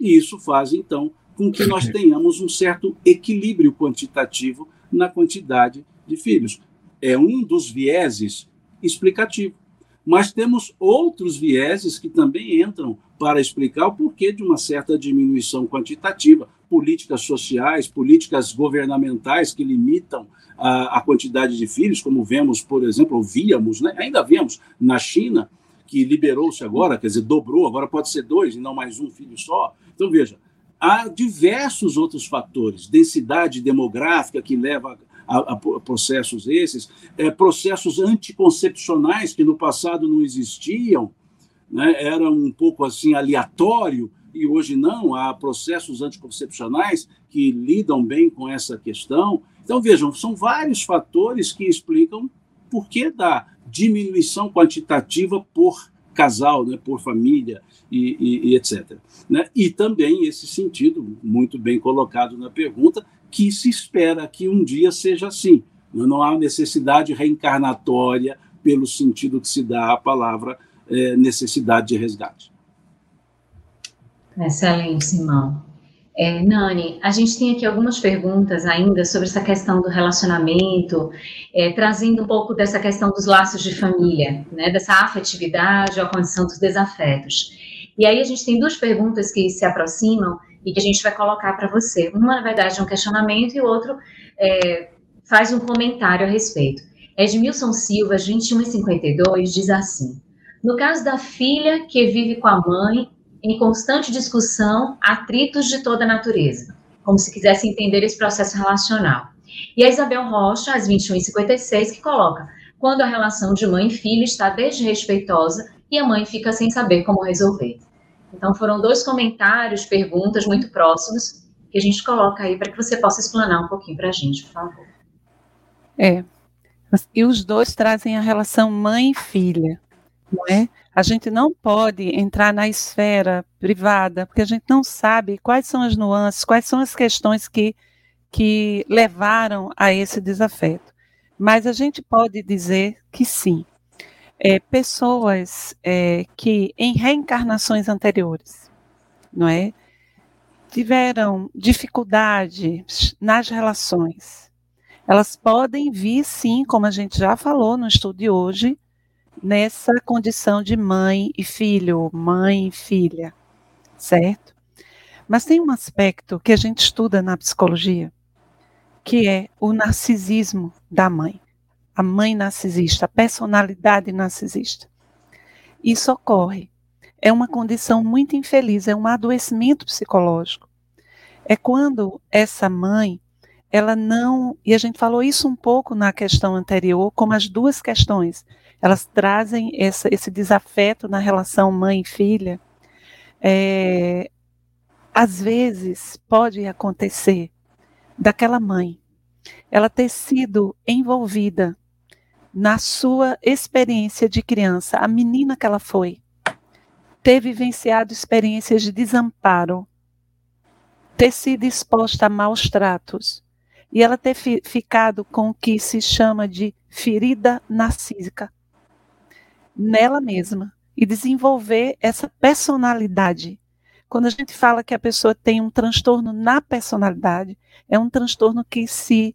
E 0.00 0.16
isso 0.16 0.38
faz, 0.38 0.72
então, 0.72 1.12
com 1.36 1.52
que 1.52 1.66
nós 1.66 1.86
tenhamos 1.88 2.40
um 2.40 2.48
certo 2.48 2.96
equilíbrio 3.04 3.72
quantitativo 3.72 4.68
na 4.90 5.08
quantidade 5.08 5.84
de 6.06 6.16
filhos. 6.16 6.60
É 7.00 7.16
um 7.16 7.42
dos 7.42 7.70
vieses 7.70 8.48
explicativo. 8.82 9.54
Mas 10.04 10.32
temos 10.32 10.74
outros 10.78 11.36
vieses 11.36 11.98
que 11.98 12.08
também 12.08 12.62
entram 12.62 12.96
para 13.18 13.40
explicar 13.40 13.88
o 13.88 13.92
porquê 13.92 14.32
de 14.32 14.42
uma 14.42 14.56
certa 14.56 14.96
diminuição 14.98 15.66
quantitativa. 15.66 16.48
Políticas 16.70 17.22
sociais, 17.22 17.88
políticas 17.88 18.52
governamentais 18.52 19.52
que 19.52 19.64
limitam 19.64 20.26
a, 20.56 20.98
a 20.98 21.00
quantidade 21.00 21.56
de 21.56 21.66
filhos, 21.66 22.00
como 22.00 22.24
vemos, 22.24 22.62
por 22.62 22.84
exemplo, 22.84 23.22
víamos, 23.22 23.80
né? 23.80 23.94
ainda 23.98 24.22
vemos 24.22 24.60
na 24.80 24.98
China, 24.98 25.50
que 25.86 26.04
liberou-se 26.04 26.64
agora, 26.64 26.98
quer 26.98 27.08
dizer, 27.08 27.22
dobrou, 27.22 27.66
agora 27.66 27.86
pode 27.86 28.08
ser 28.08 28.22
dois 28.22 28.56
e 28.56 28.60
não 28.60 28.74
mais 28.74 28.98
um 28.98 29.10
filho 29.10 29.38
só. 29.38 29.74
Então, 29.94 30.10
veja, 30.10 30.36
há 30.80 31.08
diversos 31.08 31.96
outros 31.96 32.26
fatores, 32.26 32.86
densidade 32.86 33.60
demográfica 33.60 34.42
que 34.42 34.56
leva 34.56 34.98
a, 35.26 35.38
a 35.54 35.56
processos 35.56 36.46
esses, 36.46 36.88
é, 37.18 37.30
processos 37.30 37.98
anticoncepcionais 37.98 39.34
que 39.34 39.44
no 39.44 39.56
passado 39.56 40.06
não 40.06 40.22
existiam, 40.22 41.12
né, 41.70 41.94
era 42.02 42.30
um 42.30 42.52
pouco 42.52 42.84
assim 42.84 43.14
aleatório, 43.14 44.10
e 44.32 44.46
hoje 44.46 44.76
não, 44.76 45.14
há 45.14 45.32
processos 45.32 46.02
anticoncepcionais 46.02 47.08
que 47.30 47.50
lidam 47.50 48.04
bem 48.04 48.28
com 48.28 48.46
essa 48.48 48.76
questão. 48.76 49.42
Então, 49.64 49.80
vejam, 49.80 50.12
são 50.12 50.36
vários 50.36 50.82
fatores 50.82 51.52
que 51.52 51.64
explicam 51.64 52.30
por 52.70 52.86
que 52.86 53.10
da 53.10 53.46
diminuição 53.66 54.52
quantitativa 54.52 55.44
por 55.54 55.90
casal, 56.16 56.64
né, 56.64 56.78
por 56.82 57.00
família 57.00 57.62
e, 57.92 58.16
e, 58.18 58.48
e 58.48 58.56
etc. 58.56 58.96
Né? 59.28 59.46
E 59.54 59.70
também 59.70 60.26
esse 60.26 60.46
sentido, 60.46 61.16
muito 61.22 61.58
bem 61.58 61.78
colocado 61.78 62.36
na 62.36 62.50
pergunta, 62.50 63.04
que 63.30 63.52
se 63.52 63.68
espera 63.68 64.26
que 64.26 64.48
um 64.48 64.64
dia 64.64 64.90
seja 64.90 65.28
assim. 65.28 65.62
Não 65.92 66.22
há 66.22 66.36
necessidade 66.36 67.12
reencarnatória 67.14 68.38
pelo 68.62 68.86
sentido 68.86 69.40
que 69.40 69.48
se 69.48 69.62
dá 69.62 69.92
à 69.92 69.96
palavra 69.96 70.58
é, 70.88 71.16
necessidade 71.16 71.88
de 71.88 71.96
resgate. 71.96 72.52
Excelente, 74.36 75.04
Simão. 75.04 75.62
É, 76.18 76.42
Nani, 76.42 76.98
a 77.02 77.10
gente 77.10 77.38
tem 77.38 77.54
aqui 77.54 77.66
algumas 77.66 77.98
perguntas 77.98 78.64
ainda 78.64 79.04
sobre 79.04 79.28
essa 79.28 79.42
questão 79.42 79.82
do 79.82 79.88
relacionamento, 79.88 81.10
é, 81.54 81.72
trazendo 81.72 82.22
um 82.22 82.26
pouco 82.26 82.54
dessa 82.54 82.80
questão 82.80 83.10
dos 83.10 83.26
laços 83.26 83.62
de 83.62 83.74
família, 83.74 84.46
né, 84.50 84.70
dessa 84.70 84.94
afetividade, 84.94 86.00
a 86.00 86.06
condição 86.06 86.46
dos 86.46 86.58
desafetos. 86.58 87.50
E 87.98 88.06
aí 88.06 88.18
a 88.18 88.24
gente 88.24 88.46
tem 88.46 88.58
duas 88.58 88.76
perguntas 88.76 89.30
que 89.30 89.50
se 89.50 89.64
aproximam 89.66 90.38
e 90.64 90.72
que 90.72 90.80
a 90.80 90.82
gente 90.82 91.02
vai 91.02 91.14
colocar 91.14 91.52
para 91.52 91.68
você. 91.68 92.10
Uma, 92.14 92.36
na 92.36 92.42
verdade, 92.42 92.80
é 92.80 92.82
um 92.82 92.86
questionamento 92.86 93.54
e 93.54 93.60
o 93.60 93.66
outro 93.66 93.98
é, 94.38 94.88
faz 95.22 95.52
um 95.52 95.60
comentário 95.60 96.26
a 96.26 96.30
respeito. 96.30 96.82
Edmilson 97.16 97.74
Silva, 97.74 98.16
2152, 98.16 99.52
diz 99.52 99.68
assim: 99.68 100.20
No 100.64 100.76
caso 100.76 101.04
da 101.04 101.18
filha 101.18 101.86
que 101.86 102.06
vive 102.06 102.36
com 102.36 102.48
a 102.48 102.60
mãe 102.60 103.10
em 103.42 103.58
constante 103.58 104.12
discussão, 104.12 104.98
atritos 105.02 105.66
de 105.66 105.82
toda 105.82 106.04
a 106.04 106.08
natureza, 106.08 106.76
como 107.04 107.18
se 107.18 107.32
quisesse 107.32 107.68
entender 107.68 108.02
esse 108.02 108.18
processo 108.18 108.56
relacional. 108.56 109.28
E 109.76 109.84
a 109.84 109.88
Isabel 109.88 110.28
Rocha, 110.28 110.74
às 110.74 110.88
21h56, 110.88 111.92
que 111.92 112.00
coloca: 112.00 112.48
quando 112.78 113.00
a 113.00 113.06
relação 113.06 113.54
de 113.54 113.66
mãe 113.66 113.88
e 113.88 113.90
filho 113.90 114.24
está 114.24 114.50
desrespeitosa 114.50 115.72
e 115.90 115.98
a 115.98 116.04
mãe 116.04 116.24
fica 116.24 116.52
sem 116.52 116.70
saber 116.70 117.04
como 117.04 117.22
resolver. 117.22 117.78
Então, 118.32 118.54
foram 118.54 118.80
dois 118.80 119.02
comentários, 119.02 119.86
perguntas 119.86 120.46
muito 120.46 120.70
próximos, 120.70 121.44
que 121.70 121.78
a 121.78 121.80
gente 121.80 122.02
coloca 122.04 122.42
aí 122.42 122.58
para 122.58 122.70
que 122.70 122.76
você 122.76 122.96
possa 122.96 123.20
explanar 123.20 123.64
um 123.64 123.68
pouquinho 123.68 123.96
para 123.96 124.08
a 124.08 124.12
gente, 124.12 124.44
por 124.44 124.52
favor. 124.52 124.86
É. 125.98 126.24
E 127.14 127.24
os 127.24 127.44
dois 127.44 127.74
trazem 127.74 128.16
a 128.16 128.20
relação 128.20 128.70
mãe 128.70 129.10
e 129.10 129.14
filha, 129.14 129.80
não 130.30 130.44
é? 130.48 130.68
A 130.96 131.02
gente 131.02 131.30
não 131.30 131.52
pode 131.52 132.04
entrar 132.18 132.54
na 132.54 132.66
esfera 132.66 133.44
privada, 133.60 134.24
porque 134.24 134.40
a 134.40 134.46
gente 134.46 134.64
não 134.66 134.82
sabe 134.82 135.36
quais 135.36 135.66
são 135.66 135.82
as 135.82 135.94
nuances, 135.94 136.42
quais 136.42 136.64
são 136.64 136.80
as 136.80 136.96
questões 136.96 137.46
que, 137.46 137.76
que 138.32 138.82
levaram 138.88 139.68
a 139.76 139.92
esse 139.92 140.22
desafeto. 140.22 140.94
Mas 141.38 141.66
a 141.66 141.72
gente 141.74 142.00
pode 142.00 142.42
dizer 142.42 142.96
que 143.12 143.26
sim. 143.26 143.62
É, 144.40 144.58
pessoas 144.58 145.76
é, 145.84 146.24
que 146.34 146.72
em 146.78 146.94
reencarnações 146.94 147.90
anteriores, 147.90 148.70
não 149.30 149.48
é, 149.48 149.74
tiveram 150.70 151.50
dificuldades 151.54 153.14
nas 153.20 153.50
relações, 153.50 154.50
elas 155.06 155.36
podem 155.36 155.90
vir 155.90 156.24
sim, 156.24 156.64
como 156.64 156.86
a 156.86 156.90
gente 156.90 157.18
já 157.18 157.36
falou 157.36 157.76
no 157.76 157.86
estudo 157.86 158.16
de 158.16 158.30
hoje, 158.30 158.78
nessa 159.42 159.92
condição 160.04 160.62
de 160.62 160.76
mãe 160.76 161.30
e 161.36 161.44
filho, 161.44 162.10
mãe 162.12 162.68
e 162.68 162.72
filha, 162.72 163.34
certo? 163.96 164.54
Mas 165.28 165.44
tem 165.44 165.60
um 165.60 165.70
aspecto 165.70 166.40
que 166.40 166.52
a 166.52 166.56
gente 166.56 166.78
estuda 166.78 167.20
na 167.20 167.36
psicologia, 167.36 168.12
que 169.02 169.28
é 169.28 169.48
o 169.60 169.72
narcisismo 169.72 170.72
da 170.90 171.10
mãe. 171.10 171.40
A 171.94 172.02
mãe 172.02 172.34
narcisista, 172.34 173.06
a 173.06 173.08
personalidade 173.08 174.12
narcisista. 174.12 174.88
Isso 175.82 176.12
ocorre. 176.12 176.70
É 177.20 177.32
uma 177.32 177.48
condição 177.48 178.04
muito 178.04 178.36
infeliz, 178.36 178.86
é 178.86 178.94
um 178.94 179.06
adoecimento 179.06 179.86
psicológico. 179.86 180.68
É 181.44 181.56
quando 181.56 182.20
essa 182.30 182.68
mãe, 182.68 183.20
ela 183.70 183.96
não. 183.96 184.56
E 184.64 184.74
a 184.74 184.78
gente 184.78 184.98
falou 184.98 185.22
isso 185.22 185.48
um 185.48 185.56
pouco 185.56 185.94
na 185.94 186.12
questão 186.12 186.54
anterior, 186.54 187.10
como 187.12 187.32
as 187.32 187.48
duas 187.48 187.80
questões 187.80 188.44
elas 188.86 189.04
trazem 189.04 189.72
essa, 189.74 190.08
esse 190.12 190.30
desafeto 190.30 191.08
na 191.08 191.18
relação 191.18 191.72
mãe 191.72 192.04
filha. 192.04 192.60
É, 193.40 194.30
às 195.12 195.42
vezes 195.42 196.16
pode 196.28 196.64
acontecer 196.68 197.50
daquela 198.16 198.60
mãe 198.60 199.00
ela 199.72 199.90
ter 199.90 200.08
sido 200.08 200.74
envolvida 200.86 201.76
na 202.54 202.78
sua 202.78 203.36
experiência 203.42 204.28
de 204.28 204.40
criança, 204.40 204.98
a 204.98 205.08
menina 205.08 205.56
que 205.56 205.66
ela 205.66 205.80
foi, 205.80 206.22
ter 207.24 207.40
vivenciado 207.40 208.12
experiências 208.12 208.82
de 208.82 208.92
desamparo, 208.92 209.86
ter 211.16 211.32
sido 211.32 211.64
exposta 211.64 212.26
a 212.26 212.28
maus 212.28 212.70
tratos, 212.70 213.44
e 213.92 214.00
ela 214.00 214.16
ter 214.16 214.34
fi 214.34 214.62
ficado 214.64 215.24
com 215.24 215.50
o 215.50 215.54
que 215.54 215.76
se 215.78 216.00
chama 216.00 216.46
de 216.46 216.72
ferida 216.88 217.60
narcísica 217.68 218.52
nela 219.76 220.20
mesma 220.20 220.72
e 220.96 221.04
desenvolver 221.04 221.96
essa 222.00 222.30
personalidade. 222.40 223.58
Quando 224.08 224.26
a 224.26 224.30
gente 224.30 224.54
fala 224.54 224.84
que 224.84 224.94
a 224.94 224.98
pessoa 224.98 225.34
tem 225.34 225.60
um 225.60 225.70
transtorno 225.70 226.32
na 226.32 226.60
personalidade, 226.60 227.58
é 227.88 227.98
um 227.98 228.08
transtorno 228.08 228.64
que 228.64 228.86
se 228.86 229.34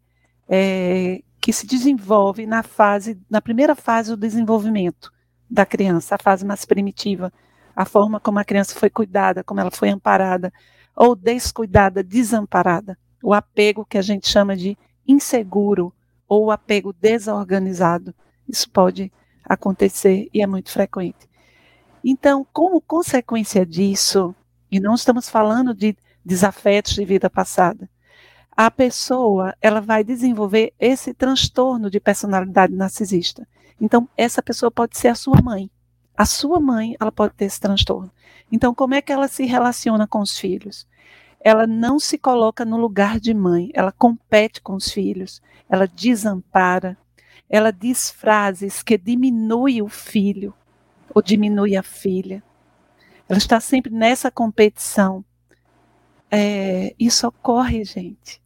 é, 0.50 1.22
que 1.39 1.52
se 1.52 1.66
desenvolve 1.66 2.46
na 2.46 2.62
fase, 2.62 3.20
na 3.30 3.42
primeira 3.42 3.76
fase 3.76 4.12
do 4.12 4.18
desenvolvimento 4.18 5.12
da 5.50 5.66
criança, 5.66 6.16
a 6.16 6.18
fase 6.22 6.46
mais 6.46 6.66
primitiva, 6.66 7.34
a 7.76 7.84
forma 7.84 8.20
como 8.20 8.38
a 8.38 8.46
criança 8.46 8.78
foi 8.78 8.89
cuidada, 8.89 9.44
como 9.44 9.60
ela 9.60 9.72
foi 9.72 9.89
amparada, 9.89 10.54
ou 10.96 11.16
descuidada, 11.16 12.04
desamparada, 12.04 12.98
o 13.24 13.34
apego 13.34 13.86
que 13.86 13.98
a 13.98 14.02
gente 14.02 14.28
chama 14.28 14.56
de 14.56 14.78
inseguro 15.08 15.94
ou 16.28 16.46
o 16.46 16.52
apego 16.52 16.94
desorganizado. 16.94 18.14
Isso 18.48 18.70
pode 18.70 19.12
acontecer 19.54 20.30
e 20.34 20.41
é 20.41 20.47
muito 20.47 20.72
frequente. 20.72 21.30
Então, 22.04 22.45
como 22.52 22.82
consequência 22.82 23.66
disso, 23.66 24.34
e 24.72 24.80
não 24.80 24.95
estamos 24.95 25.30
falando 25.30 25.74
de 25.74 25.95
desafetos 26.24 26.93
de 26.93 27.06
vida 27.06 27.30
passada, 27.30 27.89
a 28.56 28.70
pessoa 28.72 29.56
ela 29.62 29.82
vai 29.82 30.04
desenvolver 30.04 30.74
esse 30.80 31.14
transtorno 31.14 31.89
de 31.89 31.99
personalidade 31.99 32.74
narcisista. 32.74 33.47
Então, 33.80 34.08
essa 34.16 34.41
pessoa 34.41 34.72
pode 34.72 34.97
ser 34.97 35.10
a 35.10 35.16
sua 35.16 35.41
mãe. 35.41 35.70
A 36.16 36.26
sua 36.26 36.60
mãe, 36.60 36.95
ela 36.99 37.12
pode 37.12 37.34
ter 37.34 37.45
esse 37.45 37.60
transtorno. 37.60 38.12
Então, 38.52 38.74
como 38.74 38.93
é 38.93 39.02
que 39.02 39.12
ela 39.12 39.28
se 39.28 39.45
relaciona 39.45 40.08
com 40.08 40.20
os 40.20 40.38
filhos? 40.38 40.88
Ela 41.39 41.66
não 41.66 41.99
se 41.99 42.18
coloca 42.18 42.64
no 42.64 42.78
lugar 42.78 43.20
de 43.20 43.34
mãe, 43.34 43.72
ela 43.74 43.91
compete 43.91 44.62
com 44.62 44.76
os 44.76 44.91
filhos, 44.91 45.41
ela 45.68 45.88
desampara, 45.88 46.97
ela 47.52 47.70
diz 47.70 48.10
frases 48.10 48.82
que 48.82 48.97
diminui 48.97 49.82
o 49.82 49.89
filho 49.89 50.54
ou 51.14 51.22
diminui 51.22 51.76
a 51.76 51.84
filha. 51.84 52.41
Ela 53.28 53.38
está 53.38 53.60
sempre 53.60 53.91
nessa 53.91 54.32
competição. 54.32 55.26
É, 56.32 56.95
isso 56.97 57.28
ocorre, 57.28 57.84
gente. 57.84 58.41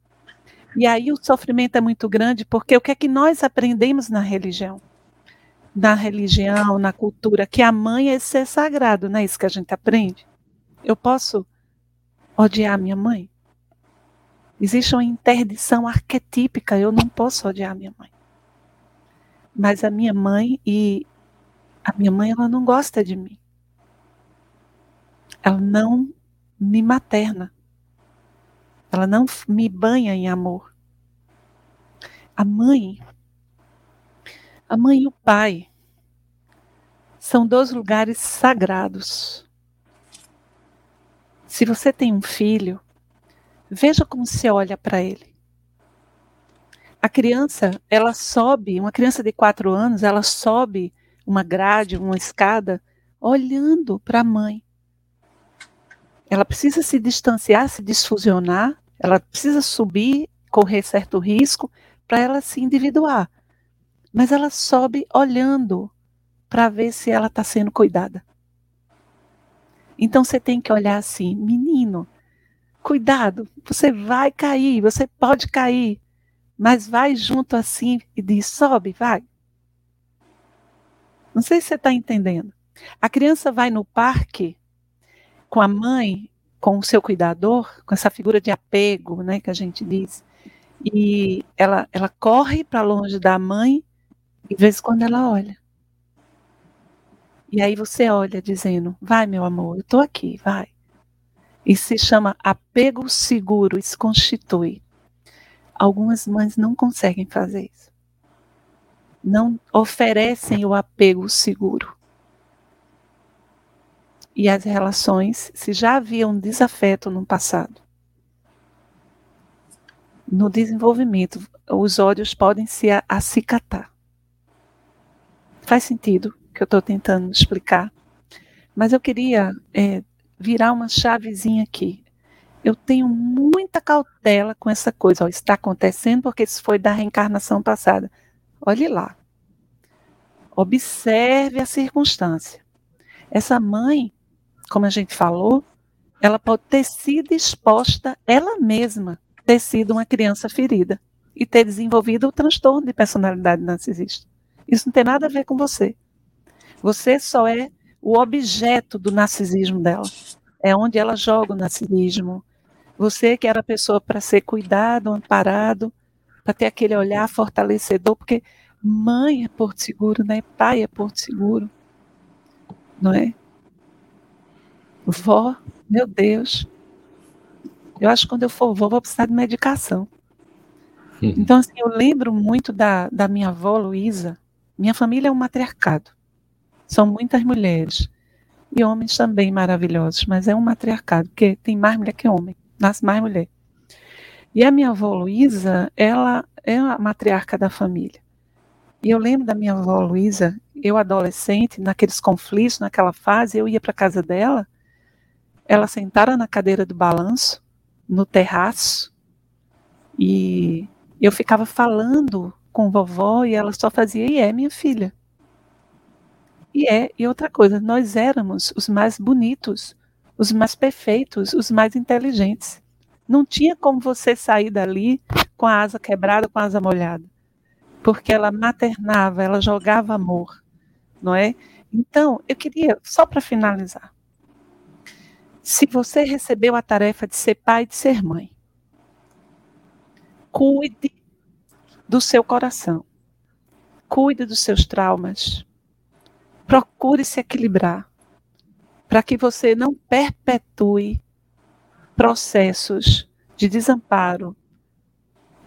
E 0.76 0.88
aí 0.88 1.12
o 1.12 1.24
sofrimento 1.24 1.76
é 1.76 1.82
muito 1.82 2.10
grande, 2.10 2.44
porque 2.44 2.76
o 2.76 2.82
que 2.82 2.90
é 2.90 2.96
que 2.96 3.08
nós 3.08 3.44
aprendemos 3.44 4.10
na 4.10 4.22
religião? 4.22 4.82
Na 5.76 5.94
religião, 5.94 6.80
na 6.80 6.92
cultura, 6.92 7.46
que 7.46 7.62
a 7.62 7.72
mãe 7.72 8.10
é 8.10 8.18
ser 8.18 8.48
sagrado, 8.48 9.08
não 9.08 9.20
é 9.20 9.24
isso 9.24 9.38
que 9.38 9.46
a 9.46 9.50
gente 9.50 9.72
aprende? 9.72 10.26
Eu 10.84 10.96
posso 10.96 11.46
odiar 12.36 12.80
minha 12.80 12.96
mãe? 12.96 13.30
Existe 14.60 14.96
uma 14.96 15.04
interdição 15.04 15.88
arquetípica, 15.88 16.80
eu 16.80 16.92
não 16.92 17.08
posso 17.08 17.48
odiar 17.48 17.76
minha 17.76 17.94
mãe. 17.98 18.15
Mas 19.56 19.84
a 19.84 19.90
minha 19.90 20.14
mãe 20.14 20.60
e 20.66 21.06
a 21.84 21.94
minha 21.96 22.12
mãe 22.12 22.32
ela 22.32 22.50
não 22.50 22.66
gosta 22.66 23.04
de 23.04 23.16
mim. 23.16 23.40
Ela 25.42 25.60
não 25.60 26.12
me 26.60 26.82
materna. 26.82 27.54
Ela 28.92 29.06
não 29.06 29.26
me 29.48 29.70
banha 29.70 30.16
em 30.16 30.28
amor. 30.28 30.74
A 32.36 32.44
mãe, 32.44 33.00
a 34.68 34.76
mãe 34.76 35.04
e 35.04 35.08
o 35.08 35.12
pai 35.12 35.70
são 37.20 37.46
dois 37.46 37.72
lugares 37.72 38.18
sagrados. 38.18 39.46
Se 41.46 41.66
você 41.66 41.94
tem 41.94 42.14
um 42.14 42.22
filho, 42.22 42.80
veja 43.70 44.06
como 44.06 44.26
você 44.26 44.50
olha 44.50 44.78
para 44.78 45.02
ele. 45.02 45.35
A 47.06 47.10
criança, 47.10 47.80
ela 47.88 48.16
sobe, 48.16 48.80
uma 48.80 48.92
criança 48.92 49.22
de 49.22 49.32
quatro 49.32 49.72
anos, 49.72 50.02
ela 50.02 50.24
sobe 50.24 50.92
uma 51.24 51.44
grade, 51.44 51.98
uma 51.98 52.18
escada, 52.18 52.82
olhando 53.22 54.00
para 54.00 54.22
a 54.22 54.24
mãe. 54.24 54.64
Ela 56.28 56.44
precisa 56.44 56.82
se 56.82 57.00
distanciar, 57.00 57.70
se 57.70 57.84
desfusionar, 57.84 58.82
ela 58.98 59.20
precisa 59.20 59.62
subir, 59.62 60.28
correr 60.50 60.82
certo 60.82 61.20
risco 61.20 61.72
para 62.08 62.18
ela 62.20 62.42
se 62.42 62.60
individuar. 62.60 63.30
Mas 64.12 64.32
ela 64.32 64.50
sobe 64.50 65.06
olhando 65.14 65.92
para 66.50 66.70
ver 66.70 66.92
se 66.92 67.12
ela 67.12 67.28
está 67.28 67.44
sendo 67.44 67.72
cuidada. 67.72 68.26
Então 69.96 70.24
você 70.24 70.40
tem 70.40 70.60
que 70.60 70.74
olhar 70.74 70.98
assim, 70.98 71.36
menino, 71.36 72.08
cuidado, 72.82 73.48
você 73.64 73.92
vai 73.92 74.32
cair, 74.32 74.82
você 74.82 75.06
pode 75.06 75.48
cair, 75.50 76.02
mas 76.58 76.88
vai 76.88 77.16
junto 77.16 77.56
assim 77.56 78.00
e 78.16 78.22
diz: 78.22 78.48
sobe, 78.48 78.94
vai. 78.98 79.24
Não 81.34 81.42
sei 81.42 81.60
se 81.60 81.68
você 81.68 81.76
está 81.76 81.92
entendendo. 81.92 82.54
A 83.02 83.10
criança 83.10 83.52
vai 83.52 83.70
no 83.70 83.84
parque 83.84 84.58
com 85.50 85.62
a 85.62 85.68
mãe, 85.68 86.30
com 86.60 86.78
o 86.78 86.84
seu 86.84 87.02
cuidador, 87.02 87.84
com 87.86 87.94
essa 87.94 88.10
figura 88.10 88.42
de 88.42 88.52
apego, 88.52 89.22
né, 89.22 89.40
que 89.40 89.50
a 89.50 89.54
gente 89.54 89.86
diz, 89.86 90.24
e 90.84 91.44
ela, 91.58 91.88
ela 91.92 92.10
corre 92.10 92.64
para 92.64 92.82
longe 92.82 93.20
da 93.20 93.38
mãe 93.40 93.84
e 94.50 94.56
de 94.56 94.62
vez 94.62 94.80
em 94.80 94.82
quando 94.82 95.04
ela 95.04 95.30
olha. 95.30 95.58
E 97.52 97.62
aí 97.62 97.76
você 97.76 98.10
olha 98.10 98.42
dizendo: 98.42 98.96
Vai, 99.02 99.26
meu 99.26 99.44
amor, 99.46 99.78
eu 99.78 99.82
estou 99.82 100.00
aqui, 100.00 100.40
vai. 100.44 100.68
E 101.66 101.76
se 101.76 101.98
chama 101.98 102.36
apego 102.44 103.10
seguro, 103.10 103.80
isso 103.80 103.98
constitui. 103.98 104.82
Algumas 105.76 106.26
mães 106.26 106.56
não 106.56 106.74
conseguem 106.74 107.26
fazer 107.26 107.70
isso. 107.74 107.92
Não 109.24 109.60
oferecem 109.74 110.66
o 110.66 110.74
apego 110.74 111.28
seguro. 111.28 111.96
E 114.36 114.50
as 114.50 114.64
relações, 114.64 115.52
se 115.54 115.74
já 115.74 115.98
havia 115.98 116.28
um 116.28 116.40
desafeto 116.40 117.10
no 117.10 117.26
passado, 117.26 117.82
no 120.28 120.50
desenvolvimento, 120.50 121.40
os 121.70 122.00
ódios 122.00 122.34
podem 122.34 122.66
se 122.66 122.88
acicatar. 123.08 123.92
Faz 125.62 125.84
sentido 125.84 126.34
que 126.54 126.62
eu 126.62 126.66
estou 126.66 126.82
tentando 126.82 127.32
explicar. 127.32 127.92
Mas 128.76 128.94
eu 128.94 129.00
queria 129.00 129.52
é, 129.74 130.04
virar 130.40 130.72
uma 130.72 130.88
chavezinha 130.88 131.64
aqui. 131.64 132.05
Eu 132.66 132.76
tenho 132.76 133.08
muita 133.08 133.80
cautela 133.80 134.56
com 134.56 134.72
essa 134.72 134.92
coisa. 134.92 135.24
Ó, 135.24 135.28
está 135.28 135.54
acontecendo 135.54 136.24
porque 136.24 136.42
isso 136.42 136.64
foi 136.64 136.80
da 136.80 136.92
reencarnação 136.92 137.62
passada. 137.62 138.12
Olhe 138.60 138.88
lá. 138.88 139.16
Observe 140.56 141.60
a 141.60 141.66
circunstância. 141.68 142.66
Essa 143.30 143.60
mãe, 143.60 144.12
como 144.68 144.88
a 144.88 144.90
gente 144.90 145.14
falou, 145.14 145.64
ela 146.20 146.40
pode 146.40 146.64
ter 146.68 146.84
sido 146.84 147.36
exposta 147.36 148.18
ela 148.26 148.60
mesma, 148.60 149.20
ter 149.46 149.60
sido 149.60 149.92
uma 149.92 150.06
criança 150.06 150.50
ferida 150.50 151.00
e 151.36 151.46
ter 151.46 151.66
desenvolvido 151.66 152.28
o 152.28 152.32
transtorno 152.32 152.88
de 152.88 152.94
personalidade 152.94 153.62
narcisista. 153.62 154.26
Isso 154.68 154.88
não 154.88 154.92
tem 154.92 155.04
nada 155.04 155.28
a 155.28 155.30
ver 155.30 155.46
com 155.46 155.56
você. 155.56 155.96
Você 156.82 157.20
só 157.20 157.48
é 157.48 157.70
o 158.02 158.18
objeto 158.18 158.98
do 158.98 159.12
narcisismo 159.12 159.80
dela. 159.80 160.10
É 160.64 160.76
onde 160.76 160.98
ela 160.98 161.16
joga 161.16 161.54
o 161.54 161.56
narcisismo. 161.56 162.44
Você 162.98 163.38
que 163.38 163.48
era 163.48 163.60
a 163.60 163.64
pessoa 163.64 164.00
para 164.00 164.22
ser 164.22 164.42
cuidado, 164.42 165.12
amparado, 165.12 165.92
para 166.44 166.54
ter 166.54 166.66
aquele 166.66 166.96
olhar 166.96 167.28
fortalecedor, 167.28 168.16
porque 168.16 168.42
mãe 168.82 169.44
é 169.44 169.48
porto 169.48 169.82
seguro, 169.82 170.24
né? 170.24 170.42
Pai 170.58 170.84
é 170.84 170.88
porto 170.88 171.20
seguro, 171.20 171.70
não 173.02 173.14
é? 173.14 173.34
Vó, 175.06 175.56
meu 175.90 176.08
Deus. 176.08 176.68
Eu 178.00 178.10
acho 178.10 178.24
que 178.24 178.30
quando 178.30 178.44
eu 178.44 178.50
for 178.50 178.74
vó, 178.74 178.90
vou 178.90 179.02
precisar 179.02 179.26
de 179.26 179.34
medicação. 179.34 180.08
Uhum. 181.22 181.34
Então, 181.38 181.58
assim, 181.58 181.74
eu 181.78 181.88
lembro 181.88 182.34
muito 182.34 182.74
da, 182.74 183.10
da 183.10 183.28
minha 183.28 183.50
avó 183.50 183.78
Luísa. 183.78 184.38
Minha 184.78 184.94
família 184.94 185.30
é 185.30 185.32
um 185.32 185.36
matriarcado. 185.36 186.12
São 186.88 187.06
muitas 187.08 187.44
mulheres. 187.44 188.10
E 188.76 188.84
homens 188.84 189.16
também 189.16 189.52
maravilhosos, 189.52 190.26
mas 190.26 190.48
é 190.48 190.56
um 190.56 190.60
matriarcado, 190.60 191.30
porque 191.30 191.58
tem 191.64 191.78
mais 191.78 191.98
mulher 191.98 192.14
que 192.14 192.28
homem, 192.28 192.56
nasce 192.80 193.04
mais 193.04 193.22
mulher. 193.22 193.48
E 194.54 194.64
a 194.64 194.72
minha 194.72 194.92
avó 194.92 195.14
Luísa, 195.14 195.92
ela 195.96 196.46
é 196.64 196.78
a 196.78 196.98
matriarca 196.98 197.58
da 197.58 197.70
família. 197.70 198.22
E 199.04 199.10
eu 199.10 199.20
lembro 199.20 199.46
da 199.46 199.54
minha 199.54 199.74
avó 199.74 200.00
Luísa, 200.00 200.60
eu 200.76 200.98
adolescente, 200.98 201.82
naqueles 201.82 202.20
conflitos, 202.20 202.80
naquela 202.80 203.14
fase, 203.14 203.58
eu 203.58 203.68
ia 203.68 203.80
para 203.80 203.94
casa 203.94 204.24
dela, 204.24 204.68
ela 205.66 205.88
sentada 205.88 206.38
na 206.38 206.48
cadeira 206.48 206.86
do 206.86 206.96
balanço, 206.96 207.62
no 208.08 208.26
terraço, 208.26 209.14
e 210.18 210.88
eu 211.22 211.32
ficava 211.32 211.66
falando 211.66 212.54
com 212.72 212.92
vovó 212.92 213.46
e 213.46 213.54
ela 213.54 213.72
só 213.74 213.90
fazia, 213.90 214.30
e 214.30 214.38
é 214.38 214.52
minha 214.52 214.70
filha. 214.70 215.14
E 216.74 216.88
é, 216.90 217.10
e 217.18 217.28
outra 217.28 217.50
coisa, 217.50 217.80
nós 217.80 218.16
éramos 218.16 218.74
os 218.76 218.90
mais 218.90 219.18
bonitos, 219.18 219.96
os 220.38 220.52
mais 220.52 220.76
perfeitos, 220.76 221.54
os 221.54 221.72
mais 221.72 221.96
inteligentes. 221.96 222.82
Não 223.28 223.46
tinha 223.46 223.76
como 223.76 224.00
você 224.00 224.36
sair 224.36 224.70
dali 224.70 225.22
com 225.58 225.66
a 225.66 225.82
asa 225.82 226.00
quebrada, 226.00 226.48
com 226.48 226.60
a 226.60 226.64
asa 226.64 226.82
molhada. 226.82 227.24
Porque 228.04 228.32
ela 228.32 228.52
maternava, 228.52 229.44
ela 229.44 229.62
jogava 229.62 230.14
amor, 230.14 230.64
não 231.22 231.34
é? 231.34 231.56
Então, 231.92 232.40
eu 232.48 232.56
queria, 232.56 233.00
só 233.02 233.26
para 233.26 233.42
finalizar, 233.42 234.14
se 235.64 235.88
você 235.88 236.24
recebeu 236.24 236.76
a 236.76 236.82
tarefa 236.82 237.26
de 237.26 237.36
ser 237.36 237.56
pai 237.56 237.84
e 237.84 237.88
de 237.88 237.96
ser 237.96 238.22
mãe, 238.22 238.52
cuide 240.52 241.12
do 242.08 242.22
seu 242.22 242.44
coração, 242.44 243.04
cuide 244.08 244.46
dos 244.46 244.60
seus 244.60 244.86
traumas, 244.86 245.66
procure 246.68 247.26
se 247.26 247.40
equilibrar 247.40 248.08
para 249.08 249.24
que 249.24 249.38
você 249.38 249.76
não 249.76 249.94
perpetue 249.94 251.22
processos 252.16 253.30
de 253.56 253.68
desamparo. 253.68 254.56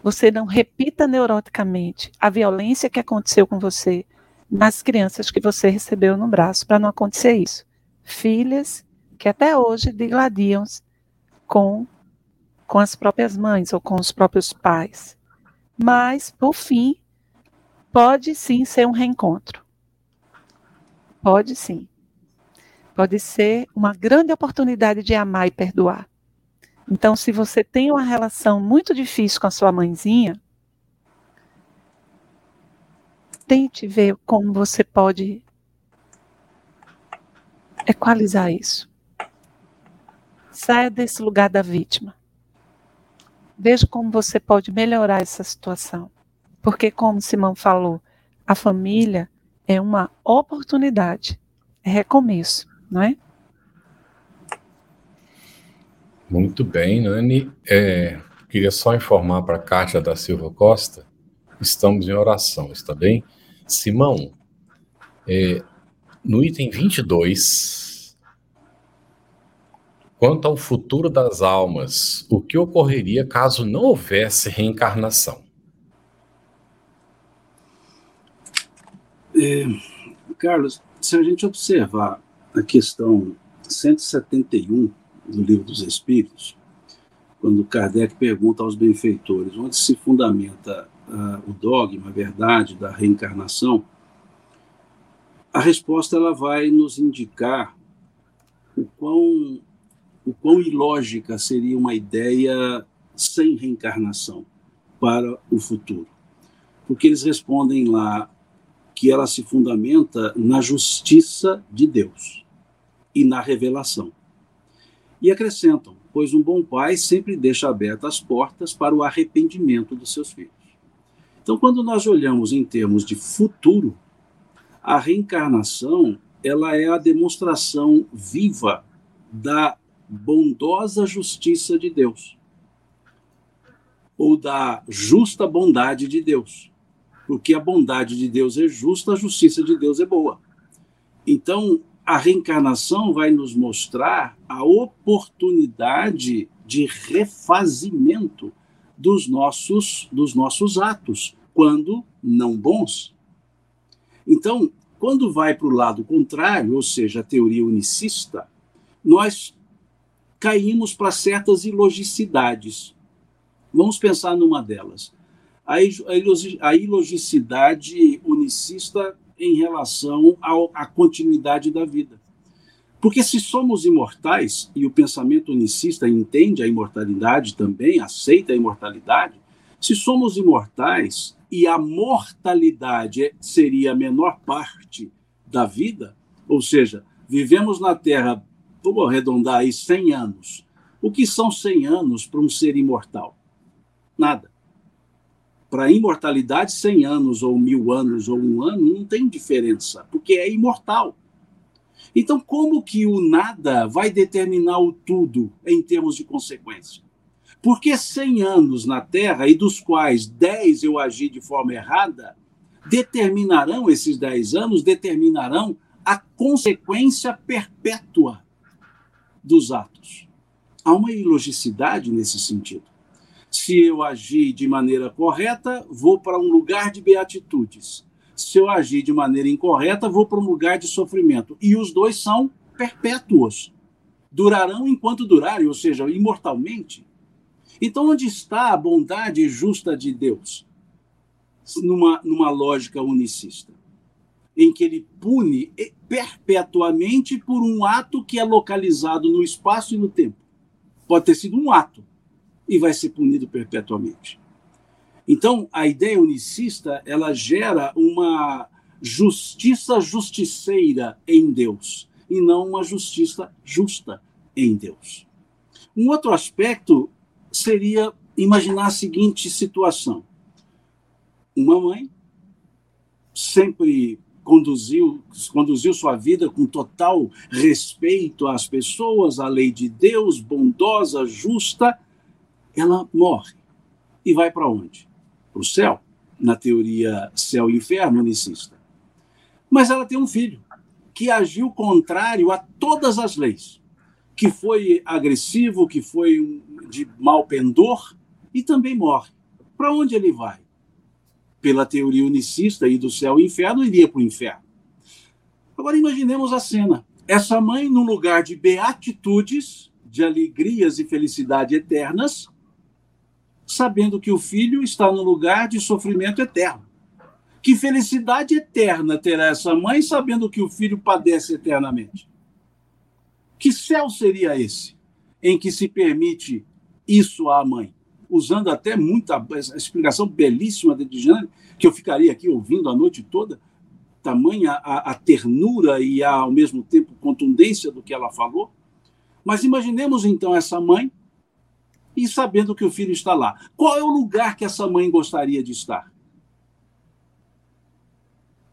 Você 0.02 0.30
não 0.30 0.46
repita 0.46 1.06
neuroticamente 1.06 2.12
a 2.18 2.30
violência 2.30 2.88
que 2.88 3.00
aconteceu 3.00 3.46
com 3.46 3.58
você 3.58 4.06
nas 4.50 4.82
crianças 4.82 5.30
que 5.30 5.40
você 5.40 5.68
recebeu 5.68 6.16
no 6.16 6.26
braço, 6.26 6.66
para 6.66 6.78
não 6.78 6.88
acontecer 6.88 7.34
isso. 7.34 7.66
Filhas 8.02 8.84
que 9.18 9.28
até 9.28 9.56
hoje 9.56 9.92
digladiam 9.92 10.64
com, 11.46 11.86
com 12.66 12.78
as 12.78 12.94
próprias 12.94 13.36
mães 13.36 13.72
ou 13.72 13.80
com 13.80 13.96
os 13.96 14.12
próprios 14.12 14.52
pais. 14.52 15.18
Mas, 15.76 16.30
por 16.30 16.54
fim, 16.54 16.96
pode 17.92 18.34
sim 18.34 18.64
ser 18.64 18.86
um 18.86 18.92
reencontro. 18.92 19.64
Pode 21.22 21.54
sim. 21.54 21.86
Pode 22.98 23.20
ser 23.20 23.68
uma 23.76 23.92
grande 23.92 24.32
oportunidade 24.32 25.04
de 25.04 25.14
amar 25.14 25.46
e 25.46 25.52
perdoar. 25.52 26.08
Então, 26.90 27.14
se 27.14 27.30
você 27.30 27.62
tem 27.62 27.92
uma 27.92 28.02
relação 28.02 28.60
muito 28.60 28.92
difícil 28.92 29.40
com 29.40 29.46
a 29.46 29.52
sua 29.52 29.70
mãezinha, 29.70 30.34
tente 33.46 33.86
ver 33.86 34.16
como 34.26 34.52
você 34.52 34.82
pode 34.82 35.44
equalizar 37.86 38.50
isso. 38.50 38.90
Saia 40.50 40.90
desse 40.90 41.22
lugar 41.22 41.48
da 41.48 41.62
vítima. 41.62 42.16
veja 43.56 43.86
como 43.86 44.10
você 44.10 44.40
pode 44.40 44.72
melhorar 44.72 45.22
essa 45.22 45.44
situação. 45.44 46.10
Porque, 46.60 46.90
como 46.90 47.20
Simão 47.22 47.54
falou, 47.54 48.02
a 48.44 48.56
família 48.56 49.30
é 49.68 49.80
uma 49.80 50.10
oportunidade, 50.24 51.38
é 51.84 51.90
recomeço, 51.90 52.67
não 52.90 53.02
é? 53.02 53.16
Muito 56.28 56.62
bem, 56.64 57.02
Nani. 57.02 57.50
É, 57.66 58.20
queria 58.48 58.70
só 58.70 58.94
informar 58.94 59.42
para 59.42 59.56
a 59.56 59.60
Kátia 59.60 60.00
da 60.00 60.14
Silva 60.14 60.50
Costa, 60.50 61.06
estamos 61.60 62.06
em 62.08 62.12
oração, 62.12 62.70
está 62.72 62.94
bem? 62.94 63.24
Simão, 63.66 64.32
é, 65.26 65.62
no 66.24 66.44
item 66.44 66.70
22, 66.70 68.18
quanto 70.18 70.46
ao 70.46 70.56
futuro 70.56 71.08
das 71.08 71.40
almas, 71.40 72.26
o 72.30 72.40
que 72.40 72.58
ocorreria 72.58 73.26
caso 73.26 73.64
não 73.64 73.82
houvesse 73.82 74.50
reencarnação? 74.50 75.42
É, 79.34 79.64
Carlos, 80.36 80.82
se 81.00 81.16
a 81.16 81.22
gente 81.22 81.46
observar 81.46 82.20
a 82.54 82.62
questão 82.62 83.36
171 83.62 84.90
do 85.26 85.42
Livro 85.42 85.64
dos 85.64 85.82
Espíritos, 85.82 86.56
quando 87.40 87.64
Kardec 87.64 88.14
pergunta 88.16 88.62
aos 88.62 88.74
benfeitores 88.74 89.56
onde 89.56 89.76
se 89.76 89.94
fundamenta 89.94 90.88
uh, 91.08 91.50
o 91.50 91.52
dogma, 91.52 92.08
a 92.08 92.12
verdade 92.12 92.74
da 92.74 92.90
reencarnação, 92.90 93.84
a 95.52 95.60
resposta 95.60 96.16
ela 96.16 96.34
vai 96.34 96.70
nos 96.70 96.98
indicar 96.98 97.76
o 98.76 98.84
quão, 98.96 99.60
o 100.24 100.32
quão 100.34 100.60
ilógica 100.60 101.38
seria 101.38 101.76
uma 101.76 101.94
ideia 101.94 102.84
sem 103.16 103.56
reencarnação 103.56 104.44
para 105.00 105.38
o 105.50 105.58
futuro. 105.58 106.06
Porque 106.86 107.06
eles 107.06 107.22
respondem 107.22 107.88
lá 107.88 108.30
que 108.98 109.12
ela 109.12 109.28
se 109.28 109.44
fundamenta 109.44 110.32
na 110.34 110.60
justiça 110.60 111.64
de 111.70 111.86
Deus 111.86 112.44
e 113.14 113.24
na 113.24 113.40
revelação. 113.40 114.10
E 115.22 115.30
acrescentam, 115.30 115.94
pois 116.12 116.34
um 116.34 116.42
bom 116.42 116.64
pai 116.64 116.96
sempre 116.96 117.36
deixa 117.36 117.68
abertas 117.68 118.14
as 118.14 118.20
portas 118.20 118.72
para 118.72 118.92
o 118.92 119.04
arrependimento 119.04 119.94
dos 119.94 120.12
seus 120.12 120.32
filhos. 120.32 120.50
Então, 121.40 121.56
quando 121.56 121.80
nós 121.84 122.08
olhamos 122.08 122.52
em 122.52 122.64
termos 122.64 123.04
de 123.04 123.14
futuro, 123.14 123.96
a 124.82 124.98
reencarnação 124.98 126.18
ela 126.42 126.76
é 126.76 126.88
a 126.88 126.98
demonstração 126.98 128.04
viva 128.12 128.84
da 129.30 129.78
bondosa 130.08 131.06
justiça 131.06 131.78
de 131.78 131.88
Deus 131.88 132.36
ou 134.16 134.36
da 134.36 134.82
justa 134.88 135.46
bondade 135.46 136.08
de 136.08 136.20
Deus 136.20 136.68
porque 137.28 137.52
a 137.52 137.60
bondade 137.60 138.16
de 138.16 138.26
Deus 138.26 138.56
é 138.56 138.66
justa, 138.66 139.12
a 139.12 139.16
justiça 139.16 139.62
de 139.62 139.76
Deus 139.76 140.00
é 140.00 140.06
boa. 140.06 140.40
Então, 141.26 141.78
a 142.06 142.16
reencarnação 142.16 143.12
vai 143.12 143.30
nos 143.30 143.54
mostrar 143.54 144.34
a 144.48 144.64
oportunidade 144.64 146.48
de 146.64 146.86
refazimento 146.86 148.50
dos 148.96 149.28
nossos, 149.28 150.08
dos 150.10 150.34
nossos 150.34 150.78
atos, 150.78 151.36
quando 151.52 152.02
não 152.22 152.56
bons. 152.56 153.14
Então, 154.26 154.72
quando 154.98 155.30
vai 155.30 155.54
para 155.54 155.66
o 155.66 155.70
lado 155.70 156.02
contrário, 156.04 156.74
ou 156.74 156.82
seja, 156.82 157.20
a 157.20 157.24
teoria 157.24 157.62
unicista, 157.62 158.48
nós 159.04 159.54
caímos 160.40 160.94
para 160.94 161.10
certas 161.10 161.66
ilogicidades. 161.66 162.96
Vamos 163.70 163.98
pensar 163.98 164.34
numa 164.34 164.62
delas 164.62 165.12
a 165.68 166.74
ilogicidade 166.74 168.22
unicista 168.24 169.14
em 169.38 169.54
relação 169.56 170.34
à 170.72 170.86
continuidade 170.86 171.70
da 171.70 171.84
vida. 171.84 172.18
Porque 172.98 173.22
se 173.22 173.38
somos 173.38 173.84
imortais, 173.84 174.72
e 174.74 174.86
o 174.86 174.90
pensamento 174.90 175.52
unicista 175.52 176.08
entende 176.08 176.62
a 176.62 176.66
imortalidade 176.66 177.54
também, 177.54 178.00
aceita 178.00 178.54
a 178.54 178.56
imortalidade, 178.56 179.38
se 179.78 179.94
somos 179.94 180.38
imortais 180.38 181.36
e 181.52 181.66
a 181.66 181.76
mortalidade 181.78 183.34
seria 183.38 183.92
a 183.92 183.94
menor 183.94 184.40
parte 184.46 185.12
da 185.46 185.66
vida, 185.66 186.16
ou 186.48 186.62
seja, 186.62 187.04
vivemos 187.28 187.78
na 187.78 187.94
Terra, 187.94 188.42
vamos 188.82 189.06
arredondar 189.06 189.56
aí, 189.56 189.72
100 189.72 190.14
anos. 190.14 190.66
O 191.00 191.12
que 191.12 191.26
são 191.26 191.50
100 191.50 191.86
anos 191.86 192.26
para 192.26 192.40
um 192.40 192.48
ser 192.48 192.74
imortal? 192.74 193.36
Nada 194.16 194.50
para 195.70 195.84
a 195.84 195.92
imortalidade, 195.92 196.72
100 196.72 197.04
anos, 197.04 197.42
ou 197.42 197.58
mil 197.58 197.92
anos, 197.92 198.28
ou 198.28 198.38
um 198.38 198.62
ano, 198.62 198.94
não 198.94 199.04
tem 199.04 199.28
diferença, 199.28 200.06
porque 200.10 200.34
é 200.34 200.50
imortal. 200.50 201.16
Então, 202.14 202.40
como 202.40 202.82
que 202.82 203.06
o 203.06 203.20
nada 203.20 203.86
vai 203.86 204.10
determinar 204.10 204.78
o 204.78 204.92
tudo 204.92 205.52
em 205.66 205.82
termos 205.82 206.16
de 206.16 206.24
consequência? 206.24 207.02
Porque 207.60 207.96
100 207.96 208.42
anos 208.42 208.86
na 208.86 209.00
Terra, 209.00 209.46
e 209.46 209.54
dos 209.54 209.80
quais 209.80 210.26
10 210.26 210.84
eu 210.84 210.98
agi 210.98 211.28
de 211.28 211.40
forma 211.40 211.74
errada, 211.74 212.36
determinarão, 212.88 213.90
esses 213.90 214.16
10 214.16 214.54
anos, 214.54 214.82
determinarão 214.82 215.76
a 216.04 216.16
consequência 216.16 217.34
perpétua 217.34 218.42
dos 219.44 219.70
atos. 219.70 220.26
Há 220.84 220.92
uma 220.94 221.12
ilogicidade 221.12 222.10
nesse 222.10 222.38
sentido. 222.38 222.87
Se 223.50 223.80
eu 223.80 224.02
agir 224.02 224.52
de 224.52 224.68
maneira 224.68 225.10
correta, 225.10 225.86
vou 225.90 226.18
para 226.18 226.38
um 226.38 226.50
lugar 226.50 226.90
de 226.90 227.00
beatitudes. 227.00 228.06
Se 228.36 228.58
eu 228.58 228.68
agir 228.68 229.02
de 229.02 229.12
maneira 229.12 229.48
incorreta, 229.48 230.08
vou 230.08 230.26
para 230.26 230.38
um 230.38 230.44
lugar 230.44 230.78
de 230.78 230.86
sofrimento. 230.86 231.56
E 231.60 231.74
os 231.74 231.92
dois 231.92 232.16
são 232.22 232.50
perpétuos. 232.76 233.72
Durarão 234.30 234.86
enquanto 234.86 235.26
durarem, 235.26 235.66
ou 235.66 235.74
seja, 235.74 236.08
imortalmente. 236.08 237.04
Então, 237.80 238.10
onde 238.10 238.26
está 238.26 238.72
a 238.72 238.76
bondade 238.76 239.48
justa 239.48 239.96
de 239.96 240.12
Deus? 240.12 240.66
Numa, 241.82 242.20
numa 242.24 242.50
lógica 242.50 243.02
unicista, 243.02 243.72
em 244.56 244.72
que 244.72 244.84
ele 244.84 245.06
pune 245.20 245.70
perpetuamente 246.08 247.38
por 247.38 247.62
um 247.62 247.84
ato 247.84 248.24
que 248.24 248.38
é 248.38 248.44
localizado 248.44 249.30
no 249.30 249.42
espaço 249.42 249.94
e 249.94 249.98
no 249.98 250.08
tempo. 250.08 250.36
Pode 251.06 251.26
ter 251.26 251.34
sido 251.34 251.58
um 251.58 251.70
ato, 251.70 252.02
e 252.68 252.78
vai 252.78 252.92
ser 252.92 253.10
punido 253.10 253.48
perpetuamente. 253.48 254.38
Então, 255.26 255.68
a 255.72 255.86
ideia 255.86 256.20
unicista, 256.20 257.02
ela 257.04 257.32
gera 257.32 257.92
uma 257.96 258.68
justiça 259.00 260.00
justiceira 260.00 261.18
em 261.26 261.52
Deus 261.52 262.08
e 262.28 262.40
não 262.40 262.68
uma 262.68 262.82
justiça 262.82 263.52
justa 263.64 264.22
em 264.56 264.74
Deus. 264.74 265.26
Um 265.96 266.08
outro 266.08 266.32
aspecto 266.32 267.10
seria 267.52 268.12
imaginar 268.36 268.86
a 268.86 268.90
seguinte 268.90 269.50
situação: 269.50 270.24
uma 271.56 271.80
mãe 271.80 272.10
sempre 273.34 274.18
conduziu, 274.42 275.22
conduziu 275.52 275.92
sua 275.92 276.16
vida 276.16 276.48
com 276.48 276.64
total 276.64 277.30
respeito 277.50 278.46
às 278.46 278.66
pessoas, 278.66 279.38
à 279.38 279.46
lei 279.46 279.70
de 279.70 279.88
Deus, 279.88 280.40
bondosa, 280.40 281.26
justa, 281.26 281.98
ela 282.80 283.08
morre. 283.12 283.54
E 284.24 284.34
vai 284.34 284.50
para 284.50 284.68
onde? 284.68 285.08
Para 285.52 285.60
o 285.60 285.64
céu, 285.64 286.00
na 286.38 286.54
teoria 286.54 287.30
céu 287.34 287.70
e 287.70 287.76
inferno 287.76 288.20
unicista. 288.20 288.78
Mas 289.70 289.90
ela 289.90 290.06
tem 290.06 290.18
um 290.18 290.26
filho 290.26 290.60
que 291.14 291.30
agiu 291.30 291.70
contrário 291.70 292.50
a 292.52 292.58
todas 292.58 293.18
as 293.18 293.36
leis, 293.36 293.80
que 294.36 294.50
foi 294.50 295.02
agressivo, 295.04 295.88
que 295.88 296.00
foi 296.00 296.62
de 296.88 297.08
mau 297.18 297.44
pendor 297.44 298.16
e 298.54 298.62
também 298.62 298.94
morre. 298.94 299.30
Para 299.76 299.92
onde 299.92 300.14
ele 300.14 300.32
vai? 300.32 300.58
Pela 301.60 301.84
teoria 301.84 302.24
unicista 302.24 302.86
e 302.86 302.96
do 302.96 303.10
céu 303.10 303.40
e 303.40 303.46
inferno, 303.46 303.84
iria 303.84 304.06
para 304.06 304.18
o 304.18 304.22
inferno. 304.22 304.62
Agora 305.76 305.96
imaginemos 305.96 306.52
a 306.52 306.60
cena. 306.60 307.04
Essa 307.26 307.60
mãe, 307.60 307.88
num 307.88 308.04
lugar 308.04 308.42
de 308.42 308.56
beatitudes, 308.56 309.92
de 310.04 310.24
alegrias 310.24 310.98
e 310.98 311.04
felicidade 311.04 311.74
eternas, 311.74 312.48
sabendo 313.68 314.18
que 314.18 314.32
o 314.32 314.38
filho 314.38 314.82
está 314.82 315.12
no 315.12 315.22
lugar 315.22 315.68
de 315.68 315.78
sofrimento 315.78 316.40
eterno. 316.40 316.86
Que 317.62 317.76
felicidade 317.76 318.54
eterna 318.54 319.18
terá 319.18 319.48
essa 319.48 319.74
mãe 319.74 320.00
sabendo 320.00 320.48
que 320.48 320.62
o 320.62 320.70
filho 320.70 320.96
padece 320.96 321.54
eternamente? 321.54 322.26
Que 323.58 323.70
céu 323.70 324.08
seria 324.08 324.58
esse 324.58 324.96
em 325.42 325.58
que 325.58 325.70
se 325.70 325.86
permite 325.86 326.64
isso 327.06 327.50
à 327.50 327.62
mãe? 327.62 327.92
Usando 328.30 328.70
até 328.70 328.96
muita 328.96 329.46
explicação 329.76 330.26
belíssima 330.26 330.96
de 330.96 331.04
Dijane, 331.04 331.48
que 331.78 331.86
eu 331.86 331.92
ficaria 331.92 332.32
aqui 332.32 332.48
ouvindo 332.48 332.88
a 332.88 332.96
noite 332.96 333.22
toda, 333.22 333.60
tamanha 334.22 334.72
a, 334.82 335.10
a 335.10 335.14
ternura 335.14 336.00
e 336.00 336.22
a, 336.22 336.32
ao 336.32 336.50
mesmo 336.50 336.82
tempo 336.82 337.14
contundência 337.20 337.92
do 337.92 338.02
que 338.02 338.14
ela 338.14 338.30
falou. 338.30 338.70
Mas 339.44 339.62
imaginemos 339.62 340.24
então 340.24 340.54
essa 340.54 340.80
mãe 340.80 341.12
e 342.24 342.28
sabendo 342.28 342.74
que 342.74 342.84
o 342.84 342.90
filho 342.90 343.12
está 343.12 343.32
lá. 343.32 343.58
Qual 343.76 343.96
é 343.96 344.02
o 344.02 344.08
lugar 344.08 344.56
que 344.56 344.64
essa 344.64 344.88
mãe 344.88 345.10
gostaria 345.10 345.62
de 345.62 345.72
estar? 345.72 346.12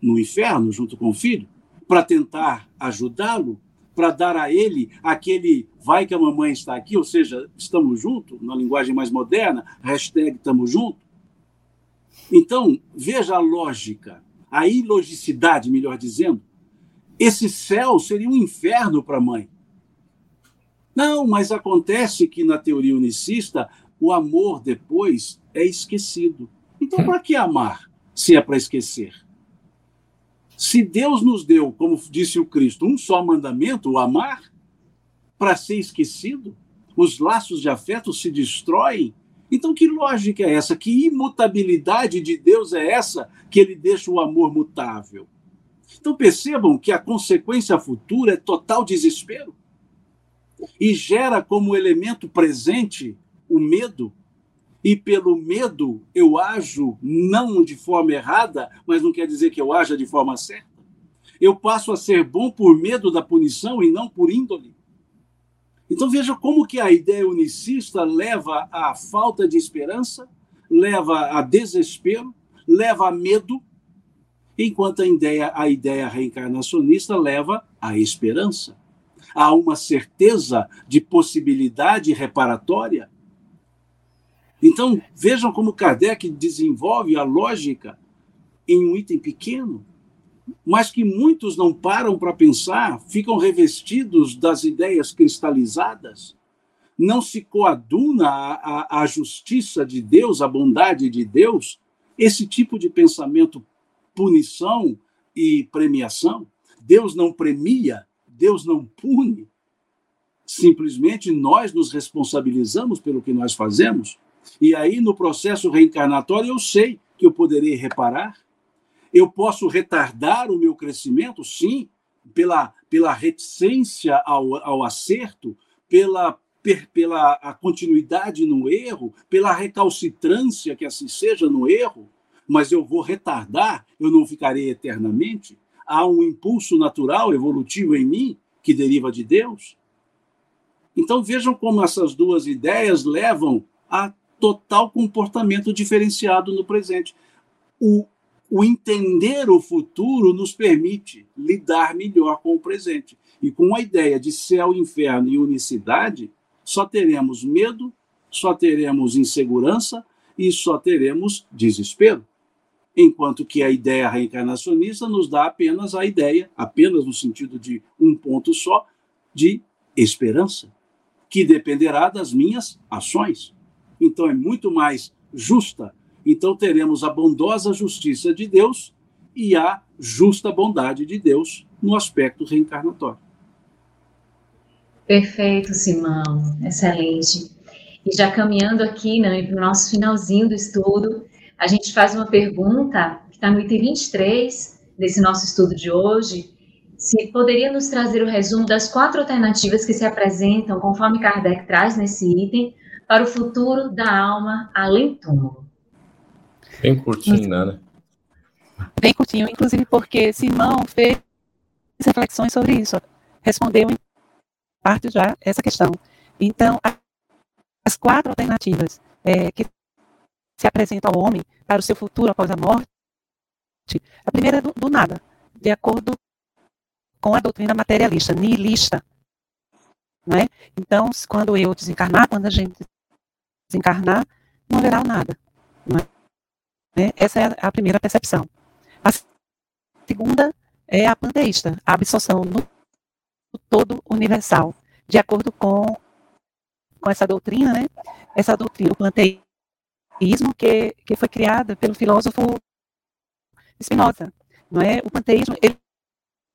No 0.02 0.18
inferno, 0.20 0.72
junto 0.72 0.98
com 0.98 1.10
o 1.10 1.14
filho, 1.14 1.48
para 1.88 2.04
tentar 2.04 2.68
ajudá-lo, 2.80 3.60
para 3.96 4.12
dar 4.12 4.36
a 4.36 4.52
ele 4.52 4.89
aquele 5.02 5.70
vai 5.82 6.06
que 6.06 6.14
a 6.14 6.20
mamãe 6.20 6.52
está 6.52 6.76
aqui, 6.76 6.98
ou 6.98 7.04
seja, 7.04 7.50
estamos 7.56 8.02
juntos, 8.02 8.41
na 8.41 8.56
linguagem 8.56 8.93
mais 8.93 9.10
moderna, 9.12 9.64
hashtag 9.82 10.36
estamos 10.36 10.72
juntos. 10.72 11.02
Então, 12.32 12.80
veja 12.96 13.36
a 13.36 13.39
lógica, 13.39 14.24
a 14.50 14.68
ilogicidade, 14.68 15.70
melhor 15.70 15.98
dizendo. 15.98 16.41
Esse 17.20 17.48
céu 17.48 18.00
seria 18.00 18.28
um 18.28 18.36
inferno 18.36 19.04
para 19.04 19.18
a 19.18 19.22
mãe. 19.22 19.48
Não, 20.96 21.28
mas 21.28 21.52
acontece 21.52 22.26
que 22.26 22.46
na 22.46 22.58
teoria 22.58 22.96
unicista 22.96 23.70
o 24.00 24.14
amor 24.14 24.62
depois 24.62 25.41
é 25.54 25.64
esquecido. 25.66 26.50
Então, 26.80 27.04
para 27.04 27.20
que 27.20 27.36
amar 27.36 27.91
se 28.14 28.36
é 28.36 28.41
para 28.41 28.56
esquecer? 28.56 29.14
Se 30.58 30.82
Deus 30.82 31.22
nos 31.22 31.43
deu, 31.43 31.74
como 31.74 32.02
disse 32.10 32.39
o 32.39 32.46
Cristo, 32.46 32.86
um 32.86 32.98
só 32.98 33.24
mandamento, 33.24 33.91
o 33.91 33.98
amar, 33.98 34.41
para 35.38 35.58
ser 35.58 35.78
esquecido, 35.78 36.56
os 36.96 37.20
laços 37.20 37.62
de 37.62 37.68
afeto 37.68 38.14
se 38.14 38.32
destroem. 38.32 39.14
Então, 39.52 39.74
que 39.74 39.88
lógica 39.88 40.43
é 40.43 40.54
essa? 40.54 40.78
Que 40.78 41.08
imutabilidade 41.08 42.22
de 42.22 42.38
Deus 42.38 42.72
é 42.72 42.91
essa 42.91 43.30
que 43.52 43.60
ele 43.60 43.76
deixa 43.76 44.10
o 44.10 44.20
amor 44.20 44.54
mutável? 44.54 45.28
Então, 46.00 46.16
percebam 46.16 46.78
que 46.78 46.93
a 46.93 47.00
consequência 47.00 47.78
futura 47.78 48.34
é 48.34 48.38
total 48.38 48.86
desespero 48.86 49.54
e 50.80 50.93
gera 50.93 51.41
como 51.41 51.76
elemento 51.76 52.28
presente 52.28 53.18
o 53.49 53.59
medo. 53.59 54.11
E 54.84 54.95
pelo 54.95 55.36
medo 55.36 56.01
eu 56.13 56.38
ajo 56.38 56.97
não 57.01 57.63
de 57.63 57.76
forma 57.76 58.13
errada, 58.13 58.70
mas 58.86 59.01
não 59.01 59.11
quer 59.11 59.28
dizer 59.28 59.49
que 59.49 59.59
eu 59.59 59.74
haja 59.74 59.97
de 59.97 60.05
forma 60.05 60.38
certa. 60.38 60.76
Eu 61.41 61.55
passo 61.55 61.91
a 61.91 61.97
ser 61.97 62.24
bom 62.24 62.51
por 62.51 62.78
medo 62.78 63.11
da 63.11 63.22
punição 63.22 63.84
e 63.84 63.91
não 63.91 64.07
por 64.07 64.32
índole. 64.32 64.76
Então 65.89 66.09
veja 66.09 66.36
como 66.36 66.66
que 66.66 66.80
a 66.80 66.91
ideia 66.91 67.28
unicista 67.28 68.03
leva 68.03 68.68
à 68.72 68.95
falta 68.95 69.47
de 69.47 69.57
esperança, 69.57 70.28
leva 70.70 71.38
a 71.38 71.41
desespero, 71.41 72.34
leva 72.68 73.07
a 73.07 73.11
medo, 73.11 73.61
enquanto 74.57 75.01
a 75.01 75.07
ideia, 75.07 75.51
a 75.53 75.70
ideia 75.70 76.07
reencarnacionista 76.07 77.16
leva 77.18 77.63
à 77.80 77.97
esperança 77.97 78.76
há 79.36 79.54
uma 79.54 79.76
certeza 79.76 80.68
de 80.88 81.02
possibilidade 81.02 82.14
reparatória. 82.14 83.10
Então, 84.64 85.00
vejam 85.14 85.52
como 85.52 85.74
Kardec 85.74 86.30
desenvolve 86.30 87.18
a 87.18 87.24
lógica 87.24 88.00
em 88.66 88.84
um 88.84 88.96
item 88.96 89.20
pequeno, 89.20 89.86
mas 90.66 90.90
que 90.90 91.04
muitos 91.04 91.58
não 91.58 91.74
param 91.74 92.18
para 92.18 92.34
pensar, 92.34 93.00
ficam 93.02 93.38
revestidos 93.38 94.36
das 94.36 94.64
ideias 94.64 95.12
cristalizadas, 95.12 96.36
não 96.98 97.22
se 97.22 97.42
coaduna 97.42 98.30
a, 98.30 98.54
a, 98.54 99.02
a 99.02 99.06
justiça 99.06 99.86
de 99.86 100.02
Deus, 100.02 100.42
a 100.42 100.48
bondade 100.48 101.10
de 101.10 101.26
Deus, 101.26 101.80
esse 102.18 102.48
tipo 102.48 102.80
de 102.80 102.90
pensamento, 102.90 103.64
punição 104.16 104.98
e 105.36 105.68
premiação. 105.72 106.48
Deus 106.82 107.14
não 107.16 107.34
premia, 107.34 108.08
Deus 108.38 108.66
não 108.66 108.86
pune, 108.86 109.48
simplesmente 110.46 111.32
nós 111.32 111.74
nos 111.74 111.92
responsabilizamos 111.92 113.00
pelo 113.00 113.22
que 113.22 113.34
nós 113.34 113.54
fazemos. 113.54 114.20
E 114.62 114.76
aí, 114.76 115.00
no 115.02 115.16
processo 115.16 115.70
reencarnatório, 115.70 116.50
eu 116.50 116.60
sei 116.60 117.00
que 117.18 117.26
eu 117.26 117.32
poderei 117.32 117.76
reparar. 117.76 118.38
Eu 119.14 119.30
posso 119.32 119.68
retardar 119.68 120.52
o 120.52 120.58
meu 120.58 120.76
crescimento, 120.76 121.44
sim, 121.44 121.90
pela, 122.34 122.74
pela 122.90 123.14
reticência 123.14 124.22
ao, 124.26 124.56
ao 124.56 124.84
acerto, 124.84 125.58
pela, 125.88 126.38
per, 126.62 126.90
pela 126.92 127.34
a 127.34 127.54
continuidade 127.54 128.46
no 128.46 128.70
erro, 128.70 129.14
pela 129.30 129.54
recalcitrância 129.54 130.76
que 130.76 130.86
assim 130.86 131.08
seja 131.08 131.50
no 131.50 131.70
erro, 131.70 132.10
mas 132.48 132.72
eu 132.72 132.84
vou 132.84 133.02
retardar, 133.02 133.86
eu 134.00 134.12
não 134.12 134.28
ficarei 134.28 134.70
eternamente 134.70 135.58
há 135.86 136.06
um 136.06 136.24
impulso 136.24 136.78
natural, 136.78 137.34
evolutivo 137.34 137.96
em 137.96 138.06
mim, 138.06 138.38
que 138.64 138.74
deriva 138.74 139.12
de 139.12 139.24
Deus. 139.24 139.78
Então 140.96 141.24
vejam 141.24 141.54
como 141.54 141.84
essas 141.84 142.16
duas 142.16 142.48
ideias 142.48 143.04
levam 143.04 143.64
a 143.90 144.14
total 144.40 144.90
comportamento 144.90 145.74
diferenciado 145.74 146.54
no 146.54 146.64
presente. 146.64 147.14
O, 147.80 148.06
o 148.50 148.64
entender 148.64 149.50
o 149.50 149.62
futuro 149.62 150.34
nos 150.34 150.54
permite 150.54 151.28
lidar 151.38 151.94
melhor 151.94 152.42
com 152.42 152.56
o 152.56 152.60
presente. 152.60 153.18
E 153.42 153.52
com 153.52 153.76
a 153.76 153.82
ideia 153.82 154.20
de 154.20 154.32
céu, 154.32 154.74
inferno 154.74 155.30
e 155.30 155.38
unicidade, 155.38 156.32
só 156.64 156.86
teremos 156.86 157.44
medo, 157.44 157.94
só 158.32 158.54
teremos 158.54 159.16
insegurança 159.16 160.04
e 160.38 160.52
só 160.52 160.78
teremos 160.78 161.46
desespero 161.52 162.26
enquanto 162.96 163.46
que 163.46 163.62
a 163.62 163.70
ideia 163.70 164.10
reencarnacionista 164.10 165.08
nos 165.08 165.30
dá 165.30 165.46
apenas 165.46 165.93
a 165.93 166.06
ideia, 166.06 166.50
apenas 166.56 167.06
no 167.06 167.14
sentido 167.14 167.60
de 167.60 167.82
um 168.00 168.16
ponto 168.16 168.54
só, 168.54 168.86
de 169.34 169.62
esperança, 169.96 170.72
que 171.30 171.43
dependerá 171.43 172.10
das 172.10 172.32
minhas 172.32 172.80
ações. 172.89 173.54
Então 174.00 174.30
é 174.30 174.34
muito 174.34 174.72
mais 174.72 175.14
justa. 175.34 175.93
Então 176.26 176.56
teremos 176.56 177.04
a 177.04 177.10
bondosa 177.10 177.74
justiça 177.74 178.34
de 178.34 178.48
Deus 178.48 178.93
e 179.36 179.56
a 179.56 179.82
justa 180.00 180.52
bondade 180.52 181.06
de 181.06 181.20
Deus 181.20 181.68
no 181.82 181.96
aspecto 181.96 182.46
reencarnatório. 182.46 183.20
Perfeito, 185.06 185.74
Simão, 185.74 186.58
excelente. 186.64 187.52
E 188.06 188.16
já 188.16 188.32
caminhando 188.32 188.82
aqui 188.82 189.20
né, 189.20 189.43
para 189.43 189.58
o 189.58 189.60
nosso 189.60 189.91
finalzinho 189.91 190.48
do 190.48 190.56
estudo, 190.56 191.26
a 191.58 191.68
gente 191.68 191.93
faz 191.93 192.16
uma 192.16 192.26
pergunta 192.26 193.22
que 193.30 193.38
está 193.38 193.49
no 193.49 193.60
item 193.60 193.82
23 193.82 194.80
desse 194.97 195.22
nosso 195.22 195.45
estudo 195.45 195.76
de 195.76 195.91
hoje, 195.91 196.53
se 196.97 197.28
poderia 197.28 197.72
nos 197.72 197.88
trazer 197.88 198.24
o 198.24 198.28
resumo 198.28 198.66
das 198.66 198.91
quatro 198.91 199.22
alternativas 199.22 199.86
que 199.86 199.93
se 199.93 200.06
apresentam, 200.06 200.80
conforme 200.80 201.20
Kardec 201.20 201.68
traz 201.68 201.97
nesse 201.97 202.26
item, 202.26 202.76
para 203.08 203.24
o 203.24 203.28
futuro 203.28 203.89
da 203.89 204.18
alma 204.18 204.72
além 204.74 205.16
túmulo. 205.16 205.66
Bem 206.82 206.98
curtinho, 206.98 207.48
né? 207.48 207.80
Bem 208.99 209.14
curtinho, 209.14 209.48
inclusive 209.49 209.86
porque 209.86 210.34
Simão 210.34 210.80
fez 210.88 211.22
reflexões 212.03 212.52
sobre 212.52 212.73
isso, 212.73 212.98
respondeu 213.41 213.90
em 213.90 213.95
parte 214.82 215.10
já 215.10 215.36
essa 215.41 215.61
questão. 215.61 215.91
Então, 216.40 216.80
as 217.86 217.95
quatro 217.95 218.30
alternativas 218.30 218.99
é, 219.23 219.52
que 219.52 219.65
se 220.57 220.68
apresenta 220.68 221.07
ao 221.07 221.19
homem 221.19 221.44
para 221.65 221.80
o 221.80 221.84
seu 221.84 221.95
futuro 221.95 222.32
após 222.32 222.49
a 222.49 222.56
morte, 222.56 222.88
a 224.26 224.32
primeira 224.32 224.57
é 224.57 224.61
do, 224.61 224.73
do 224.73 224.90
nada, 224.90 225.22
de 225.56 225.69
acordo 225.69 226.14
com 227.22 227.36
a 227.36 227.40
doutrina 227.40 227.73
materialista, 227.73 228.34
nihilista. 228.34 229.03
Não 230.26 230.38
é? 230.38 230.48
Então, 230.77 231.10
quando 231.27 231.56
eu 231.56 231.73
desencarnar, 231.76 232.27
quando 232.27 232.45
a 232.48 232.49
gente 232.49 232.84
desencarnar, 233.69 234.26
não 234.69 234.80
haverá 234.80 235.03
nada. 235.03 235.38
Né? 235.86 237.11
Essa 237.15 237.41
é 237.41 237.56
a 237.61 237.72
primeira 237.72 237.99
percepção. 237.99 238.48
A 239.03 239.10
segunda 240.07 240.53
é 240.88 241.06
a 241.06 241.15
panteísta, 241.15 241.80
a 241.86 241.94
absorção 241.94 242.41
no 242.44 242.68
todo 243.69 244.03
universal, 244.10 244.73
de 245.07 245.18
acordo 245.18 245.52
com, 245.52 245.86
com 247.02 247.10
essa 247.10 247.27
doutrina, 247.27 247.73
né? 247.73 247.86
Essa 248.36 248.57
doutrina, 248.57 248.91
o 248.91 248.95
panteísmo 248.95 249.44
panteísmo 250.16 250.54
que, 250.54 250.94
que 251.06 251.16
foi 251.16 251.28
criada 251.28 251.76
pelo 251.76 251.94
filósofo 251.94 252.42
Spinoza. 253.82 254.34
Não 254.72 254.82
é? 254.82 255.00
O 255.04 255.12
panteísmo 255.12 255.56
ele, 255.62 255.78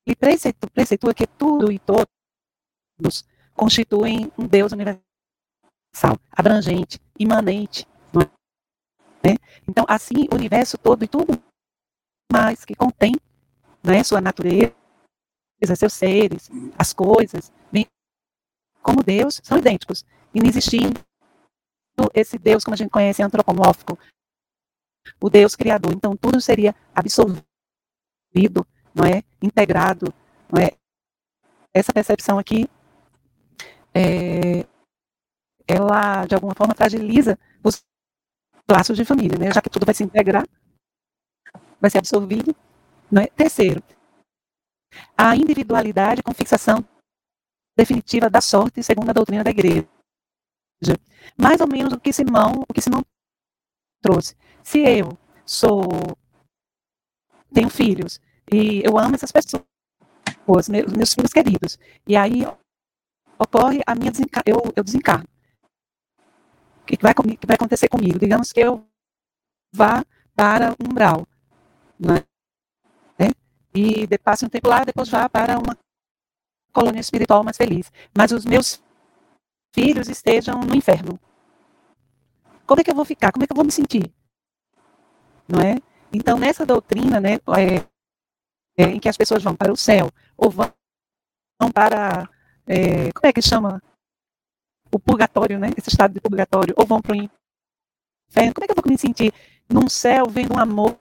ele 0.07 0.17
preceitua, 0.17 0.71
preceitua 0.71 1.15
que 1.15 1.27
tudo 1.27 1.71
e 1.71 1.79
todos 1.79 3.25
constituem 3.55 4.33
um 4.39 4.47
Deus 4.47 4.73
universal, 4.73 6.19
abrangente, 6.33 6.99
imanente. 7.19 7.87
É? 9.23 9.35
Então, 9.69 9.85
assim, 9.87 10.27
o 10.33 10.35
universo 10.35 10.79
todo 10.79 11.05
e 11.05 11.09
tudo 11.09 11.39
mais 12.33 12.65
que 12.65 12.75
contém 12.75 13.13
é, 13.85 14.03
sua 14.03 14.21
natureza, 14.21 14.75
seus 15.77 15.93
seres, 15.93 16.49
as 16.79 16.95
coisas, 16.95 17.53
como 18.83 19.03
Deus, 19.03 19.43
são 19.45 19.59
idênticos, 19.59 20.07
inexistindo 20.35 21.05
esse 22.15 22.39
Deus, 22.39 22.65
como 22.65 22.75
a 22.75 22.77
gente 22.77 22.91
conhece, 22.91 23.23
antropomórfico, 23.23 23.99
o 25.21 25.31
Deus 25.31 25.57
criador. 25.57 25.93
Então, 25.93 26.17
tudo 26.17 26.41
seria 26.41 26.75
absorvido, 26.95 27.45
não 28.95 29.05
é? 29.05 29.23
Integrado, 29.43 30.13
não 30.53 30.63
é? 30.63 30.71
Essa 31.73 31.93
percepção 31.93 32.39
aqui 32.39 32.69
é, 33.95 34.67
ela 35.67 36.27
de 36.27 36.35
alguma 36.35 36.55
forma 36.55 36.75
fragiliza 36.75 37.39
os 37.63 37.85
laços 38.71 38.97
de 38.97 39.05
família, 39.05 39.39
né? 39.39 39.53
Já 39.53 39.61
que 39.61 39.71
tudo 39.71 39.87
vai 39.87 39.95
se 39.95 40.05
integrar, 40.05 40.47
vai 41.81 41.91
ser 41.91 41.99
absorvido. 41.99 42.55
Né? 43.11 43.27
Terceiro, 43.29 43.83
a 45.17 45.35
individualidade 45.35 46.23
com 46.23 46.33
fixação 46.33 46.85
definitiva 47.77 48.29
da 48.29 48.41
sorte, 48.41 48.83
segundo 48.83 49.11
a 49.11 49.13
doutrina 49.13 49.43
da 49.43 49.51
igreja. 49.51 49.89
Mais 51.37 51.61
ou 51.61 51.67
menos 51.67 51.93
o 51.93 52.01
que 52.01 52.13
Simão, 52.13 52.65
o 52.69 52.73
que 52.73 52.81
Simão 52.81 53.05
trouxe. 54.03 54.37
Se 54.63 54.81
eu 54.81 55.19
sou 55.45 55.83
tenho 57.53 57.69
filhos 57.69 58.21
e 58.53 58.83
eu 58.85 58.97
amo 58.97 59.15
essas 59.15 59.33
pessoas, 59.33 59.65
meus, 60.69 60.93
meus 60.93 61.15
filhos 61.15 61.33
queridos, 61.33 61.79
e 62.07 62.17
aí 62.17 62.47
ocorre 63.39 63.81
a 63.87 63.95
minha 63.95 64.11
desenca 64.11 64.43
eu, 64.47 64.61
eu 64.77 64.85
desencarno. 64.85 65.29
O 66.83 66.87
que 66.87 66.99
vai, 67.01 67.15
que 67.15 67.47
vai 67.47 67.55
acontecer 67.55 67.89
comigo? 67.89 68.19
Digamos 68.19 68.53
que 68.53 68.61
eu 68.61 68.87
vá 69.73 70.05
para 70.35 70.73
um 70.73 70.91
umbral, 70.91 71.27
né? 71.99 72.25
e 73.75 74.07
passe 74.19 74.45
um 74.45 74.49
tempo 74.49 74.69
lá, 74.69 74.85
depois 74.85 75.09
vá 75.09 75.29
para 75.29 75.59
uma 75.59 75.77
colônia 76.73 77.01
espiritual 77.01 77.45
mais 77.45 77.57
feliz. 77.57 77.91
Mas 78.17 78.33
os 78.33 78.45
meus 78.45 78.83
filhos 79.73 80.09
estejam 80.09 80.61
no 80.61 80.75
inferno. 80.75 81.19
Como 82.67 82.81
é 82.81 82.85
que 82.85 82.91
eu 82.91 82.95
vou 82.95 83.05
ficar? 83.05 83.33
Como 83.33 83.45
é 83.45 83.47
que 83.47 83.53
eu 83.53 83.57
vou 83.57 83.65
me 83.65 83.73
sentir? 83.73 84.13
Não 85.49 85.61
é? 85.61 85.77
Então, 86.13 86.39
nessa 86.39 86.65
doutrina, 86.65 87.21
né, 87.21 87.35
é, 87.57 87.85
é, 88.77 88.85
em 88.91 89.01
que 89.01 89.09
as 89.09 89.17
pessoas 89.17 89.43
vão 89.43 89.55
para 89.55 89.73
o 89.73 89.77
céu, 89.77 90.11
ou 90.37 90.51
vão, 90.51 90.73
para, 91.73 92.29
é, 92.67 93.13
como 93.13 93.27
é 93.27 93.33
que 93.33 93.43
chama? 93.43 93.83
O 94.93 94.99
purgatório, 94.99 95.59
né? 95.59 95.71
Esse 95.77 95.89
estado 95.89 96.15
de 96.15 96.21
purgatório, 96.21 96.75
ou 96.77 96.85
vão 96.85 97.01
para 97.01 97.13
o 97.13 97.17
inferno. 97.17 98.55
Como 98.55 98.65
é 98.65 98.67
que 98.67 98.73
eu 98.73 98.83
vou 98.83 98.91
me 98.91 98.99
sentir 98.99 99.33
num 99.69 99.89
céu 99.89 100.27
vendo 100.29 100.55
um 100.55 100.59
amor 100.59 100.99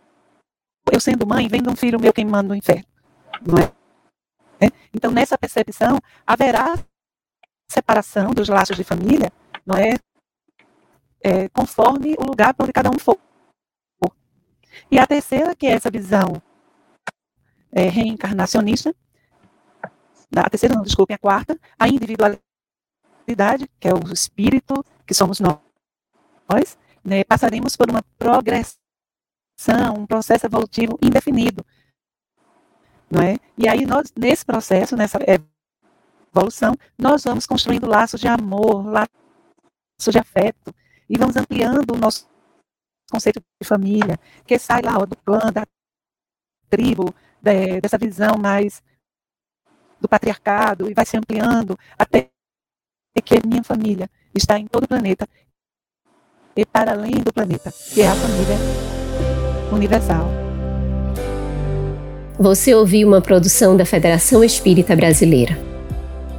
eu 0.91 0.99
sendo 0.99 1.27
mãe, 1.27 1.47
vendo 1.47 1.69
um 1.69 1.75
filho 1.75 1.99
meu 1.99 2.13
queimando 2.13 2.49
no 2.49 2.55
inferno. 2.55 2.85
Não 3.45 3.57
é? 3.57 4.65
é? 4.65 4.71
Então, 4.93 5.11
nessa 5.11 5.37
percepção, 5.37 5.99
haverá 6.25 6.77
separação 7.69 8.31
dos 8.31 8.49
laços 8.49 8.75
de 8.75 8.83
família, 8.83 9.31
não 9.65 9.77
é? 9.77 9.93
é 11.23 11.47
conforme 11.49 12.15
o 12.17 12.23
lugar 12.23 12.53
para 12.53 12.63
onde 12.65 12.73
cada 12.73 12.89
um 12.89 12.97
for. 12.97 13.17
E 14.91 14.97
a 14.97 15.05
terceira, 15.05 15.55
que 15.55 15.67
é 15.67 15.71
essa 15.71 15.91
visão 15.91 16.41
é, 17.71 17.83
reencarnacionista, 17.83 18.95
a 20.35 20.49
terceira, 20.49 20.75
não, 20.75 20.83
desculpem, 20.83 21.15
a 21.15 21.19
quarta, 21.19 21.59
a 21.77 21.87
individualidade, 21.87 23.69
que 23.79 23.87
é 23.87 23.93
o 23.93 24.11
espírito, 24.11 24.83
que 25.05 25.13
somos 25.13 25.39
nós, 25.39 26.77
né, 27.03 27.23
passaremos 27.23 27.75
por 27.75 27.89
uma 27.89 28.03
progressão 28.17 28.79
um 29.97 30.05
processo 30.05 30.45
evolutivo 30.45 30.97
indefinido. 31.01 31.65
Não 33.11 33.21
é? 33.21 33.37
E 33.57 33.67
aí, 33.67 33.85
nós, 33.85 34.13
nesse 34.17 34.45
processo, 34.45 34.95
nessa 34.95 35.19
evolução, 36.33 36.75
nós 36.97 37.23
vamos 37.23 37.45
construindo 37.45 37.87
laços 37.87 38.19
de 38.19 38.27
amor, 38.27 38.85
laços 38.85 39.09
de 40.09 40.17
afeto, 40.17 40.73
e 41.09 41.17
vamos 41.17 41.35
ampliando 41.35 41.93
o 41.93 41.97
nosso 41.97 42.27
conceito 43.11 43.41
de 43.61 43.67
família, 43.67 44.19
que 44.45 44.57
sai 44.59 44.81
lá 44.81 44.97
ó, 44.97 45.05
do 45.05 45.15
clã, 45.17 45.51
da 45.51 45.65
tribo, 46.69 47.13
de, 47.41 47.81
dessa 47.81 47.97
visão 47.97 48.37
mais 48.37 48.81
do 49.99 50.07
patriarcado, 50.07 50.89
e 50.89 50.93
vai 50.93 51.05
se 51.05 51.17
ampliando 51.17 51.77
até 51.97 52.29
que 53.23 53.35
a 53.35 53.41
minha 53.45 53.63
família 53.63 54.09
está 54.33 54.57
em 54.57 54.67
todo 54.67 54.83
o 54.83 54.87
planeta 54.87 55.27
e 56.55 56.65
para 56.65 56.91
além 56.91 57.15
do 57.15 57.33
planeta, 57.33 57.71
que 57.93 58.01
é 58.01 58.07
a 58.07 58.15
família 58.15 58.55
universal. 59.73 60.29
Você 62.37 62.73
ouviu 62.73 63.07
uma 63.07 63.21
produção 63.21 63.75
da 63.75 63.85
Federação 63.85 64.43
Espírita 64.43 64.95
Brasileira. 64.95 65.68